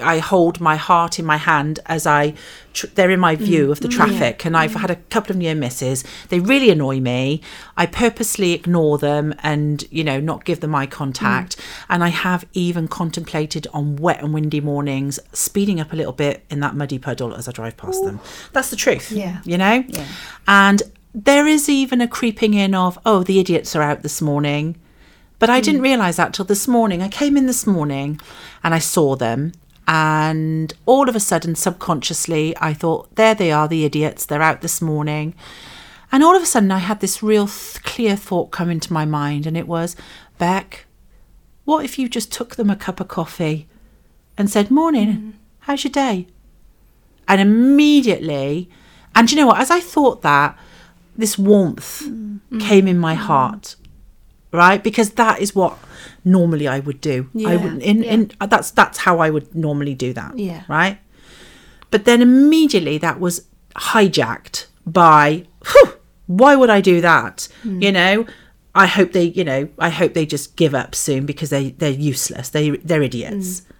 I 0.00 0.18
hold 0.18 0.60
my 0.60 0.76
heart 0.76 1.18
in 1.18 1.24
my 1.24 1.36
hand 1.36 1.80
as 1.86 2.06
I 2.06 2.34
tr- 2.72 2.86
they're 2.94 3.10
in 3.10 3.20
my 3.20 3.36
mm, 3.36 3.40
view 3.40 3.72
of 3.72 3.80
the 3.80 3.88
mm, 3.88 3.92
traffic 3.92 4.44
and 4.44 4.56
I've 4.56 4.72
mm. 4.72 4.80
had 4.80 4.90
a 4.90 4.96
couple 4.96 5.32
of 5.32 5.36
near 5.36 5.54
misses. 5.54 6.04
They 6.28 6.40
really 6.40 6.70
annoy 6.70 7.00
me. 7.00 7.40
I 7.76 7.86
purposely 7.86 8.52
ignore 8.52 8.98
them 8.98 9.34
and 9.42 9.84
you 9.90 10.04
know 10.04 10.20
not 10.20 10.44
give 10.44 10.60
them 10.60 10.74
eye 10.74 10.86
contact. 10.86 11.56
And 11.88 12.04
I 12.04 12.08
have 12.08 12.44
even 12.52 12.88
contemplated 12.88 13.66
on 13.72 13.96
wet 13.96 14.22
and 14.22 14.34
windy 14.34 14.60
mornings 14.60 15.18
speeding 15.32 15.80
up 15.80 15.92
a 15.92 15.96
little 15.96 16.12
bit 16.12 16.44
in 16.50 16.60
that 16.60 16.74
muddy 16.74 16.98
puddle 16.98 17.34
as 17.34 17.48
I 17.48 17.52
drive 17.52 17.76
past 17.76 18.04
them. 18.04 18.20
That's 18.52 18.70
the 18.70 18.76
truth 18.76 19.10
Yeah. 19.12 19.40
you 19.44 19.58
know? 19.58 19.84
Yeah. 19.88 20.06
and 20.46 20.82
there 21.14 21.46
is 21.46 21.68
even 21.68 22.00
a 22.00 22.08
creeping 22.08 22.54
in 22.54 22.74
of 22.74 22.98
oh 23.06 23.22
the 23.22 23.38
idiots 23.38 23.76
are 23.76 23.82
out 23.82 24.02
this 24.02 24.20
morning. 24.20 24.76
But 25.38 25.50
I 25.50 25.60
didn't 25.60 25.82
realise 25.82 26.16
that 26.16 26.32
till 26.32 26.44
this 26.44 26.66
morning. 26.66 27.02
I 27.02 27.08
came 27.08 27.36
in 27.36 27.46
this 27.46 27.66
morning 27.66 28.20
and 28.62 28.72
I 28.72 28.78
saw 28.78 29.14
them. 29.14 29.52
And 29.86 30.72
all 30.86 31.08
of 31.08 31.16
a 31.16 31.20
sudden, 31.20 31.54
subconsciously, 31.54 32.56
I 32.58 32.72
thought, 32.72 33.14
there 33.16 33.34
they 33.34 33.52
are, 33.52 33.68
the 33.68 33.84
idiots. 33.84 34.24
They're 34.24 34.42
out 34.42 34.62
this 34.62 34.80
morning. 34.80 35.34
And 36.10 36.22
all 36.22 36.36
of 36.36 36.42
a 36.42 36.46
sudden, 36.46 36.70
I 36.70 36.78
had 36.78 37.00
this 37.00 37.22
real 37.22 37.46
th- 37.46 37.82
clear 37.82 38.16
thought 38.16 38.50
come 38.50 38.70
into 38.70 38.92
my 38.92 39.04
mind. 39.04 39.46
And 39.46 39.56
it 39.56 39.68
was, 39.68 39.96
Beck, 40.38 40.86
what 41.64 41.84
if 41.84 41.98
you 41.98 42.08
just 42.08 42.32
took 42.32 42.56
them 42.56 42.70
a 42.70 42.76
cup 42.76 43.00
of 43.00 43.08
coffee 43.08 43.68
and 44.38 44.48
said, 44.48 44.70
Morning, 44.70 45.08
mm-hmm. 45.08 45.30
how's 45.60 45.84
your 45.84 45.92
day? 45.92 46.28
And 47.28 47.40
immediately, 47.40 48.70
and 49.14 49.30
you 49.30 49.36
know 49.36 49.46
what? 49.46 49.60
As 49.60 49.70
I 49.70 49.80
thought 49.80 50.22
that, 50.22 50.58
this 51.16 51.38
warmth 51.38 52.02
mm. 52.02 52.40
came 52.60 52.88
in 52.88 52.98
my 52.98 53.14
mm-hmm. 53.14 53.24
heart 53.24 53.76
right 54.54 54.84
because 54.84 55.10
that 55.10 55.40
is 55.40 55.54
what 55.54 55.76
normally 56.24 56.66
i 56.66 56.78
would 56.80 57.00
do 57.00 57.28
i 57.34 57.38
Yeah, 57.38 57.56
would 57.62 57.82
in, 57.82 58.02
in 58.02 58.30
uh, 58.40 58.46
that's 58.46 58.70
that's 58.70 58.98
how 58.98 59.18
i 59.18 59.30
would 59.30 59.54
normally 59.54 59.94
do 59.94 60.12
that 60.14 60.38
Yeah. 60.38 60.62
right 60.68 60.98
but 61.90 62.04
then 62.04 62.22
immediately 62.22 62.98
that 62.98 63.20
was 63.20 63.46
hijacked 63.76 64.66
by 64.86 65.46
"Phew, 65.64 65.92
why 66.26 66.56
would 66.56 66.70
i 66.70 66.80
do 66.80 67.00
that 67.00 67.48
hmm. 67.62 67.82
you 67.82 67.92
know 67.92 68.26
I 68.76 68.86
hope 68.86 69.12
they, 69.12 69.26
you 69.26 69.44
know, 69.44 69.68
I 69.78 69.88
hope 69.88 70.14
they 70.14 70.26
just 70.26 70.56
give 70.56 70.74
up 70.74 70.96
soon 70.96 71.26
because 71.26 71.50
they 71.50 71.70
they're 71.70 71.90
useless. 71.90 72.48
They 72.50 72.70
they're 72.70 73.02
idiots. 73.04 73.60
Hmm. 73.60 73.70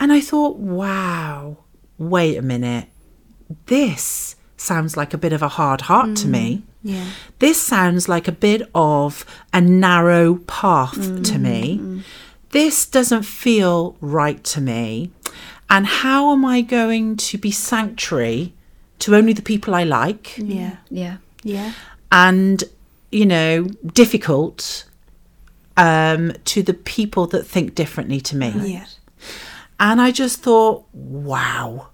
And 0.00 0.12
I 0.12 0.22
thought, 0.22 0.56
wow, 0.56 1.58
wait 1.98 2.38
a 2.38 2.42
minute. 2.42 2.88
This 3.66 4.36
sounds 4.56 4.96
like 4.96 5.12
a 5.12 5.18
bit 5.18 5.34
of 5.34 5.42
a 5.42 5.48
hard 5.48 5.82
heart 5.82 6.16
to 6.16 6.28
me. 6.28 6.54
Hmm. 6.56 6.71
Yeah. 6.82 7.06
This 7.38 7.60
sounds 7.60 8.08
like 8.08 8.26
a 8.28 8.32
bit 8.32 8.68
of 8.74 9.24
a 9.52 9.60
narrow 9.60 10.36
path 10.36 11.22
to 11.24 11.38
me. 11.38 12.02
This 12.50 12.86
doesn't 12.86 13.22
feel 13.22 13.96
right 14.00 14.42
to 14.44 14.60
me. 14.60 15.10
And 15.70 15.86
how 15.86 16.32
am 16.32 16.44
I 16.44 16.60
going 16.60 17.16
to 17.16 17.38
be 17.38 17.50
sanctuary 17.50 18.52
to 18.98 19.14
only 19.16 19.32
the 19.32 19.42
people 19.42 19.74
I 19.74 19.84
like 19.84 20.34
Yeah. 20.38 20.76
Yeah. 20.90 21.16
Yeah. 21.42 21.72
and, 22.10 22.62
you 23.10 23.26
know, 23.26 23.64
difficult 23.94 24.84
um, 25.76 26.32
to 26.44 26.62
the 26.62 26.74
people 26.74 27.26
that 27.28 27.46
think 27.46 27.74
differently 27.74 28.20
to 28.20 28.36
me? 28.36 28.52
Yeah. 28.56 28.86
And 29.80 30.00
I 30.00 30.10
just 30.12 30.42
thought, 30.42 30.84
wow, 30.92 31.88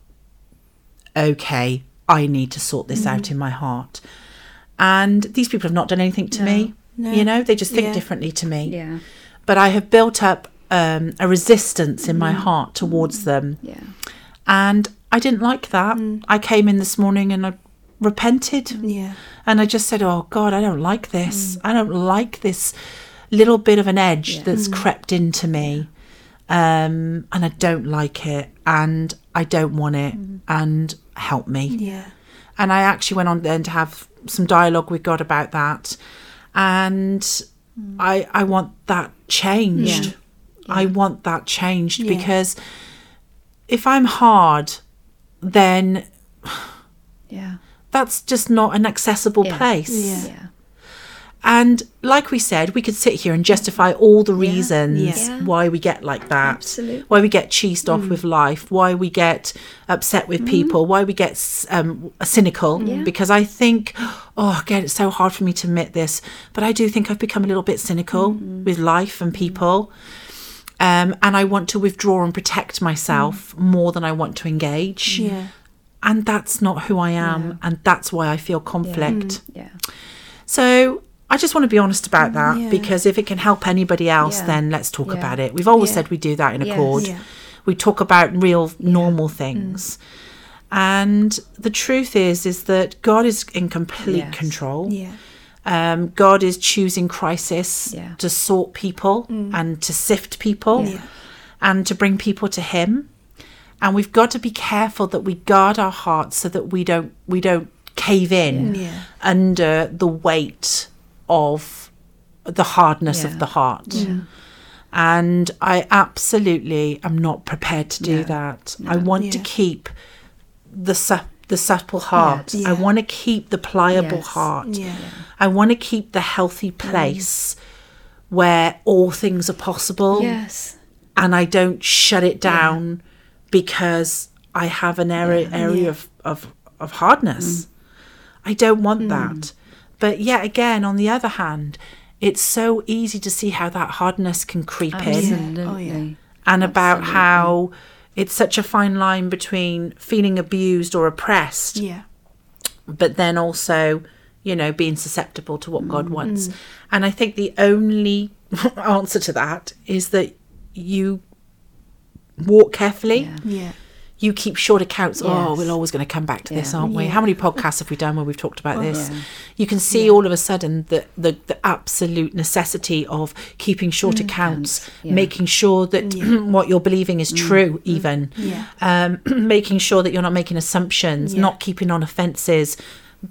okay, 1.17 1.83
I 2.09 2.27
need 2.27 2.51
to 2.53 2.61
sort 2.61 2.89
this 2.89 3.01
Mm-hmm. 3.01 3.09
out 3.09 3.31
in 3.31 3.39
my 3.39 3.51
heart. 3.51 4.01
And 4.79 5.23
these 5.35 5.49
people 5.49 5.67
have 5.69 5.75
not 5.75 5.89
done 5.89 6.01
anything 6.01 6.29
to 6.31 6.43
me. 6.43 6.75
No. 6.97 7.13
You 7.13 7.25
know, 7.25 7.43
they 7.43 7.55
just 7.57 7.73
think 7.73 7.87
Yeah. 7.89 7.93
differently 7.93 8.33
to 8.33 8.47
me. 8.47 8.69
Yeah. 8.69 8.99
But 9.47 9.59
I 9.59 9.69
have 9.69 9.91
built 9.91 10.23
up 10.23 10.49
um, 10.71 11.15
a 11.19 11.27
resistance 11.27 12.09
in 12.09 12.17
Mm-hmm. 12.17 12.21
my 12.21 12.33
heart 12.33 12.75
towards 12.75 13.25
them. 13.25 13.59
Yeah. 13.63 13.81
And 14.47 14.89
I 15.11 15.19
didn't 15.19 15.41
like 15.41 15.71
that. 15.71 15.97
Mm. 15.97 16.23
I 16.29 16.39
came 16.39 16.69
in 16.69 16.77
this 16.79 16.99
morning 16.99 17.33
and 17.33 17.47
I 17.47 17.55
repented. 18.01 18.73
Yeah. 18.83 19.15
And 19.47 19.61
I 19.61 19.67
just 19.67 19.87
said, 19.87 20.03
Oh 20.03 20.27
God, 20.31 20.53
I 20.53 20.61
don't 20.61 20.81
like 20.81 21.11
this. 21.11 21.57
Mm. 21.57 21.61
I 21.65 21.73
don't 21.73 21.91
like 21.91 22.41
this 22.41 22.75
little 23.31 23.59
bit 23.59 23.79
of 23.79 23.87
an 23.87 23.99
edge 23.99 24.37
Yeah. 24.37 24.43
that's 24.45 24.69
crept 24.69 25.13
into 25.13 25.49
me. 25.49 25.89
Um, 26.49 27.27
and 27.33 27.45
I 27.45 27.49
don't 27.59 27.85
like 27.87 28.27
it. 28.27 28.49
And 28.67 29.15
I 29.35 29.45
don't 29.45 29.77
want 29.77 29.97
it. 29.97 30.15
And 30.49 30.95
help 31.17 31.47
me. 31.49 31.71
Mm. 31.71 31.81
Yeah. 31.81 32.05
And 32.59 32.73
I 32.73 32.81
actually 32.81 33.17
went 33.17 33.29
on 33.29 33.43
then 33.43 33.63
to 33.65 33.71
have 33.71 34.08
some 34.27 34.47
dialogue 34.47 34.91
with 34.91 35.03
God 35.03 35.21
about 35.21 35.53
that. 35.53 35.97
And 36.55 37.43
I 37.99 38.27
I 38.33 38.45
want 38.45 38.73
that 38.87 39.11
changed. 39.29 40.07
Yeah. 40.07 40.13
I 40.69 40.87
want 40.87 41.25
that 41.25 41.47
changed 41.47 42.01
Yeah. 42.01 42.17
because 42.17 42.57
if 43.69 43.87
I'm 43.87 44.05
hard, 44.07 44.75
then 45.41 46.05
Yeah. 47.29 47.55
that's 47.91 48.23
just 48.23 48.51
not 48.51 48.75
an 48.75 48.87
accessible 48.87 49.45
Yeah. 49.47 49.57
place. 49.59 50.27
Yeah. 50.27 50.47
Yeah. 51.45 51.61
And 51.61 51.83
like 52.03 52.31
we 52.31 52.39
said, 52.39 52.75
we 52.75 52.83
could 52.83 52.95
sit 52.95 53.15
here 53.15 53.33
and 53.33 53.45
justify 53.45 53.93
all 53.93 54.23
the 54.23 54.35
reasons 54.35 55.29
Yeah. 55.29 55.41
why 55.45 55.69
we 55.69 55.79
get 55.79 56.05
like 56.05 56.29
that. 56.29 56.57
Absolutely. 56.57 57.05
Why 57.09 57.21
we 57.21 57.29
get 57.29 57.51
cheesed 57.51 57.89
off 57.89 58.03
mm. 58.03 58.09
with 58.11 58.25
life, 58.25 58.71
why 58.71 58.95
we 58.95 59.09
get 59.11 59.53
upset 59.89 60.29
with 60.29 60.43
mm. 60.43 60.49
people, 60.49 60.87
why 60.87 61.05
we 61.05 61.15
get 61.15 61.65
um, 61.71 62.13
cynical. 62.23 62.83
Yeah. 62.83 63.03
Because 63.03 63.31
I 63.31 63.45
think, 63.45 63.95
oh, 64.37 64.61
again, 64.63 64.85
it's 64.85 64.93
so 64.93 65.11
hard 65.11 65.33
for 65.33 65.45
me 65.45 65.53
to 65.55 65.67
admit 65.67 65.93
this, 65.93 66.21
but 66.53 66.65
I 66.65 66.73
do 66.73 66.89
think 66.89 67.11
I've 67.11 67.19
become 67.19 67.45
a 67.45 67.47
little 67.47 67.63
bit 67.63 67.81
cynical 67.81 68.33
mm. 68.33 68.65
with 68.65 68.79
life 68.79 69.21
and 69.21 69.33
people. 69.33 69.91
Um, 70.81 71.17
and 71.23 71.37
I 71.37 71.45
want 71.45 71.69
to 71.71 71.79
withdraw 71.79 72.23
and 72.25 72.33
protect 72.33 72.81
myself 72.81 73.57
more 73.57 73.91
than 73.91 74.05
I 74.05 74.13
want 74.13 74.37
to 74.39 74.49
engage. 74.49 75.19
Yeah. 75.19 75.49
And 76.03 76.25
that's 76.25 76.63
not 76.63 76.85
who 76.85 76.99
I 76.99 77.11
am. 77.11 77.59
And 77.63 77.81
that's 77.83 78.13
why 78.13 78.29
I 78.29 78.37
feel 78.37 78.61
conflict. 78.61 79.41
Yeah. 79.53 79.71
So 80.47 81.03
I 81.31 81.37
just 81.37 81.55
want 81.55 81.65
to 81.65 81.69
be 81.69 81.79
honest 81.79 82.07
about 82.07 82.33
that 82.33 82.57
Yeah. 82.59 82.71
because 82.71 83.05
if 83.05 83.19
it 83.19 83.27
can 83.27 83.39
help 83.39 83.67
anybody 83.67 84.09
else, 84.09 84.39
Yeah. 84.41 84.47
then 84.47 84.71
let's 84.71 84.91
talk 84.91 85.09
Yeah. 85.09 85.15
about 85.19 85.39
it. 85.39 85.53
We've 85.55 85.69
always 85.69 85.91
said 85.93 86.09
we 86.09 86.17
do 86.17 86.35
that 86.37 86.55
in 86.55 86.63
accord. 86.63 87.15
We 87.67 87.75
talk 87.75 88.01
about 88.01 88.43
real 88.43 88.73
normal 88.79 89.29
things. 89.29 89.99
And 90.71 91.39
the 91.59 91.71
truth 91.71 92.15
is 92.17 92.45
is 92.47 92.65
that 92.65 93.01
God 93.03 93.25
is 93.27 93.45
in 93.55 93.69
complete 93.69 94.17
Yes. 94.19 94.35
control. 94.35 94.93
Yeah. 94.93 95.13
Um, 95.67 96.13
God 96.15 96.43
is 96.43 96.57
choosing 96.57 97.09
crisis 97.09 97.95
to 98.19 98.31
sort 98.31 98.73
people 98.73 99.27
and 99.29 99.81
to 99.83 99.93
sift 99.93 100.39
people 100.39 100.89
and 101.61 101.87
to 101.87 101.95
bring 101.95 102.17
people 102.17 102.49
to 102.49 102.61
him. 102.63 103.09
And 103.83 103.95
we've 103.95 104.13
got 104.13 104.31
to 104.33 104.39
be 104.39 104.51
careful 104.51 105.07
that 105.09 105.21
we 105.21 105.35
guard 105.35 105.79
our 105.79 105.93
hearts 105.93 106.37
so 106.39 106.49
that 106.49 106.73
we 106.73 106.85
don't 106.85 107.13
we 107.27 107.41
don't 107.41 107.69
cave 107.97 108.33
in 108.33 108.89
under 109.23 109.87
the 109.93 110.07
weight 110.07 110.89
of 111.29 111.91
the 112.45 112.63
hardness 112.63 113.23
Yeah. 113.23 113.31
of 113.31 113.39
the 113.39 113.47
heart. 113.47 113.95
And 114.93 115.51
I 115.61 115.87
absolutely 115.91 116.99
am 117.05 117.19
not 117.19 117.45
prepared 117.45 117.91
to 117.91 118.03
do 118.03 118.17
No. 118.19 118.23
that. 118.25 118.77
I 118.87 118.97
want 118.97 119.33
to 119.33 119.39
keep 119.39 119.89
the 120.73 120.95
su- 120.95 121.21
the 121.49 121.57
supple 121.57 122.01
heart. 122.01 122.55
I 122.67 122.73
want 122.75 122.99
to 122.99 123.03
keep 123.05 123.49
the 123.51 123.59
pliable 123.59 124.19
Yes. 124.19 124.27
heart. 124.29 124.69
Yeah. 124.69 124.93
I 125.41 125.47
want 125.47 125.71
to 125.71 125.75
keep 125.77 126.13
the 126.13 126.21
healthy 126.21 126.71
mm. 126.71 126.79
place 126.79 127.57
where 128.29 128.77
all 128.85 129.11
things 129.11 129.49
are 129.49 129.55
possible 129.55 130.21
Yes. 130.23 130.77
and 131.17 131.35
I 131.35 131.45
don't 131.47 131.83
shut 131.83 132.23
it 132.23 132.39
down 132.41 133.03
because 133.51 134.29
I 134.55 134.67
have 134.67 134.99
an 134.99 135.11
area 135.11 135.49
area 135.53 135.83
Yeah. 135.85 135.89
of, 135.91 136.09
of 136.25 136.47
of 136.81 136.93
hardness. 136.93 137.47
Mm. 137.47 137.67
I 138.45 138.53
don't 138.55 138.83
want 138.83 139.01
mm. 139.03 139.09
that. 139.09 139.53
But 139.99 140.21
yet 140.21 140.45
again, 140.45 140.85
on 140.85 140.97
the 140.97 141.09
other 141.09 141.29
hand, 141.29 141.79
it's 142.21 142.41
so 142.41 142.83
easy 142.87 143.19
to 143.21 143.31
see 143.31 143.51
how 143.51 143.69
that 143.71 143.93
hardness 143.93 144.45
can 144.45 144.65
creep 144.65 144.95
in 144.95 145.01
Absolutely. 145.09 145.65
Oh, 145.65 145.77
yeah. 145.77 146.15
and 146.47 146.65
about 146.65 147.05
how 147.05 147.71
it's 148.17 148.33
such 148.33 148.59
a 148.59 148.63
fine 148.63 148.97
line 148.97 149.29
between 149.29 149.93
feeling 149.93 150.39
abused 150.39 150.95
or 150.95 151.07
oppressed 151.07 151.77
Yeah. 151.77 152.03
but 152.87 153.17
then 153.17 153.39
also, 153.39 154.03
you 154.43 154.57
know, 154.57 154.73
being 154.73 154.97
susceptible 154.97 155.59
to 155.59 155.71
what 155.71 155.87
God 155.87 156.07
mm. 156.07 156.11
wants. 156.11 156.49
Mm. 156.49 156.55
And 156.93 157.05
I 157.05 157.11
think 157.11 157.37
the 157.37 157.55
only 157.59 158.31
answer 158.77 159.21
to 159.21 159.33
that 159.35 159.73
is 159.87 160.09
that 160.09 160.35
you 160.75 161.21
walk 162.47 162.73
carefully. 162.73 163.23
Yeah. 163.23 163.37
Yeah. 163.45 163.73
You 164.21 164.33
keep 164.33 164.57
short 164.57 164.83
accounts. 164.83 165.23
Oh, 165.25 165.55
we're 165.57 165.71
always 165.71 165.91
going 165.93 166.05
to 166.05 166.13
come 166.13 166.27
back 166.27 166.43
to 166.45 166.55
this, 166.55 166.75
aren't 166.75 166.93
we? 166.93 167.05
Yeah. 167.05 167.11
How 167.11 167.21
many 167.21 167.35
podcasts 167.37 167.79
have 167.79 167.89
we 167.89 167.97
done 167.97 168.17
where 168.17 168.25
we've 168.25 168.37
talked 168.37 168.59
about 168.59 168.83
this? 168.83 169.11
yeah. 169.11 169.21
You 169.57 169.67
can 169.67 169.79
see 169.79 170.11
all 170.11 170.27
of 170.27 170.33
a 170.33 170.37
sudden 170.37 170.87
the, 170.89 171.05
the, 171.17 171.37
the 171.47 171.65
absolute 171.65 172.35
necessity 172.35 173.07
of 173.07 173.33
keeping 173.59 173.91
short 173.93 174.17
mm, 174.17 174.25
accounts, 174.25 174.91
Yeah. 175.05 175.13
making 175.15 175.47
sure 175.47 175.87
that 175.87 176.15
what 176.51 176.69
you're 176.69 176.81
believing 176.81 177.21
is 177.21 177.33
mm, 177.33 177.37
true, 177.37 177.75
mm. 177.75 177.81
even 177.85 178.33
Yeah. 178.37 178.65
um, 178.81 179.21
making 179.27 179.79
sure 179.79 180.03
that 180.03 180.13
you're 180.13 180.23
not 180.23 180.33
making 180.33 180.57
assumptions, 180.57 181.35
Yeah. 181.35 181.41
not 181.43 181.61
keeping 181.61 181.91
on 181.93 182.03
offences, 182.03 182.77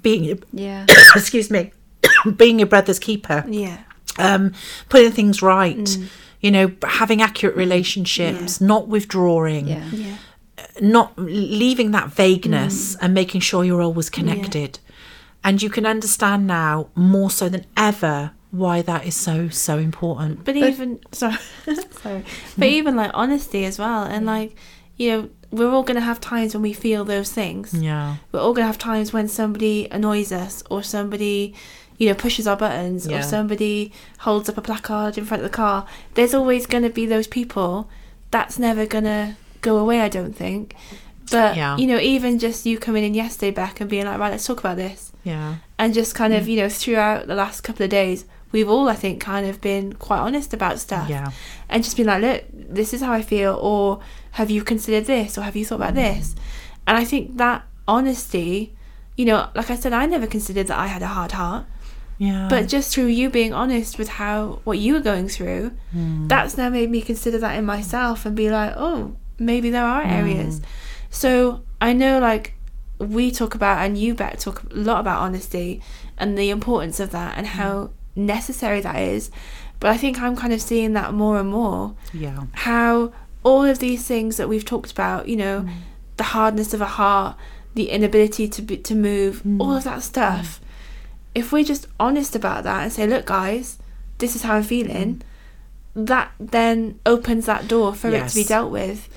being 0.02 0.42
Yeah. 0.52 0.86
excuse 1.14 1.50
me, 1.50 1.72
being 2.36 2.58
your 2.58 2.68
brother's 2.68 2.98
keeper, 2.98 3.44
Yeah. 3.46 3.78
um, 4.18 4.52
putting 4.88 5.12
things 5.12 5.42
right, 5.42 5.98
you 6.40 6.50
know, 6.50 6.72
having 6.86 7.20
accurate 7.20 7.56
relationships, 7.56 8.60
not 8.60 8.88
withdrawing, 8.88 9.68
Yeah. 9.68 10.16
Yeah. 10.80 10.88
not 10.88 11.18
leaving 11.18 11.90
that 11.92 12.08
vagueness, 12.10 12.94
mm. 12.94 12.98
and 13.02 13.14
making 13.14 13.40
sure 13.40 13.64
you're 13.64 13.82
always 13.82 14.10
connected. 14.10 14.78
And 15.44 15.62
you 15.62 15.70
can 15.70 15.86
understand 15.86 16.46
now 16.46 16.88
more 16.94 17.30
so 17.30 17.48
than 17.48 17.64
ever 17.76 18.32
why 18.50 18.82
that 18.82 19.06
is 19.06 19.14
so 19.14 19.48
so 19.48 19.78
important. 19.78 20.44
But 20.44 20.56
even 20.56 21.00
sorry, 21.12 21.36
sorry. 21.64 22.20
Mm-hmm. 22.22 22.60
But 22.60 22.68
even 22.68 22.96
like 22.96 23.10
honesty 23.14 23.64
as 23.64 23.78
well, 23.78 24.04
and 24.04 24.26
like 24.26 24.56
you 24.96 25.10
know, 25.12 25.30
we're 25.50 25.70
all 25.70 25.84
gonna 25.84 26.00
have 26.00 26.20
times 26.20 26.54
when 26.54 26.62
we 26.62 26.72
feel 26.72 27.04
those 27.04 27.30
things. 27.30 27.72
Yeah, 27.72 28.16
We're 28.32 28.40
all 28.40 28.52
gonna 28.52 28.66
have 28.66 28.78
times 28.78 29.12
when 29.12 29.28
somebody 29.28 29.86
annoys 29.90 30.32
us, 30.32 30.62
or 30.70 30.82
somebody, 30.82 31.54
you 31.98 32.08
know, 32.08 32.14
pushes 32.14 32.46
our 32.48 32.56
buttons, 32.56 33.06
Yeah. 33.06 33.18
or 33.18 33.22
somebody 33.22 33.92
holds 34.18 34.48
up 34.48 34.58
a 34.58 34.62
placard 34.62 35.16
in 35.16 35.24
front 35.24 35.42
of 35.44 35.50
the 35.50 35.56
car. 35.56 35.86
There's 36.14 36.34
always 36.34 36.66
gonna 36.66 36.90
be 36.90 37.06
those 37.06 37.28
people. 37.28 37.88
That's 38.30 38.58
never 38.58 38.86
gonna 38.86 39.36
go 39.60 39.78
away. 39.78 40.00
I 40.00 40.08
don't 40.08 40.34
think. 40.34 40.74
But 41.30 41.56
Yeah. 41.56 41.76
you 41.76 41.86
know, 41.86 41.98
even 41.98 42.38
just 42.38 42.64
you 42.64 42.78
coming 42.78 43.04
in 43.04 43.12
yesterday, 43.14 43.50
Beck 43.50 43.80
and 43.80 43.90
being 43.90 44.06
like, 44.06 44.18
right, 44.18 44.30
let's 44.30 44.46
talk 44.46 44.60
about 44.60 44.76
this 44.76 45.12
yeah, 45.24 45.56
and 45.78 45.92
just 45.92 46.14
kind 46.14 46.32
Mm. 46.32 46.38
of 46.38 46.48
you 46.48 46.56
know 46.60 46.68
throughout 46.70 47.26
the 47.26 47.34
last 47.34 47.60
couple 47.62 47.84
of 47.84 47.90
days 47.90 48.24
we've 48.50 48.68
all 48.70 48.88
i 48.88 48.94
think 48.94 49.20
kind 49.20 49.46
of 49.46 49.60
been 49.60 49.92
quite 49.92 50.20
honest 50.20 50.54
about 50.54 50.78
stuff 50.78 51.06
yeah, 51.10 51.30
and 51.68 51.84
just 51.84 51.98
been 51.98 52.06
like 52.06 52.22
look 52.22 52.44
this 52.54 52.94
is 52.94 53.02
how 53.02 53.12
i 53.12 53.20
feel 53.20 53.58
or 53.60 54.00
have 54.38 54.48
you 54.48 54.62
considered 54.62 55.04
this 55.04 55.36
or 55.36 55.42
have 55.42 55.54
you 55.54 55.66
thought 55.66 55.74
about 55.74 55.94
this 55.94 56.34
and 56.86 56.96
i 56.96 57.04
think 57.04 57.36
that 57.36 57.62
honesty 57.86 58.72
you 59.16 59.24
know 59.26 59.48
like 59.54 59.70
i 59.70 59.74
said 59.76 59.92
i 59.92 60.06
never 60.06 60.26
considered 60.26 60.66
that 60.68 60.78
i 60.78 60.86
had 60.86 61.02
a 61.02 61.08
hard 61.08 61.32
heart 61.32 61.66
yeah. 62.16 62.46
but 62.48 62.66
just 62.68 62.94
through 62.94 63.06
you 63.06 63.28
being 63.28 63.52
honest 63.52 63.98
with 63.98 64.08
how 64.08 64.60
what 64.64 64.78
you 64.78 64.94
were 64.94 65.00
going 65.00 65.28
through 65.28 65.72
that's 66.26 66.56
now 66.56 66.70
made 66.70 66.88
me 66.90 67.02
consider 67.02 67.36
that 67.38 67.54
in 67.58 67.66
myself 67.66 68.24
and 68.24 68.34
be 68.34 68.48
like 68.50 68.72
oh 68.76 69.14
maybe 69.38 69.70
there 69.70 69.84
are 69.84 70.02
areas 70.02 70.60
so 71.10 71.62
i 71.80 71.92
know 71.92 72.18
like 72.18 72.54
we 72.98 73.30
talk 73.30 73.54
about 73.54 73.78
and 73.84 73.96
you 73.96 74.14
better 74.14 74.36
talk 74.36 74.62
a 74.72 74.74
lot 74.74 74.98
about 75.00 75.20
honesty 75.20 75.80
and 76.16 76.36
the 76.36 76.50
importance 76.50 76.98
of 76.98 77.10
that 77.12 77.38
and 77.38 77.46
how 77.46 77.90
necessary 78.16 78.80
that 78.80 78.96
is. 78.96 79.30
But 79.78 79.90
I 79.90 79.96
think 79.96 80.20
I'm 80.20 80.34
kind 80.34 80.52
of 80.52 80.60
seeing 80.60 80.94
that 80.94 81.14
more 81.14 81.38
and 81.38 81.48
more. 81.48 81.94
Yeah. 82.12 82.46
How 82.54 83.12
all 83.44 83.62
of 83.64 83.78
these 83.78 84.04
things 84.04 84.36
that 84.36 84.48
we've 84.48 84.64
talked 84.64 84.90
about, 84.90 85.28
you 85.28 85.36
know, 85.36 85.60
Mm. 85.60 85.70
the 86.16 86.24
hardness 86.24 86.74
of 86.74 86.80
a 86.80 86.86
heart, 86.86 87.36
the 87.76 87.88
inability 87.90 88.48
to 88.48 88.60
be, 88.62 88.78
to 88.78 88.96
move, 88.96 89.42
Mm. 89.46 89.60
all 89.60 89.76
of 89.76 89.84
that 89.84 90.02
stuff. 90.02 90.60
If 91.36 91.52
we're 91.52 91.62
just 91.62 91.86
honest 92.00 92.34
about 92.34 92.64
that 92.64 92.82
and 92.82 92.92
say, 92.92 93.06
look, 93.06 93.26
guys, 93.26 93.78
this 94.18 94.34
is 94.34 94.42
how 94.42 94.54
I'm 94.56 94.64
feeling, 94.64 95.22
that 95.94 96.32
then 96.40 96.98
opens 97.06 97.46
that 97.46 97.68
door 97.68 97.94
for 97.94 98.08
it 98.08 98.26
to 98.28 98.34
be 98.34 98.42
dealt 98.42 98.72
with. 98.72 99.08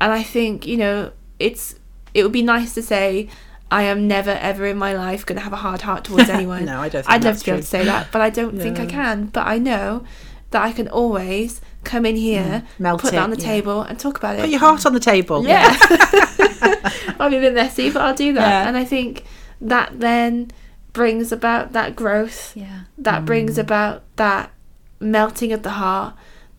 And 0.00 0.12
I 0.12 0.22
think, 0.22 0.66
you 0.66 0.76
know, 0.76 1.12
it's 1.38 1.74
it 2.14 2.22
would 2.22 2.32
be 2.32 2.42
nice 2.42 2.74
to 2.74 2.82
say, 2.82 3.28
I 3.70 3.82
am 3.84 4.08
never 4.08 4.30
ever 4.32 4.66
in 4.66 4.78
my 4.78 4.92
life 4.94 5.24
going 5.24 5.36
to 5.38 5.44
have 5.44 5.52
a 5.52 5.56
hard 5.56 5.82
heart 5.82 6.04
towards 6.04 6.28
anyone. 6.38 6.64
No, 6.64 6.80
I 6.80 6.88
don't 6.88 7.02
think 7.04 7.12
I'd 7.12 7.24
love 7.24 7.38
to 7.38 7.44
be 7.44 7.50
able 7.52 7.60
to 7.60 7.66
say 7.66 7.84
that, 7.84 8.08
but 8.12 8.20
I 8.20 8.30
don't 8.30 8.58
think 8.58 8.78
I 8.80 8.86
can. 8.86 9.26
But 9.26 9.46
I 9.46 9.58
know 9.58 10.04
that 10.50 10.62
I 10.62 10.72
can 10.72 10.88
always 10.88 11.60
come 11.84 12.04
in 12.04 12.16
here, 12.16 12.64
Mm. 12.64 12.80
Melt 12.80 13.00
put 13.02 13.08
it, 13.08 13.16
that 13.16 13.22
on 13.22 13.30
the 13.30 13.36
yeah. 13.38 13.46
table, 13.46 13.82
and 13.82 13.98
talk 13.98 14.18
about 14.18 14.36
it. 14.36 14.40
Put 14.40 14.48
your 14.50 14.58
heart 14.60 14.84
on 14.84 14.92
the 14.92 15.00
table. 15.00 15.46
Yeah. 15.46 15.76
I'll 17.20 17.30
be 17.30 17.36
a 17.36 17.40
bit 17.40 17.54
messy, 17.54 17.90
but 17.90 18.02
I'll 18.02 18.14
do 18.14 18.32
that. 18.34 18.48
Yeah. 18.48 18.68
And 18.68 18.76
I 18.76 18.84
think 18.84 19.24
that 19.60 20.00
then 20.00 20.50
brings 20.92 21.30
about 21.32 21.72
that 21.72 21.94
growth. 21.94 22.56
Yeah. 22.56 22.80
That 22.98 23.24
brings 23.24 23.56
Mm. 23.56 23.60
about 23.60 24.02
that 24.16 24.50
melting 24.98 25.52
of 25.52 25.62
the 25.62 25.70
heart. 25.70 26.14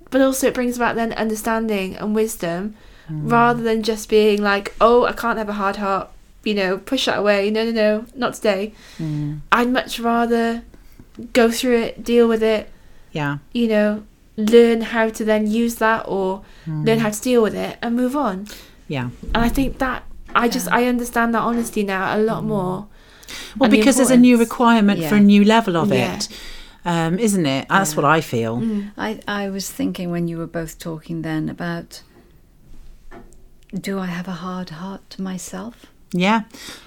But 0.09 0.21
also 0.21 0.47
it 0.47 0.53
brings 0.53 0.75
about 0.77 0.95
then 0.95 1.13
understanding 1.13 1.95
and 1.95 2.13
wisdom 2.15 2.75
Mm. 3.11 3.31
rather 3.31 3.61
than 3.61 3.83
just 3.83 4.07
being 4.09 4.41
like, 4.41 4.73
oh, 4.79 5.05
I 5.05 5.11
can't 5.13 5.37
have 5.37 5.49
a 5.49 5.53
hard 5.53 5.75
heart. 5.77 6.09
You 6.43 6.53
know, 6.55 6.77
push 6.77 7.05
that 7.05 7.19
away. 7.19 7.49
No, 7.51 7.65
no, 7.65 7.71
no, 7.71 8.05
not 8.15 8.33
today. 8.35 8.73
Mm. 8.97 9.41
I'd 9.51 9.69
much 9.69 9.99
rather 9.99 10.63
go 11.33 11.51
through 11.51 11.77
it, 11.81 12.03
deal 12.03 12.27
with 12.27 12.41
it, 12.41 12.69
Yeah. 13.11 13.37
you 13.53 13.67
know, 13.67 14.03
learn 14.37 14.81
how 14.81 15.09
to 15.09 15.25
then 15.25 15.45
use 15.45 15.75
that 15.75 16.05
or 16.07 16.41
Mm. 16.67 16.85
learn 16.87 16.99
how 16.99 17.09
to 17.11 17.21
deal 17.21 17.41
with 17.43 17.53
it 17.53 17.77
and 17.81 17.95
move 17.95 18.15
on. 18.15 18.47
Yeah. 18.87 19.09
And 19.35 19.43
I 19.45 19.49
think 19.49 19.77
that 19.79 20.03
I 20.33 20.47
just 20.47 20.67
Yeah. 20.67 20.77
I 20.77 20.85
understand 20.85 21.35
that 21.35 21.41
honesty 21.41 21.83
now 21.83 22.15
a 22.15 22.19
lot 22.19 22.43
more. 22.43 22.87
Well, 23.57 23.65
and 23.65 23.73
the 23.73 23.77
because 23.77 23.97
there's 23.97 24.09
a 24.11 24.17
new 24.17 24.35
importance. 24.35 24.49
requirement 24.51 25.03
for 25.05 25.15
a 25.15 25.19
new 25.19 25.43
level 25.43 25.75
of 25.77 25.91
Yeah. 25.91 26.15
it, 26.15 26.27
um, 26.85 27.19
isn't 27.19 27.45
it? 27.45 27.67
That's 27.69 27.91
Yeah. 27.91 27.95
what 27.97 28.05
I 28.05 28.21
feel. 28.21 28.63
I, 28.97 29.19
I 29.27 29.49
was 29.49 29.69
thinking 29.69 30.09
when 30.11 30.27
you 30.27 30.37
were 30.37 30.47
both 30.47 30.79
talking 30.79 31.21
then 31.21 31.49
about 31.49 32.01
do 33.73 33.99
I 33.99 34.07
have 34.07 34.27
a 34.27 34.31
hard 34.33 34.69
heart 34.71 35.09
to 35.11 35.21
myself? 35.21 35.85
Yeah. 36.13 36.41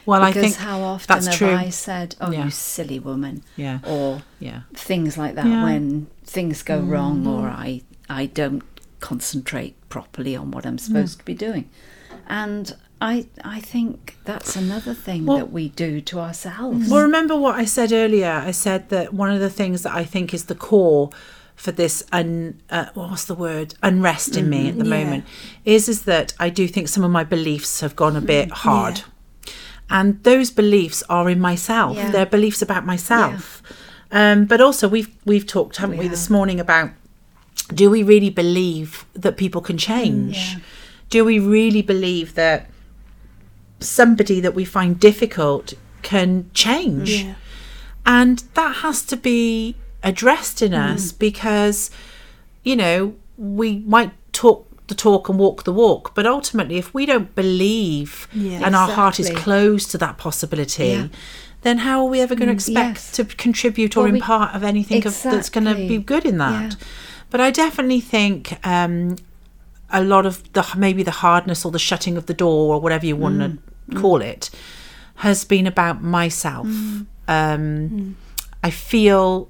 Well, 0.04 0.20
Because 0.26 0.36
I 0.36 0.46
think 0.48 0.56
how 0.56 0.80
often 0.82 1.06
that's 1.14 1.26
have 1.26 1.34
true. 1.36 1.54
I 1.54 1.70
said, 1.70 2.14
"Oh, 2.20 2.30
Yeah. 2.30 2.44
you 2.44 2.50
silly 2.50 2.98
woman," 2.98 3.42
Yeah. 3.56 3.78
or 3.86 4.22
Yeah. 4.38 4.60
things 4.74 5.16
like 5.16 5.34
that 5.36 5.46
Yeah. 5.46 5.62
Mm. 5.62 5.64
when 5.64 6.06
things 6.26 6.62
go 6.62 6.78
wrong 6.80 7.26
or 7.26 7.48
I 7.48 7.82
I 8.10 8.26
don't 8.26 8.62
concentrate 9.00 9.74
properly 9.88 10.36
on 10.36 10.50
what 10.50 10.66
I'm 10.66 10.76
Mm. 10.76 10.80
supposed 10.80 11.18
to 11.20 11.24
be 11.24 11.32
doing. 11.34 11.68
And 12.28 12.74
I 13.00 13.26
I 13.42 13.60
think 13.60 14.18
that's 14.24 14.56
another 14.56 14.92
thing 14.94 15.24
Well- 15.26 15.38
that 15.38 15.52
we 15.52 15.70
do 15.70 16.00
to 16.02 16.20
ourselves. 16.20 16.88
Well, 16.90 17.02
remember 17.02 17.36
what 17.36 17.54
I 17.54 17.64
said 17.64 17.92
earlier? 17.92 18.30
I 18.30 18.50
said 18.50 18.88
that 18.90 19.14
one 19.14 19.30
of 19.30 19.40
the 19.40 19.50
things 19.50 19.82
that 19.84 19.94
I 19.94 20.04
think 20.04 20.34
is 20.34 20.44
the 20.44 20.54
core 20.54 21.08
for 21.56 21.72
this 21.72 22.02
un 22.12 22.60
uh, 22.70 22.86
what 22.94 23.10
was 23.10 23.24
the 23.26 23.34
word 23.34 23.74
unrest 23.82 24.36
in 24.36 24.48
me 24.50 24.68
at 24.68 24.76
the 24.78 24.84
Yeah. 24.84 25.04
moment 25.04 25.24
is 25.64 25.88
is 25.88 26.02
that 26.02 26.34
I 26.38 26.50
do 26.50 26.66
think 26.68 26.88
some 26.88 27.04
of 27.04 27.10
my 27.10 27.24
beliefs 27.24 27.80
have 27.80 27.94
gone 27.96 28.16
a 28.16 28.20
bit 28.20 28.50
hard. 28.50 29.02
And 29.90 30.22
those 30.24 30.50
beliefs 30.50 31.02
are 31.08 31.28
in 31.30 31.40
myself. 31.40 31.96
Yeah. 31.96 32.10
They're 32.10 32.26
beliefs 32.26 32.62
about 32.62 32.84
myself. 32.86 33.62
Um, 34.10 34.46
but 34.46 34.60
also 34.60 34.88
we've 34.88 35.10
we've 35.24 35.46
talked, 35.46 35.76
haven't 35.76 35.98
we, 35.98 36.04
We 36.04 36.08
this 36.10 36.28
morning 36.30 36.60
about 36.60 36.90
do 37.74 37.90
we 37.90 38.02
really 38.02 38.30
believe 38.30 39.04
that 39.22 39.36
people 39.36 39.60
can 39.60 39.78
change? 39.78 40.36
yeah. 40.36 40.60
Do 41.10 41.24
we 41.24 41.38
really 41.38 41.82
believe 41.82 42.34
that 42.34 42.66
somebody 43.80 44.40
that 44.40 44.54
we 44.54 44.64
find 44.64 44.98
difficult 44.98 45.74
can 46.02 46.50
change? 46.54 47.22
Yeah. 47.24 47.34
And 48.06 48.42
that 48.54 48.76
has 48.76 49.02
to 49.06 49.16
be 49.16 49.76
addressed 50.04 50.62
in 50.62 50.72
Mm. 50.72 50.94
us 50.94 51.12
because, 51.12 51.90
you 52.62 52.76
know, 52.76 53.14
we 53.36 53.78
might 53.86 54.12
talk 54.32 54.68
the 54.86 54.94
talk 54.94 55.28
and 55.30 55.38
walk 55.38 55.64
the 55.64 55.72
walk, 55.72 56.14
but 56.14 56.26
ultimately, 56.26 56.76
if 56.76 56.92
we 56.92 57.06
don't 57.06 57.34
believe 57.34 58.28
Yeah, 58.34 58.60
and 58.64 58.76
our 58.76 58.88
heart 58.90 59.18
is 59.18 59.30
closed 59.30 59.90
to 59.92 59.98
that 59.98 60.18
possibility, 60.18 60.88
Yeah. 60.88 61.06
then 61.62 61.78
how 61.78 62.00
are 62.04 62.10
we 62.10 62.20
ever 62.20 62.34
going 62.34 62.48
to 62.48 62.52
expect 62.54 62.96
yes. 62.98 63.12
to 63.12 63.24
contribute 63.24 63.96
or 63.96 64.02
Well, 64.02 64.12
we- 64.12 64.18
impart 64.18 64.54
of 64.54 64.62
anything 64.62 65.06
of, 65.06 65.22
that's 65.22 65.48
going 65.48 65.64
to 65.64 65.74
be 65.74 65.96
good 65.98 66.26
in 66.26 66.36
that? 66.38 66.72
Yeah. 66.72 66.76
But 67.30 67.40
I 67.40 67.50
definitely 67.50 68.00
think 68.00 68.58
um, 68.62 69.16
a 69.90 70.02
lot 70.04 70.26
of 70.26 70.34
the 70.52 70.62
maybe 70.76 71.02
the 71.02 71.10
hardness 71.24 71.64
or 71.64 71.72
the 71.72 71.78
shutting 71.78 72.18
of 72.18 72.26
the 72.26 72.34
door 72.34 72.74
or 72.74 72.80
whatever 72.80 73.06
you 73.06 73.16
want 73.16 73.38
Mm. 73.38 73.58
to 73.90 74.00
call 74.00 74.20
it 74.20 74.50
has 75.16 75.44
been 75.46 75.66
about 75.66 76.02
myself. 76.02 76.66
Mm. 76.66 77.06
Um, 77.26 78.16
I 78.62 78.70
feel 78.70 79.48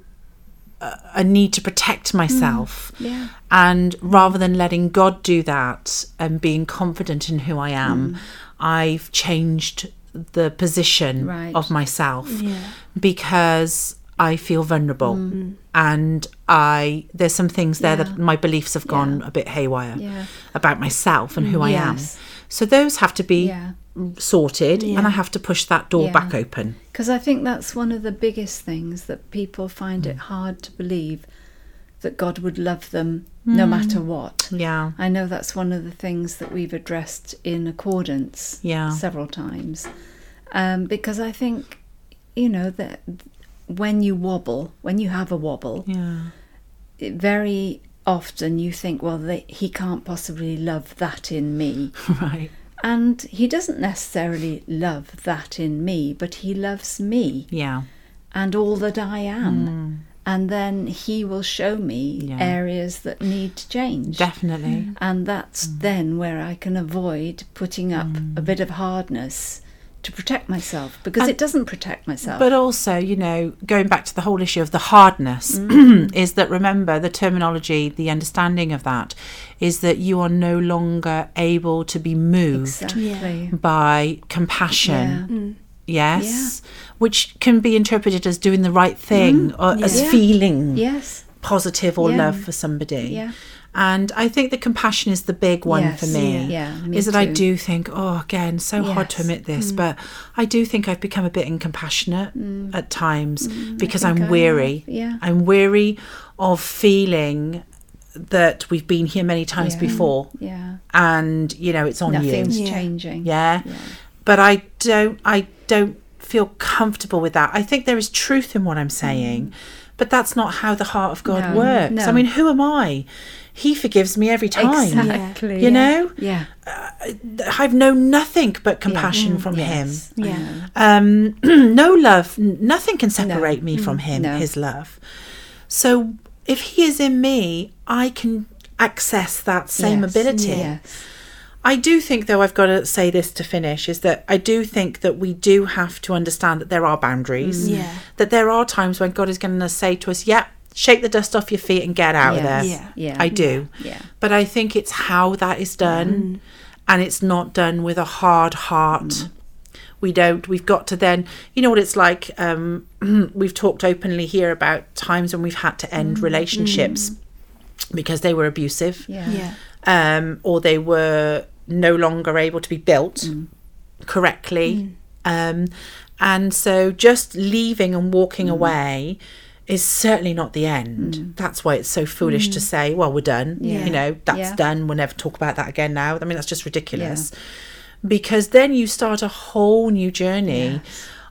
a, 1.14 1.24
need 1.24 1.52
to 1.54 1.60
protect 1.60 2.12
myself. 2.14 2.92
yeah. 2.98 3.28
And 3.50 3.94
rather 4.00 4.38
than 4.38 4.54
letting 4.54 4.88
God 4.90 5.22
do 5.22 5.42
that 5.44 6.04
and 6.18 6.40
being 6.40 6.66
confident 6.66 7.28
in 7.30 7.38
who 7.40 7.58
I 7.58 7.70
am, 7.70 7.98
Mm. 8.14 8.18
I've 8.60 9.10
changed 9.12 9.78
the 10.32 10.50
position 10.50 11.26
Right. 11.26 11.54
of 11.54 11.70
myself 11.70 12.28
Yeah. 12.42 12.56
because 13.08 13.96
I 14.18 14.36
feel 14.36 14.62
vulnerable 14.62 15.16
and 15.74 16.26
I 16.48 17.06
there's 17.12 17.34
some 17.34 17.48
things 17.48 17.80
there 17.80 17.96
that 17.96 18.10
Mm. 18.14 18.18
My 18.30 18.36
beliefs 18.36 18.74
have 18.74 18.86
gone 18.86 19.20
Yeah. 19.20 19.26
a 19.26 19.30
bit 19.30 19.48
haywire 19.48 19.96
Yeah. 19.98 20.24
about 20.54 20.78
myself 20.80 21.36
and 21.36 21.48
who 21.48 21.60
I 21.62 21.70
am. 21.70 21.98
So 22.48 22.64
those 22.64 22.96
have 22.98 23.14
to 23.14 23.24
be 23.24 23.52
Yeah. 23.96 24.10
sorted 24.18 24.82
and 24.82 25.06
I 25.06 25.10
have 25.10 25.30
to 25.32 25.38
push 25.38 25.64
that 25.66 25.88
door 25.88 26.06
Yeah. 26.06 26.12
back 26.12 26.34
open. 26.34 26.74
Because 26.90 27.08
I 27.08 27.18
think 27.18 27.44
that's 27.44 27.76
one 27.76 27.92
of 27.92 28.02
the 28.02 28.10
biggest 28.12 28.62
things 28.62 29.04
that 29.04 29.30
people 29.30 29.68
find 29.68 30.02
Mm. 30.04 30.10
it 30.10 30.16
hard 30.16 30.62
to 30.62 30.72
believe 30.72 31.26
that 32.00 32.16
God 32.16 32.38
would 32.40 32.58
love 32.58 32.90
them 32.90 33.26
no 33.46 33.66
matter 33.66 34.00
what. 34.00 34.48
Yeah. 34.50 34.92
I 34.98 35.08
know 35.08 35.26
that's 35.26 35.54
one 35.54 35.72
of 35.72 35.84
the 35.84 35.90
things 35.90 36.36
that 36.36 36.50
we've 36.52 36.72
addressed 36.72 37.34
in 37.44 37.66
accordance 37.66 38.58
Yeah. 38.62 38.90
several 38.90 39.26
times. 39.26 39.86
Um, 40.52 40.86
because 40.86 41.18
I 41.20 41.30
think, 41.32 41.78
you 42.36 42.48
know, 42.48 42.70
that 42.70 43.00
when 43.66 44.02
you 44.02 44.14
wobble, 44.16 44.72
when 44.82 44.98
you 44.98 45.08
have 45.10 45.30
a 45.32 45.36
wobble, 45.36 45.84
Yeah. 45.86 46.30
it 46.98 47.14
very 47.14 47.80
often 48.06 48.58
you 48.58 48.72
think, 48.72 49.02
well, 49.02 49.18
they, 49.18 49.44
he 49.48 49.68
can't 49.68 50.04
possibly 50.04 50.56
love 50.56 50.94
that 50.96 51.30
in 51.32 51.56
me. 51.56 51.92
Right. 52.20 52.50
And 52.84 53.22
he 53.22 53.46
doesn't 53.48 53.80
necessarily 53.80 54.62
love 54.68 55.22
that 55.24 55.58
in 55.58 55.82
me, 55.86 56.12
but 56.12 56.34
he 56.36 56.52
loves 56.52 57.00
me 57.00 57.46
Yeah. 57.50 57.82
and 58.34 58.54
all 58.54 58.76
that 58.76 58.98
I 58.98 59.20
am. 59.20 60.04
And 60.26 60.48
then 60.50 60.86
he 60.88 61.24
will 61.24 61.42
show 61.42 61.76
me 61.76 62.20
Mm. 62.20 62.28
Yeah. 62.28 62.38
areas 62.40 63.00
that 63.00 63.22
need 63.22 63.56
to 63.56 63.68
change. 63.68 64.18
Definitely. 64.18 64.90
And 65.00 65.24
that's 65.24 65.66
Mm. 65.66 65.80
then 65.80 66.18
where 66.18 66.40
I 66.42 66.54
can 66.56 66.76
avoid 66.76 67.44
putting 67.54 67.92
up 67.94 68.08
a 68.36 68.42
bit 68.42 68.60
of 68.60 68.70
hardness 68.70 69.62
to 70.04 70.12
protect 70.12 70.48
myself 70.48 70.98
because 71.02 71.22
And- 71.22 71.30
it 71.30 71.38
doesn't 71.38 71.64
protect 71.66 72.06
myself. 72.06 72.38
But 72.38 72.52
also, 72.52 72.96
you 72.96 73.16
know, 73.16 73.52
going 73.66 73.88
back 73.88 74.04
to 74.06 74.14
the 74.14 74.20
whole 74.22 74.40
issue 74.40 74.60
of 74.62 74.70
the 74.70 74.78
hardness, 74.78 75.58
Mm. 75.58 76.14
is 76.24 76.32
that 76.34 76.48
remember 76.50 76.98
the 77.00 77.10
terminology, 77.10 77.88
the 77.88 78.10
understanding 78.10 78.72
of 78.72 78.82
that 78.84 79.14
is 79.60 79.80
that 79.80 79.98
you 79.98 80.20
are 80.20 80.28
no 80.28 80.58
longer 80.58 81.28
able 81.36 81.84
to 81.84 81.98
be 81.98 82.14
moved 82.14 82.82
exactly. 82.82 83.48
by 83.52 84.18
compassion. 84.28 85.08
Yeah. 85.10 85.36
Mm. 85.36 85.54
Yes. 85.86 86.62
Which 86.98 87.34
can 87.40 87.60
be 87.60 87.76
interpreted 87.76 88.26
as 88.26 88.38
doing 88.38 88.62
the 88.62 88.72
right 88.72 88.96
thing 88.96 89.52
or 89.58 89.76
as 89.84 90.00
feeling 90.10 90.76
Yes. 90.78 91.24
positive 91.42 91.98
or 91.98 92.10
Yeah. 92.10 92.16
love 92.16 92.40
for 92.40 92.52
somebody. 92.52 93.20
Yeah. 93.74 93.94
And 93.94 94.12
I 94.16 94.28
think 94.28 94.50
the 94.50 94.58
compassion 94.58 95.12
is 95.12 95.22
the 95.22 95.32
big 95.32 95.64
one 95.64 95.82
Yes. 95.82 96.00
for 96.00 96.06
me. 96.06 96.46
Yeah, 96.46 96.72
yeah 96.80 96.86
me 96.86 96.96
is 96.96 97.06
that 97.06 97.16
I 97.16 97.24
do 97.26 97.56
think, 97.56 97.88
oh, 97.92 98.20
again, 98.24 98.58
so 98.58 98.82
hard 98.84 99.10
to 99.10 99.16
Mm. 99.16 99.20
admit 99.20 99.44
this, 99.46 99.72
but 99.72 99.96
I 100.36 100.44
do 100.44 100.64
think 100.64 100.88
I've 100.88 101.00
become 101.00 101.24
a 101.24 101.30
bit 101.30 101.46
incompassionate 101.46 102.30
at 102.72 102.90
times 102.90 103.48
because 103.76 104.02
Mm. 104.02 104.04
think 104.14 104.20
I'm 104.20 104.22
I 104.24 104.30
weary. 104.30 104.84
yeah. 104.86 105.14
I'm 105.22 105.44
weary 105.44 105.98
of 106.38 106.60
feeling 106.60 107.62
that 108.14 108.70
we've 108.70 108.86
been 108.86 109.06
here 109.06 109.24
many 109.24 109.44
times 109.44 109.74
Yeah. 109.74 109.80
before 109.80 110.28
Yeah. 110.38 110.74
and, 110.92 111.52
you 111.58 111.72
know, 111.72 111.84
it's 111.84 112.00
on 112.00 112.12
Nothing's 112.12 112.58
you. 112.58 112.66
Yeah. 112.66 112.72
changing. 112.72 113.26
Yeah. 113.26 113.62
Yeah. 113.64 113.72
But 114.24 114.38
I 114.38 114.62
don't 114.78 115.18
I 115.24 115.46
don't 115.66 115.96
feel 116.20 116.46
comfortable 116.58 117.20
with 117.20 117.32
that. 117.34 117.50
I 117.52 117.62
think 117.62 117.84
there 117.86 117.98
is 117.98 118.08
truth 118.08 118.54
in 118.56 118.64
what 118.64 118.78
I'm 118.78 118.88
saying. 118.90 119.52
But 119.96 120.10
that's 120.10 120.34
not 120.34 120.54
how 120.54 120.74
the 120.74 120.84
heart 120.84 121.12
of 121.12 121.22
God 121.22 121.42
Mm. 121.44 121.50
No, 121.54 121.56
works. 121.60 121.92
no. 121.92 122.04
I 122.06 122.12
mean, 122.12 122.26
who 122.26 122.48
am 122.48 122.60
I? 122.60 123.04
He 123.56 123.74
forgives 123.76 124.18
me 124.18 124.30
every 124.30 124.48
time. 124.48 124.82
Exactly. 124.88 125.56
You 125.58 125.70
yeah. 125.70 125.70
know? 125.70 126.12
Yeah. 126.18 126.44
I've 127.58 127.72
known 127.72 128.10
nothing 128.10 128.56
but 128.64 128.80
compassion 128.80 129.38
from 129.38 129.54
him. 129.54 129.86
Yes, 129.86 130.12
I 130.18 130.26
Yeah. 130.26 130.66
Um, 130.74 131.36
no 131.74 131.94
love, 131.94 132.36
nothing 132.36 132.98
can 132.98 133.10
separate 133.10 133.62
me 133.62 133.76
Mm, 133.76 133.84
from 133.84 133.98
him, 133.98 134.22
no. 134.22 134.36
his 134.38 134.56
love. 134.56 134.98
So 135.68 136.14
if 136.46 136.60
he 136.62 136.82
is 136.82 136.98
in 136.98 137.20
me, 137.20 137.72
I 137.86 138.10
can 138.10 138.46
access 138.80 139.40
that 139.42 139.70
same 139.70 140.02
Yes, 140.02 140.10
ability. 140.16 140.48
Yes. 140.48 141.04
I 141.66 141.76
do 141.76 142.00
think, 142.00 142.26
though, 142.26 142.42
I've 142.42 142.52
got 142.54 142.66
to 142.66 142.84
say 142.84 143.08
this 143.10 143.30
to 143.34 143.44
finish 143.44 143.88
is 143.88 144.00
that 144.00 144.24
I 144.28 144.36
do 144.36 144.64
think 144.64 145.00
that 145.00 145.16
we 145.16 145.32
do 145.32 145.64
have 145.64 146.00
to 146.02 146.12
understand 146.12 146.60
that 146.60 146.68
there 146.70 146.84
are 146.84 146.98
boundaries. 146.98 147.68
Yeah. 147.68 147.90
That 148.16 148.30
there 148.30 148.50
are 148.50 148.64
times 148.66 149.00
when 149.00 149.12
God 149.12 149.28
is 149.28 149.38
going 149.38 149.58
to 149.60 149.68
say 149.68 149.96
to 149.96 150.10
us, 150.10 150.26
yep, 150.26 150.48
shake 150.74 151.00
the 151.00 151.08
dust 151.08 151.34
off 151.34 151.50
your 151.50 151.58
feet 151.58 151.84
and 151.84 151.94
get 151.94 152.14
out 152.14 152.36
of 152.36 152.42
there. 152.42 152.64
Yeah. 152.64 152.92
Yeah. 152.96 153.16
I 153.18 153.28
do. 153.28 153.68
Yeah. 153.82 154.02
But 154.20 154.32
I 154.32 154.44
think 154.44 154.76
it's 154.76 154.90
how 154.90 155.36
that 155.36 155.60
is 155.60 155.76
done, 155.76 156.12
mm. 156.12 156.40
and 156.86 157.00
it's 157.00 157.22
not 157.22 157.54
done 157.54 157.82
with 157.82 157.96
a 157.96 158.04
hard 158.04 158.54
heart. 158.54 159.04
Mm. 159.04 159.30
We 160.00 160.12
don't. 160.12 160.46
We've 160.48 160.66
got 160.66 160.86
to 160.88 160.96
then. 160.96 161.26
You 161.54 161.62
know 161.62 161.70
what 161.70 161.78
it's 161.78 161.96
like. 161.96 162.30
Um, 162.36 162.86
we've 163.34 163.54
talked 163.54 163.84
openly 163.84 164.26
here 164.26 164.50
about 164.50 164.92
times 164.94 165.32
when 165.32 165.42
we've 165.42 165.54
had 165.54 165.78
to 165.78 165.94
end 165.94 166.18
mm. 166.18 166.22
relationships 166.22 167.12
because 167.92 168.22
they 168.22 168.34
were 168.34 168.46
abusive, 168.46 169.06
Yeah. 169.08 169.30
Yeah. 169.30 169.54
um, 169.86 170.40
or 170.42 170.60
they 170.60 170.78
were 170.78 171.46
no 171.68 171.94
longer 171.94 172.36
able 172.36 172.60
to 172.60 172.68
be 172.68 172.76
built 172.76 173.28
correctly. 174.06 174.90
Um, 175.24 175.66
and 176.20 176.52
so 176.52 176.90
just 176.92 177.34
leaving 177.34 177.94
and 177.94 178.12
walking 178.12 178.48
away 178.48 179.18
is 179.66 179.82
certainly 179.82 180.34
not 180.34 180.52
the 180.52 180.66
end. 180.66 181.14
Mm. 181.14 181.36
That's 181.36 181.64
why 181.64 181.76
it's 181.76 181.88
so 181.88 182.04
foolish 182.04 182.48
to 182.48 182.58
mm. 182.58 182.62
say, 182.62 182.94
well, 182.94 183.12
we're 183.12 183.20
done. 183.22 183.58
Yeah. 183.60 183.84
You 183.84 183.90
know, 183.90 184.16
that's 184.24 184.38
Yeah. 184.38 184.56
done. 184.56 184.86
We'll 184.86 184.96
never 184.96 185.14
talk 185.14 185.36
about 185.36 185.56
that 185.56 185.68
again 185.68 185.94
now. 185.94 186.18
I 186.20 186.24
mean, 186.24 186.34
that's 186.36 186.46
just 186.46 186.64
ridiculous. 186.64 187.32
Because 188.06 188.48
then 188.48 188.74
you 188.74 188.86
start 188.86 189.22
a 189.22 189.28
whole 189.28 189.88
new 189.90 190.10
journey 190.10 190.82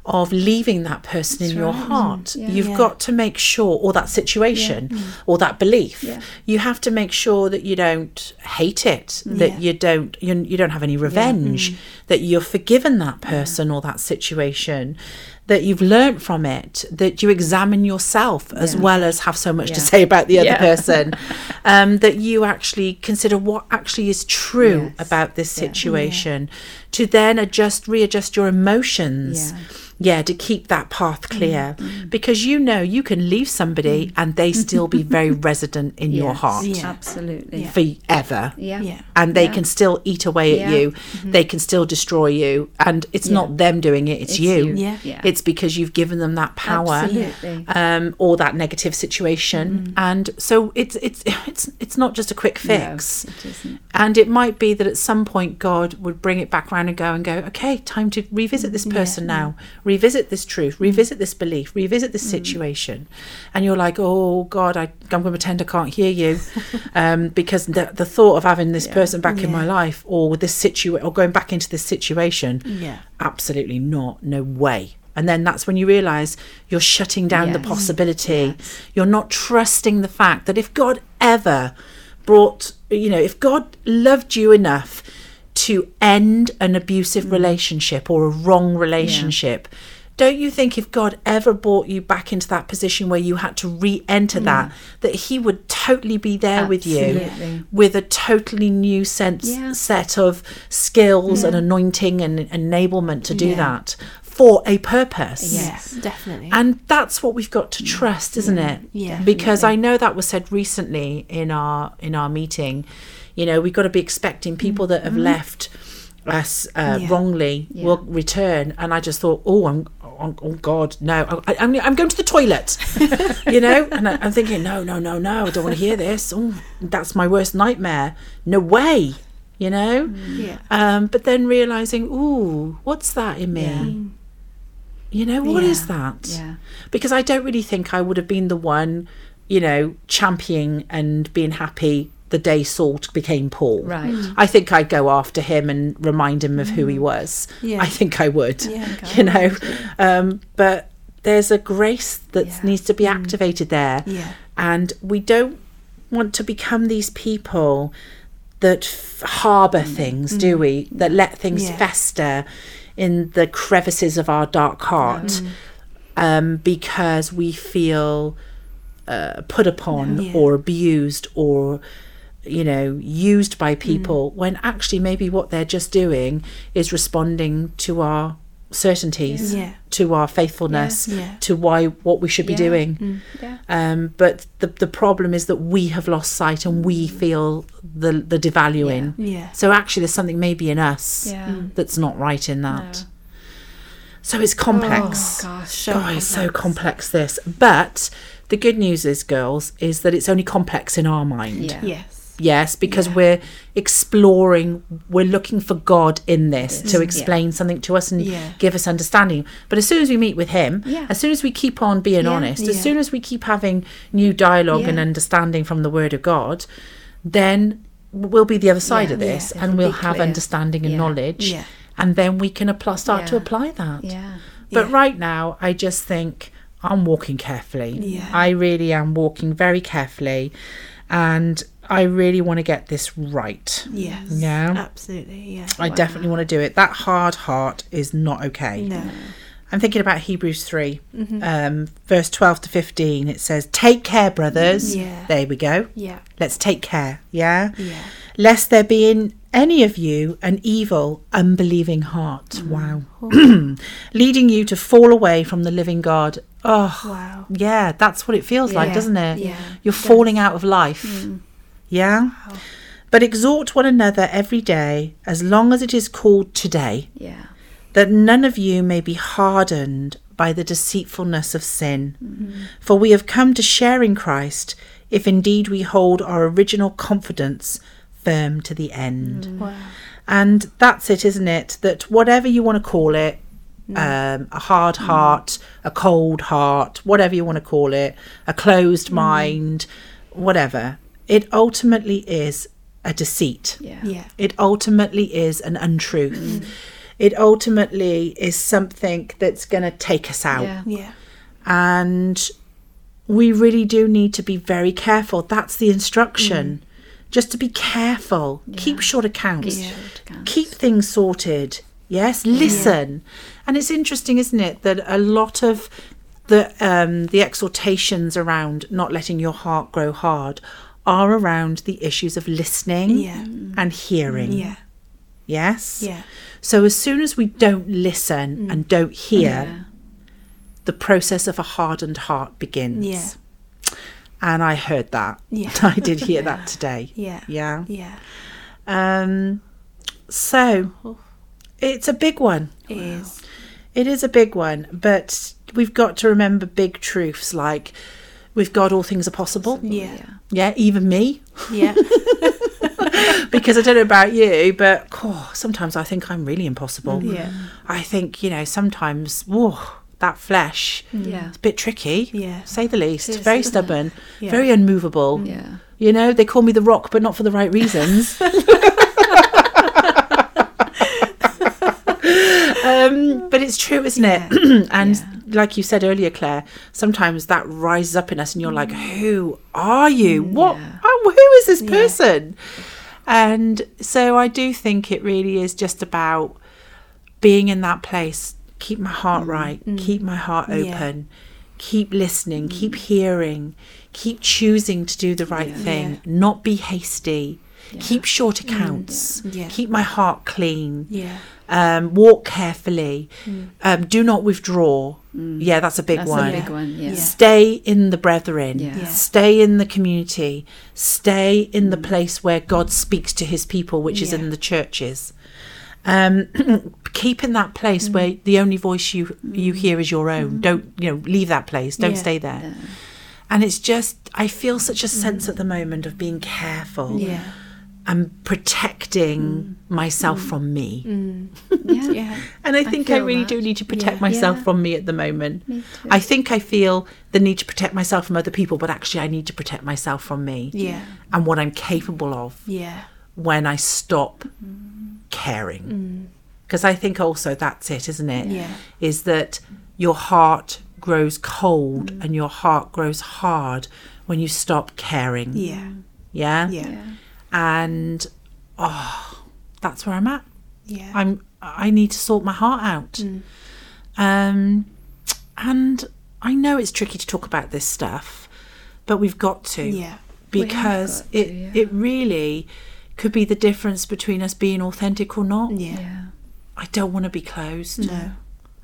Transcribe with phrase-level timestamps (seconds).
[0.06, 2.36] of leaving that person in your heart.
[2.36, 2.50] Yeah.
[2.50, 2.78] You've Yeah.
[2.78, 5.02] got to make sure, or that situation, mm.
[5.26, 6.20] or that belief, Yeah.
[6.46, 9.60] you have to make sure that you don't hate it, that Yeah.
[9.60, 11.76] you don't you, you don't have any revenge,
[12.08, 14.98] that you're forgiven that person or that situation,
[15.48, 19.72] that you've learnt from it, that you examine yourself as well as have so much
[19.72, 20.58] to say about the other Yeah.
[20.58, 21.14] person,
[21.66, 25.06] um, that you actually consider what actually is true Yes.
[25.08, 25.68] about this Yeah.
[25.68, 26.50] situation,
[26.91, 29.54] to then adjust, readjust your emotions.
[30.00, 30.14] Yeah.
[30.14, 31.76] Yeah, to keep that path mm, clear.
[31.80, 32.10] Mm.
[32.10, 34.14] Because you know you can leave somebody mm.
[34.16, 36.88] and they still be very resident in your heart Yeah.
[36.88, 37.66] Absolutely.
[37.66, 38.82] forever Yeah.
[38.82, 39.02] Yeah.
[39.16, 39.54] and they Yeah.
[39.54, 40.66] can still eat away Yeah.
[40.68, 41.32] at you mm-hmm.
[41.32, 43.34] they can still destroy you and it's Yeah.
[43.34, 44.68] not them doing it it's, It's you.
[44.68, 44.76] you.
[44.76, 44.98] Yeah.
[45.04, 45.22] Yeah.
[45.24, 47.66] it's because you've given them that power Absolutely.
[47.70, 49.94] um, or that negative situation mm-hmm.
[49.98, 53.80] and so it's it's it's it's not just a quick fix No, it isn't.
[53.94, 56.98] And it might be that at some point God would bring it back round and
[56.98, 61.34] go and go, okay, time to revisit this person now, revisit this truth, revisit this
[61.34, 63.08] belief, revisit this situation.
[63.54, 66.39] And you're like, oh God, I, I'm going to pretend I can't hear you.
[66.96, 70.54] Um, because the, the thought of having this person back in my life or this
[70.54, 73.00] situation or going back into this situation, Yeah.
[73.20, 74.96] absolutely not, no way.
[75.16, 76.38] And then that's when you realize
[76.70, 77.68] you're shutting down the Yes.
[77.68, 78.56] possibility.
[78.94, 81.74] You're not trusting the fact that if God ever
[82.26, 85.04] brought, you know, if God loved you enough
[85.56, 87.32] to end an abusive mm.
[87.32, 89.68] relationship or a wrong relationship,
[90.16, 93.58] don't you think if God ever brought you back into that position where you had
[93.58, 94.46] to re enter mm.
[94.46, 94.72] that,
[95.02, 99.74] that He would totally be there with you with a totally new sense Yeah.
[99.74, 103.56] set of skills and anointing and enablement to do Yeah.
[103.56, 103.96] that
[104.34, 105.54] for a purpose.
[105.54, 106.50] Yes, definitely.
[106.52, 108.82] And that's what we've got to trust, isn't it?
[108.92, 109.22] Yeah.
[109.22, 112.86] Because I know that was said recently in our in our meeting.
[113.36, 115.70] You know, we've got to be expecting people that have left
[116.26, 117.08] us uh, Yeah.
[117.10, 117.86] wrongly Yeah.
[117.86, 118.74] will return.
[118.78, 122.16] And I just thought, oh, I'm, oh, oh God, no, I, I'm, I'm going to
[122.18, 122.78] the toilet,
[123.48, 123.88] you know.
[123.92, 126.32] And I, I'm thinking, no, no, no, no, I don't want to hear this.
[126.36, 128.16] Oh, that's my worst nightmare.
[128.46, 129.16] No way,
[129.58, 130.14] you know.
[130.28, 130.60] yeah.
[130.72, 133.64] Um, but then realizing, ooh, what's that in me?
[133.64, 134.10] Yeah.
[135.14, 135.86] You know, what is Yeah.
[135.95, 136.28] that?
[136.30, 136.55] Yeah.
[136.91, 139.07] Because I don't really think I would have been the one,
[139.47, 143.84] you know, championing and being happy the day Saul became Paul.
[143.84, 144.11] Right.
[144.11, 144.34] Mm.
[144.38, 147.47] I think I'd go after him and remind him of who he was.
[147.61, 147.80] Yeah.
[147.80, 148.66] I think I would.
[148.66, 148.88] Yeah.
[149.16, 149.51] You know,
[149.99, 150.89] um, but
[151.22, 152.59] there's a grace that Yeah.
[152.64, 154.03] needs to be activated there.
[154.07, 154.34] Yeah.
[154.57, 155.59] And we don't
[156.09, 157.93] want to become these people
[158.61, 160.88] that f- harbour things, do we?
[160.91, 161.78] That let things Yeah.
[161.78, 162.45] fester
[162.98, 165.41] in the crevices of our dark heart
[166.16, 168.38] um, because we feel
[169.08, 170.34] uh, put upon Yeah.
[170.34, 171.82] or abused or
[172.46, 176.44] you know used by people when actually maybe what they're just doing
[176.76, 178.36] is responding to our
[178.74, 179.74] certainties Yeah.
[179.92, 181.18] to our faithfulness Yeah.
[181.18, 181.36] Yeah.
[181.42, 182.58] to why what we should be Yeah.
[182.70, 183.58] doing mm, Yeah.
[183.70, 187.12] um, but the the problem is that we have lost sight and we mm.
[187.20, 189.52] feel the the devaluing Yeah.
[189.52, 191.48] so actually there's something maybe in us Yeah.
[191.48, 191.76] Mm.
[191.76, 193.08] that's not right in that No.
[194.22, 195.70] so it's complex Oh, gosh.
[195.70, 197.40] So God, it's so complex this.
[197.46, 198.10] But
[198.50, 201.72] the good news is, girls, is that it's only complex in our mind.
[201.72, 201.82] Yeah.
[201.84, 202.23] Yes.
[202.40, 203.14] Yes, because Yeah.
[203.16, 203.40] we're
[203.76, 206.98] exploring, we're looking for God in this to mm-hmm.
[206.98, 207.04] Yeah.
[207.04, 208.50] explain something to us and Yeah.
[208.60, 209.46] give us understanding.
[209.70, 211.06] But as soon as we meet with Him, Yeah.
[211.10, 212.32] as soon as we keep on being Yeah.
[212.32, 216.22] honest, as soon as we keep having new dialogue and understanding from the Word of
[216.22, 216.66] God,
[217.24, 219.14] then we'll be the other side Yeah.
[219.16, 219.64] of this Yeah.
[219.64, 220.28] and we'll have clear.
[220.28, 220.98] understanding and Yeah.
[220.98, 221.52] knowledge.
[221.52, 221.64] Yeah.
[221.98, 224.04] And then we can apply, start to apply that.
[224.04, 224.34] Yeah.
[224.72, 224.94] But Yeah.
[225.02, 226.52] right now, I just think
[226.84, 227.98] I'm walking carefully.
[228.02, 228.26] Yeah.
[228.34, 230.52] I really am walking very carefully.
[231.10, 231.64] And
[231.94, 233.88] I really want to get this right.
[233.91, 234.32] Yes.
[234.32, 234.74] Yeah.
[234.76, 235.41] Absolutely.
[235.58, 235.68] Yeah.
[235.80, 236.76] I definitely want to do it.
[236.76, 238.82] That hard heart is not okay.
[238.82, 239.10] No.
[239.72, 241.39] I'm thinking about Hebrews 3, Mm-hmm.
[241.44, 243.28] um, verse 12 to 15.
[243.28, 244.96] It says, Take care, brothers.
[244.96, 245.26] Yeah.
[245.28, 245.88] There we go.
[245.96, 246.20] Yeah.
[246.39, 247.22] Let's take care.
[247.32, 247.72] Yeah.
[247.78, 248.04] Yeah.
[248.38, 252.50] Lest there be in any of you an evil, unbelieving heart.
[252.50, 252.68] Mm.
[252.68, 253.76] Wow.
[254.14, 256.39] Leading you to fall away from the living God.
[256.64, 257.46] Oh, Wow.
[257.50, 259.39] yeah, that's what it feels like, doesn't it?
[259.39, 261.26] yeah, You're falling out of life.
[261.94, 262.32] Yeah.
[262.48, 262.58] Wow.
[263.12, 267.46] But exhort one another every day, as long as it is called today, Yeah.
[267.94, 272.18] that none of you may be hardened by the deceitfulness of sin.
[272.24, 272.64] Mm-hmm.
[272.80, 274.74] For we have come to share in Christ,
[275.12, 277.80] if indeed we hold our original confidence
[278.24, 279.60] firm to the end.
[279.60, 279.76] Wow.
[280.28, 281.78] And that's it, isn't it?
[281.82, 283.38] That whatever you want to call it,
[283.96, 288.16] um, a hard heart, a cold heart, whatever you want to call it,
[288.48, 289.86] a closed mind,
[290.32, 290.98] whatever,
[291.28, 292.68] it ultimately is
[293.06, 293.78] a deceit.
[293.80, 294.00] Yeah.
[294.04, 294.26] Yeah.
[294.38, 296.66] It ultimately is an untruth.
[297.20, 300.64] It ultimately is something that's going to take us out.
[300.64, 300.84] Yeah.
[300.86, 301.12] Yeah.
[301.66, 302.50] And
[303.28, 305.42] we really do need to be very careful.
[305.42, 306.84] That's the instruction.
[307.32, 308.62] Just to be careful.
[308.76, 309.76] Keep short accounts.
[309.78, 310.54] Keep short accounts.
[310.54, 311.82] Keep things sorted.
[312.08, 313.24] Yes, listen.
[313.66, 315.90] And it's interesting, isn't it, that a lot of
[316.48, 320.60] the um, the exhortations around not letting your heart grow hard
[321.06, 323.43] are around the issues of listening Yeah.
[323.78, 324.51] and hearing.
[324.54, 324.76] Yeah.
[325.45, 326.01] Yes.
[326.01, 326.24] Yeah.
[326.62, 329.86] So as soon as we don't listen and don't hear,
[330.86, 333.06] the process of a hardened heart begins.
[333.06, 333.30] Yeah.
[334.41, 335.41] And I heard that.
[335.49, 335.72] Yeah.
[335.82, 337.12] I did hear that today.
[337.16, 337.41] Yeah.
[337.47, 337.84] Yeah.
[337.88, 338.16] Yeah.
[338.88, 339.62] Um
[340.30, 340.91] so
[341.80, 342.70] it's a big one.
[342.88, 343.41] It is.
[343.93, 347.91] It is a big one, but we've got to remember big truths like
[348.56, 349.80] with God all things are possible.
[349.82, 350.18] Yeah.
[350.51, 351.41] Yeah, even me.
[351.72, 351.95] Yeah.
[353.51, 357.24] Because I don't know about you, but oh, sometimes I think I'm really impossible.
[357.24, 357.51] Yeah.
[357.88, 359.78] I think, you know, sometimes whoa,
[360.20, 361.49] that flesh Yeah.
[361.49, 362.32] It's a bit tricky.
[362.34, 362.64] Yeah.
[362.64, 363.30] Say the least.
[363.30, 364.12] It is, very stubborn.
[364.39, 364.49] Yeah.
[364.51, 365.41] Very unmovable.
[365.45, 365.78] Yeah.
[365.99, 368.41] You know, they call me the rock, but not for the right reasons.
[372.84, 374.88] um, but it's true, isn't it?
[374.91, 375.26] and Yeah.
[375.54, 379.20] Like you said earlier, Clare, sometimes that rises up in us, and you're like, mm.
[379.20, 380.43] "Who are you?
[380.43, 380.78] Mm, what?
[380.78, 380.99] Yeah.
[381.04, 381.89] Oh, who is this Yeah.
[381.89, 382.56] person?"
[383.26, 386.58] And so I do think it really is just about
[387.41, 388.56] being in that place.
[388.80, 389.82] Keep my heart mm, right.
[389.97, 390.86] Keep my heart Mm.
[390.86, 390.95] Yeah.
[390.95, 391.28] open.
[391.78, 392.68] Keep listening.
[392.70, 393.76] Keep hearing.
[394.14, 396.12] Keep choosing to do the right thing.
[396.14, 396.20] Yeah.
[396.26, 397.60] Not be hasty.
[397.99, 399.41] Keep short accounts.
[399.45, 399.68] Yeah.
[399.70, 401.06] Keep my heart clean.
[401.10, 401.38] Yeah.
[401.70, 403.30] Um, walk carefully.
[403.45, 403.70] Mm.
[403.82, 405.16] Um, do not withdraw.
[405.36, 405.57] Mm.
[405.61, 406.49] Yeah, that's a big That's one.
[406.49, 406.89] a big one.
[406.95, 407.11] Yeah.
[407.11, 407.16] Yeah.
[407.16, 408.80] Stay in the brethren.
[408.80, 408.97] Yeah.
[408.97, 409.07] Yeah.
[409.07, 410.66] Stay in the community.
[410.93, 412.03] Stay in the mm.
[412.03, 415.34] place where God speaks to his people, which is in the churches.
[416.05, 416.49] Um,
[417.14, 420.59] keep in that place where the only voice you you hear is your own.
[420.59, 421.22] Don't you know?
[421.24, 421.95] Leave that place.
[421.95, 422.18] Don't Yeah.
[422.18, 422.61] stay there.
[422.64, 422.74] Yeah.
[423.49, 427.43] And it's just I feel such a sense at the moment of being careful Yeah.
[428.06, 429.76] And protecting mm.
[429.89, 430.49] myself mm.
[430.49, 431.04] from me.
[431.08, 431.47] Mm.
[431.86, 432.12] Yeah.
[432.12, 432.38] Yeah.
[432.64, 433.49] And I I think I, feel really that.
[433.49, 434.22] do need to protect Yeah.
[434.22, 434.64] myself Yeah.
[434.64, 435.68] from me at the moment.
[435.68, 436.10] Me too.
[436.12, 439.28] I think I feel the need to protect myself from other people, but actually I
[439.28, 441.01] need to protect myself from me Yeah.
[441.32, 443.04] and what I'm capable of Yeah.
[443.36, 444.45] when I stop
[445.30, 446.30] caring.
[446.66, 448.47] Because I think also that's it, isn't it?
[448.47, 448.72] Yeah.
[448.99, 449.60] Is that
[449.97, 453.88] your heart grows cold and your heart grows hard
[454.26, 455.51] when you stop caring.
[455.54, 455.91] Yeah.
[456.32, 456.70] Yeah?
[456.70, 456.95] Yeah.
[457.54, 457.84] Yeah.
[457.84, 458.28] And
[458.78, 459.43] oh,
[459.82, 460.43] that's where I'm at.
[460.86, 461.12] Yeah.
[461.14, 463.12] I'm I need to sort my heart out.
[463.14, 463.41] Mm.
[464.18, 464.86] Um
[465.58, 466.06] and
[466.41, 468.49] I know it's tricky to talk about this stuff,
[469.06, 470.18] but we've got to Yeah.
[470.51, 471.72] because got to, it yeah.
[471.74, 472.68] it really
[473.16, 475.72] could be the difference between us being authentic or not.
[475.80, 475.99] Yeah.
[475.99, 476.22] Yeah.
[476.76, 478.08] I don't want to be closed.
[478.08, 478.32] No.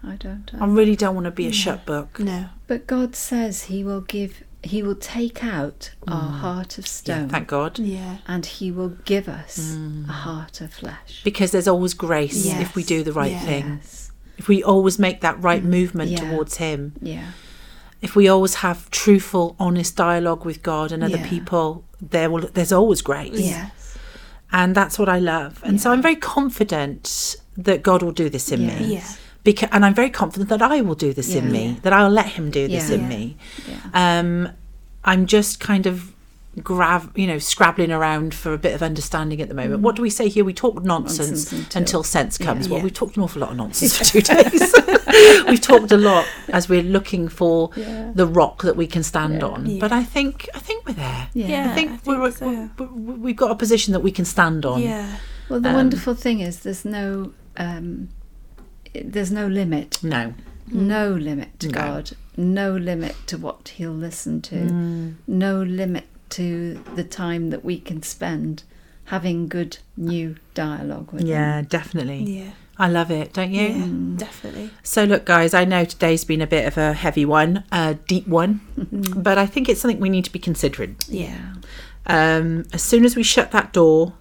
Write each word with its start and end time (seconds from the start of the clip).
I 0.03 0.15
don't. 0.15 0.49
I 0.59 0.65
really 0.65 0.95
don't 0.95 1.15
want 1.15 1.25
to 1.25 1.31
be 1.31 1.47
a 1.47 1.51
shut 1.51 1.85
book. 1.85 2.19
No. 2.19 2.45
But 2.67 2.87
God 2.87 3.15
says 3.15 3.63
He 3.63 3.83
will 3.83 4.01
give. 4.01 4.43
He 4.61 4.83
will 4.83 4.95
take 4.95 5.43
out 5.43 5.91
our 6.07 6.29
mm. 6.31 6.39
heart 6.39 6.77
of 6.77 6.85
Yeah, 6.85 6.89
stone, 6.89 7.29
thank 7.29 7.47
God. 7.47 7.79
Yeah. 7.79 8.17
and 8.27 8.45
He 8.45 8.71
will 8.71 8.89
give 9.05 9.29
us 9.29 9.57
a 9.57 9.77
mm. 9.77 10.05
heart 10.07 10.59
of 10.61 10.73
flesh. 10.73 11.21
Because 11.23 11.51
there's 11.51 11.67
always 11.67 11.93
grace 11.93 12.45
Yes. 12.45 12.61
if 12.61 12.75
we 12.75 12.83
do 12.83 13.03
the 13.03 13.13
right 13.13 13.31
Yeah. 13.31 13.39
thing. 13.45 13.81
If 14.37 14.47
we 14.47 14.61
always 14.63 14.99
make 14.99 15.21
that 15.21 15.41
right 15.41 15.63
mm. 15.63 15.69
movement 15.69 16.11
Yeah. 16.11 16.29
towards 16.29 16.57
him. 16.57 16.93
Yeah. 17.01 17.31
If 18.01 18.15
we 18.15 18.27
always 18.27 18.55
have 18.55 18.89
truthful, 18.91 19.55
honest 19.59 19.95
dialogue 19.95 20.45
with 20.45 20.61
God 20.61 20.91
and 20.91 21.03
other 21.03 21.17
Yeah. 21.17 21.27
people, 21.29 21.83
there 22.01 22.29
will 22.29 22.49
there's 22.53 22.71
always 22.71 23.01
grace. 23.01 23.39
Yes. 23.39 23.97
And 24.51 24.75
that's 24.75 24.97
what 24.99 25.07
I 25.09 25.19
love. 25.19 25.61
And 25.63 25.79
so 25.79 25.91
I'm 25.91 26.01
very 26.01 26.15
confident 26.15 27.35
that 27.57 27.83
God 27.83 28.01
will 28.03 28.11
do 28.13 28.29
this 28.29 28.51
in 28.51 28.61
Yes. 28.61 28.79
me. 28.79 28.93
Yeah. 28.95 29.07
Because, 29.43 29.69
and 29.71 29.85
I'm 29.85 29.93
very 29.93 30.09
confident 30.09 30.49
that 30.49 30.61
I 30.61 30.81
will 30.81 30.95
do 30.95 31.13
this 31.13 31.33
in 31.33 31.51
me, 31.51 31.79
that 31.83 31.93
I'll 31.93 32.09
let 32.09 32.27
Him 32.27 32.51
do 32.51 32.67
this 32.67 32.89
Yeah. 32.89 32.95
in 32.95 33.01
Yeah. 33.03 33.07
me. 33.07 33.37
Yeah. 33.67 34.19
Um, 34.19 34.49
I'm 35.03 35.25
just 35.25 35.59
kind 35.59 35.85
of 35.85 36.13
grav, 36.61 37.09
you 37.15 37.25
know, 37.25 37.39
scrabbling 37.39 37.89
around 37.91 38.33
for 38.33 38.53
a 38.53 38.57
bit 38.57 38.73
of 38.75 38.83
understanding 38.83 39.39
at 39.41 39.47
the 39.47 39.53
moment. 39.55 39.81
What 39.81 39.95
do 39.95 40.01
we 40.01 40.09
say 40.09 40.27
here? 40.27 40.43
We 40.43 40.53
talk 40.53 40.83
nonsense, 40.83 41.29
Nonsense 41.29 41.51
until, 41.53 41.79
until- 41.81 42.03
sense 42.03 42.37
comes. 42.37 42.65
Yeah. 42.67 42.71
Well, 42.71 42.79
Yeah. 42.79 42.83
we've 42.83 42.93
talked 42.93 43.15
an 43.15 43.23
awful 43.23 43.39
lot 43.41 43.51
of 43.51 43.57
nonsense 43.57 43.97
for 43.97 44.03
two 44.03 44.21
days. 44.21 44.73
we've 45.47 45.61
talked 45.61 45.91
a 45.93 45.97
lot 45.97 46.25
as 46.49 46.67
we're 46.67 46.83
looking 46.83 47.29
for 47.29 47.69
Yeah. 47.77 48.11
the 48.13 48.27
rock 48.27 48.63
that 48.63 48.75
we 48.75 48.87
can 48.87 49.03
stand 49.03 49.35
Yeah. 49.35 49.47
on. 49.47 49.65
Yeah. 49.67 49.79
But 49.79 49.93
I 49.93 50.03
think 50.03 50.49
I 50.53 50.59
think 50.59 50.85
we're 50.85 50.95
there. 50.95 51.29
Yeah. 51.33 51.47
Yeah. 51.47 51.71
I 51.71 51.75
think, 51.75 51.91
I 51.91 51.97
think 51.97 52.17
we're, 52.19 52.31
so. 52.31 52.47
we're, 52.77 52.87
we're, 52.87 53.15
we've 53.15 53.35
got 53.37 53.51
a 53.51 53.55
position 53.55 53.93
that 53.93 54.01
we 54.01 54.11
can 54.11 54.25
stand 54.25 54.65
on. 54.65 54.81
Yeah. 54.81 55.15
Well, 55.47 55.61
the 55.61 55.69
Um, 55.69 55.75
wonderful 55.75 56.13
thing 56.13 56.41
is 56.41 56.59
there's 56.59 56.83
no 56.83 57.31
um, 57.57 58.09
i- 58.09 58.18
there's 58.93 59.31
no 59.31 59.47
limit. 59.47 60.03
No. 60.03 60.33
No 60.71 61.09
limit 61.09 61.59
to 61.61 61.67
No. 61.67 61.73
God. 61.73 62.11
No 62.37 62.75
limit 62.75 63.15
to 63.27 63.37
what 63.37 63.69
He'll 63.69 63.91
listen 63.91 64.41
to. 64.43 64.55
Mm. 64.55 65.15
No 65.27 65.61
limit 65.61 66.05
to 66.31 66.83
the 66.95 67.03
time 67.03 67.49
that 67.49 67.65
we 67.65 67.79
can 67.79 68.03
spend 68.03 68.63
having 69.05 69.47
good 69.47 69.79
new 69.97 70.35
dialogue 70.53 71.11
with 71.11 71.23
Him. 71.23 71.27
Yeah, 71.29 71.61
definitely. 71.63 72.23
Yeah. 72.23 72.51
I 72.77 72.87
love 72.87 73.11
it, 73.11 73.33
don't 73.33 73.51
you? 73.51 73.67
Yeah. 73.67 74.15
Definitely. 74.17 74.69
So, 74.83 75.03
look, 75.03 75.25
guys, 75.25 75.53
I 75.53 75.65
know 75.65 75.83
today's 75.83 76.23
been 76.23 76.39
a 76.41 76.47
bit 76.47 76.65
of 76.65 76.77
a 76.77 76.93
heavy 76.93 77.25
one, 77.25 77.65
a 77.73 77.95
deep 77.95 78.25
one, 78.27 78.61
but 79.17 79.37
I 79.37 79.45
think 79.47 79.67
it's 79.67 79.81
something 79.81 79.99
we 79.99 80.07
need 80.09 80.23
to 80.25 80.31
be 80.31 80.39
considering. 80.39 80.95
Yeah. 81.09 81.55
Um, 82.05 82.65
as 82.71 82.81
soon 82.81 83.03
as 83.03 83.15
we 83.17 83.23
shut 83.23 83.51
that 83.51 83.73
door, 83.73 84.13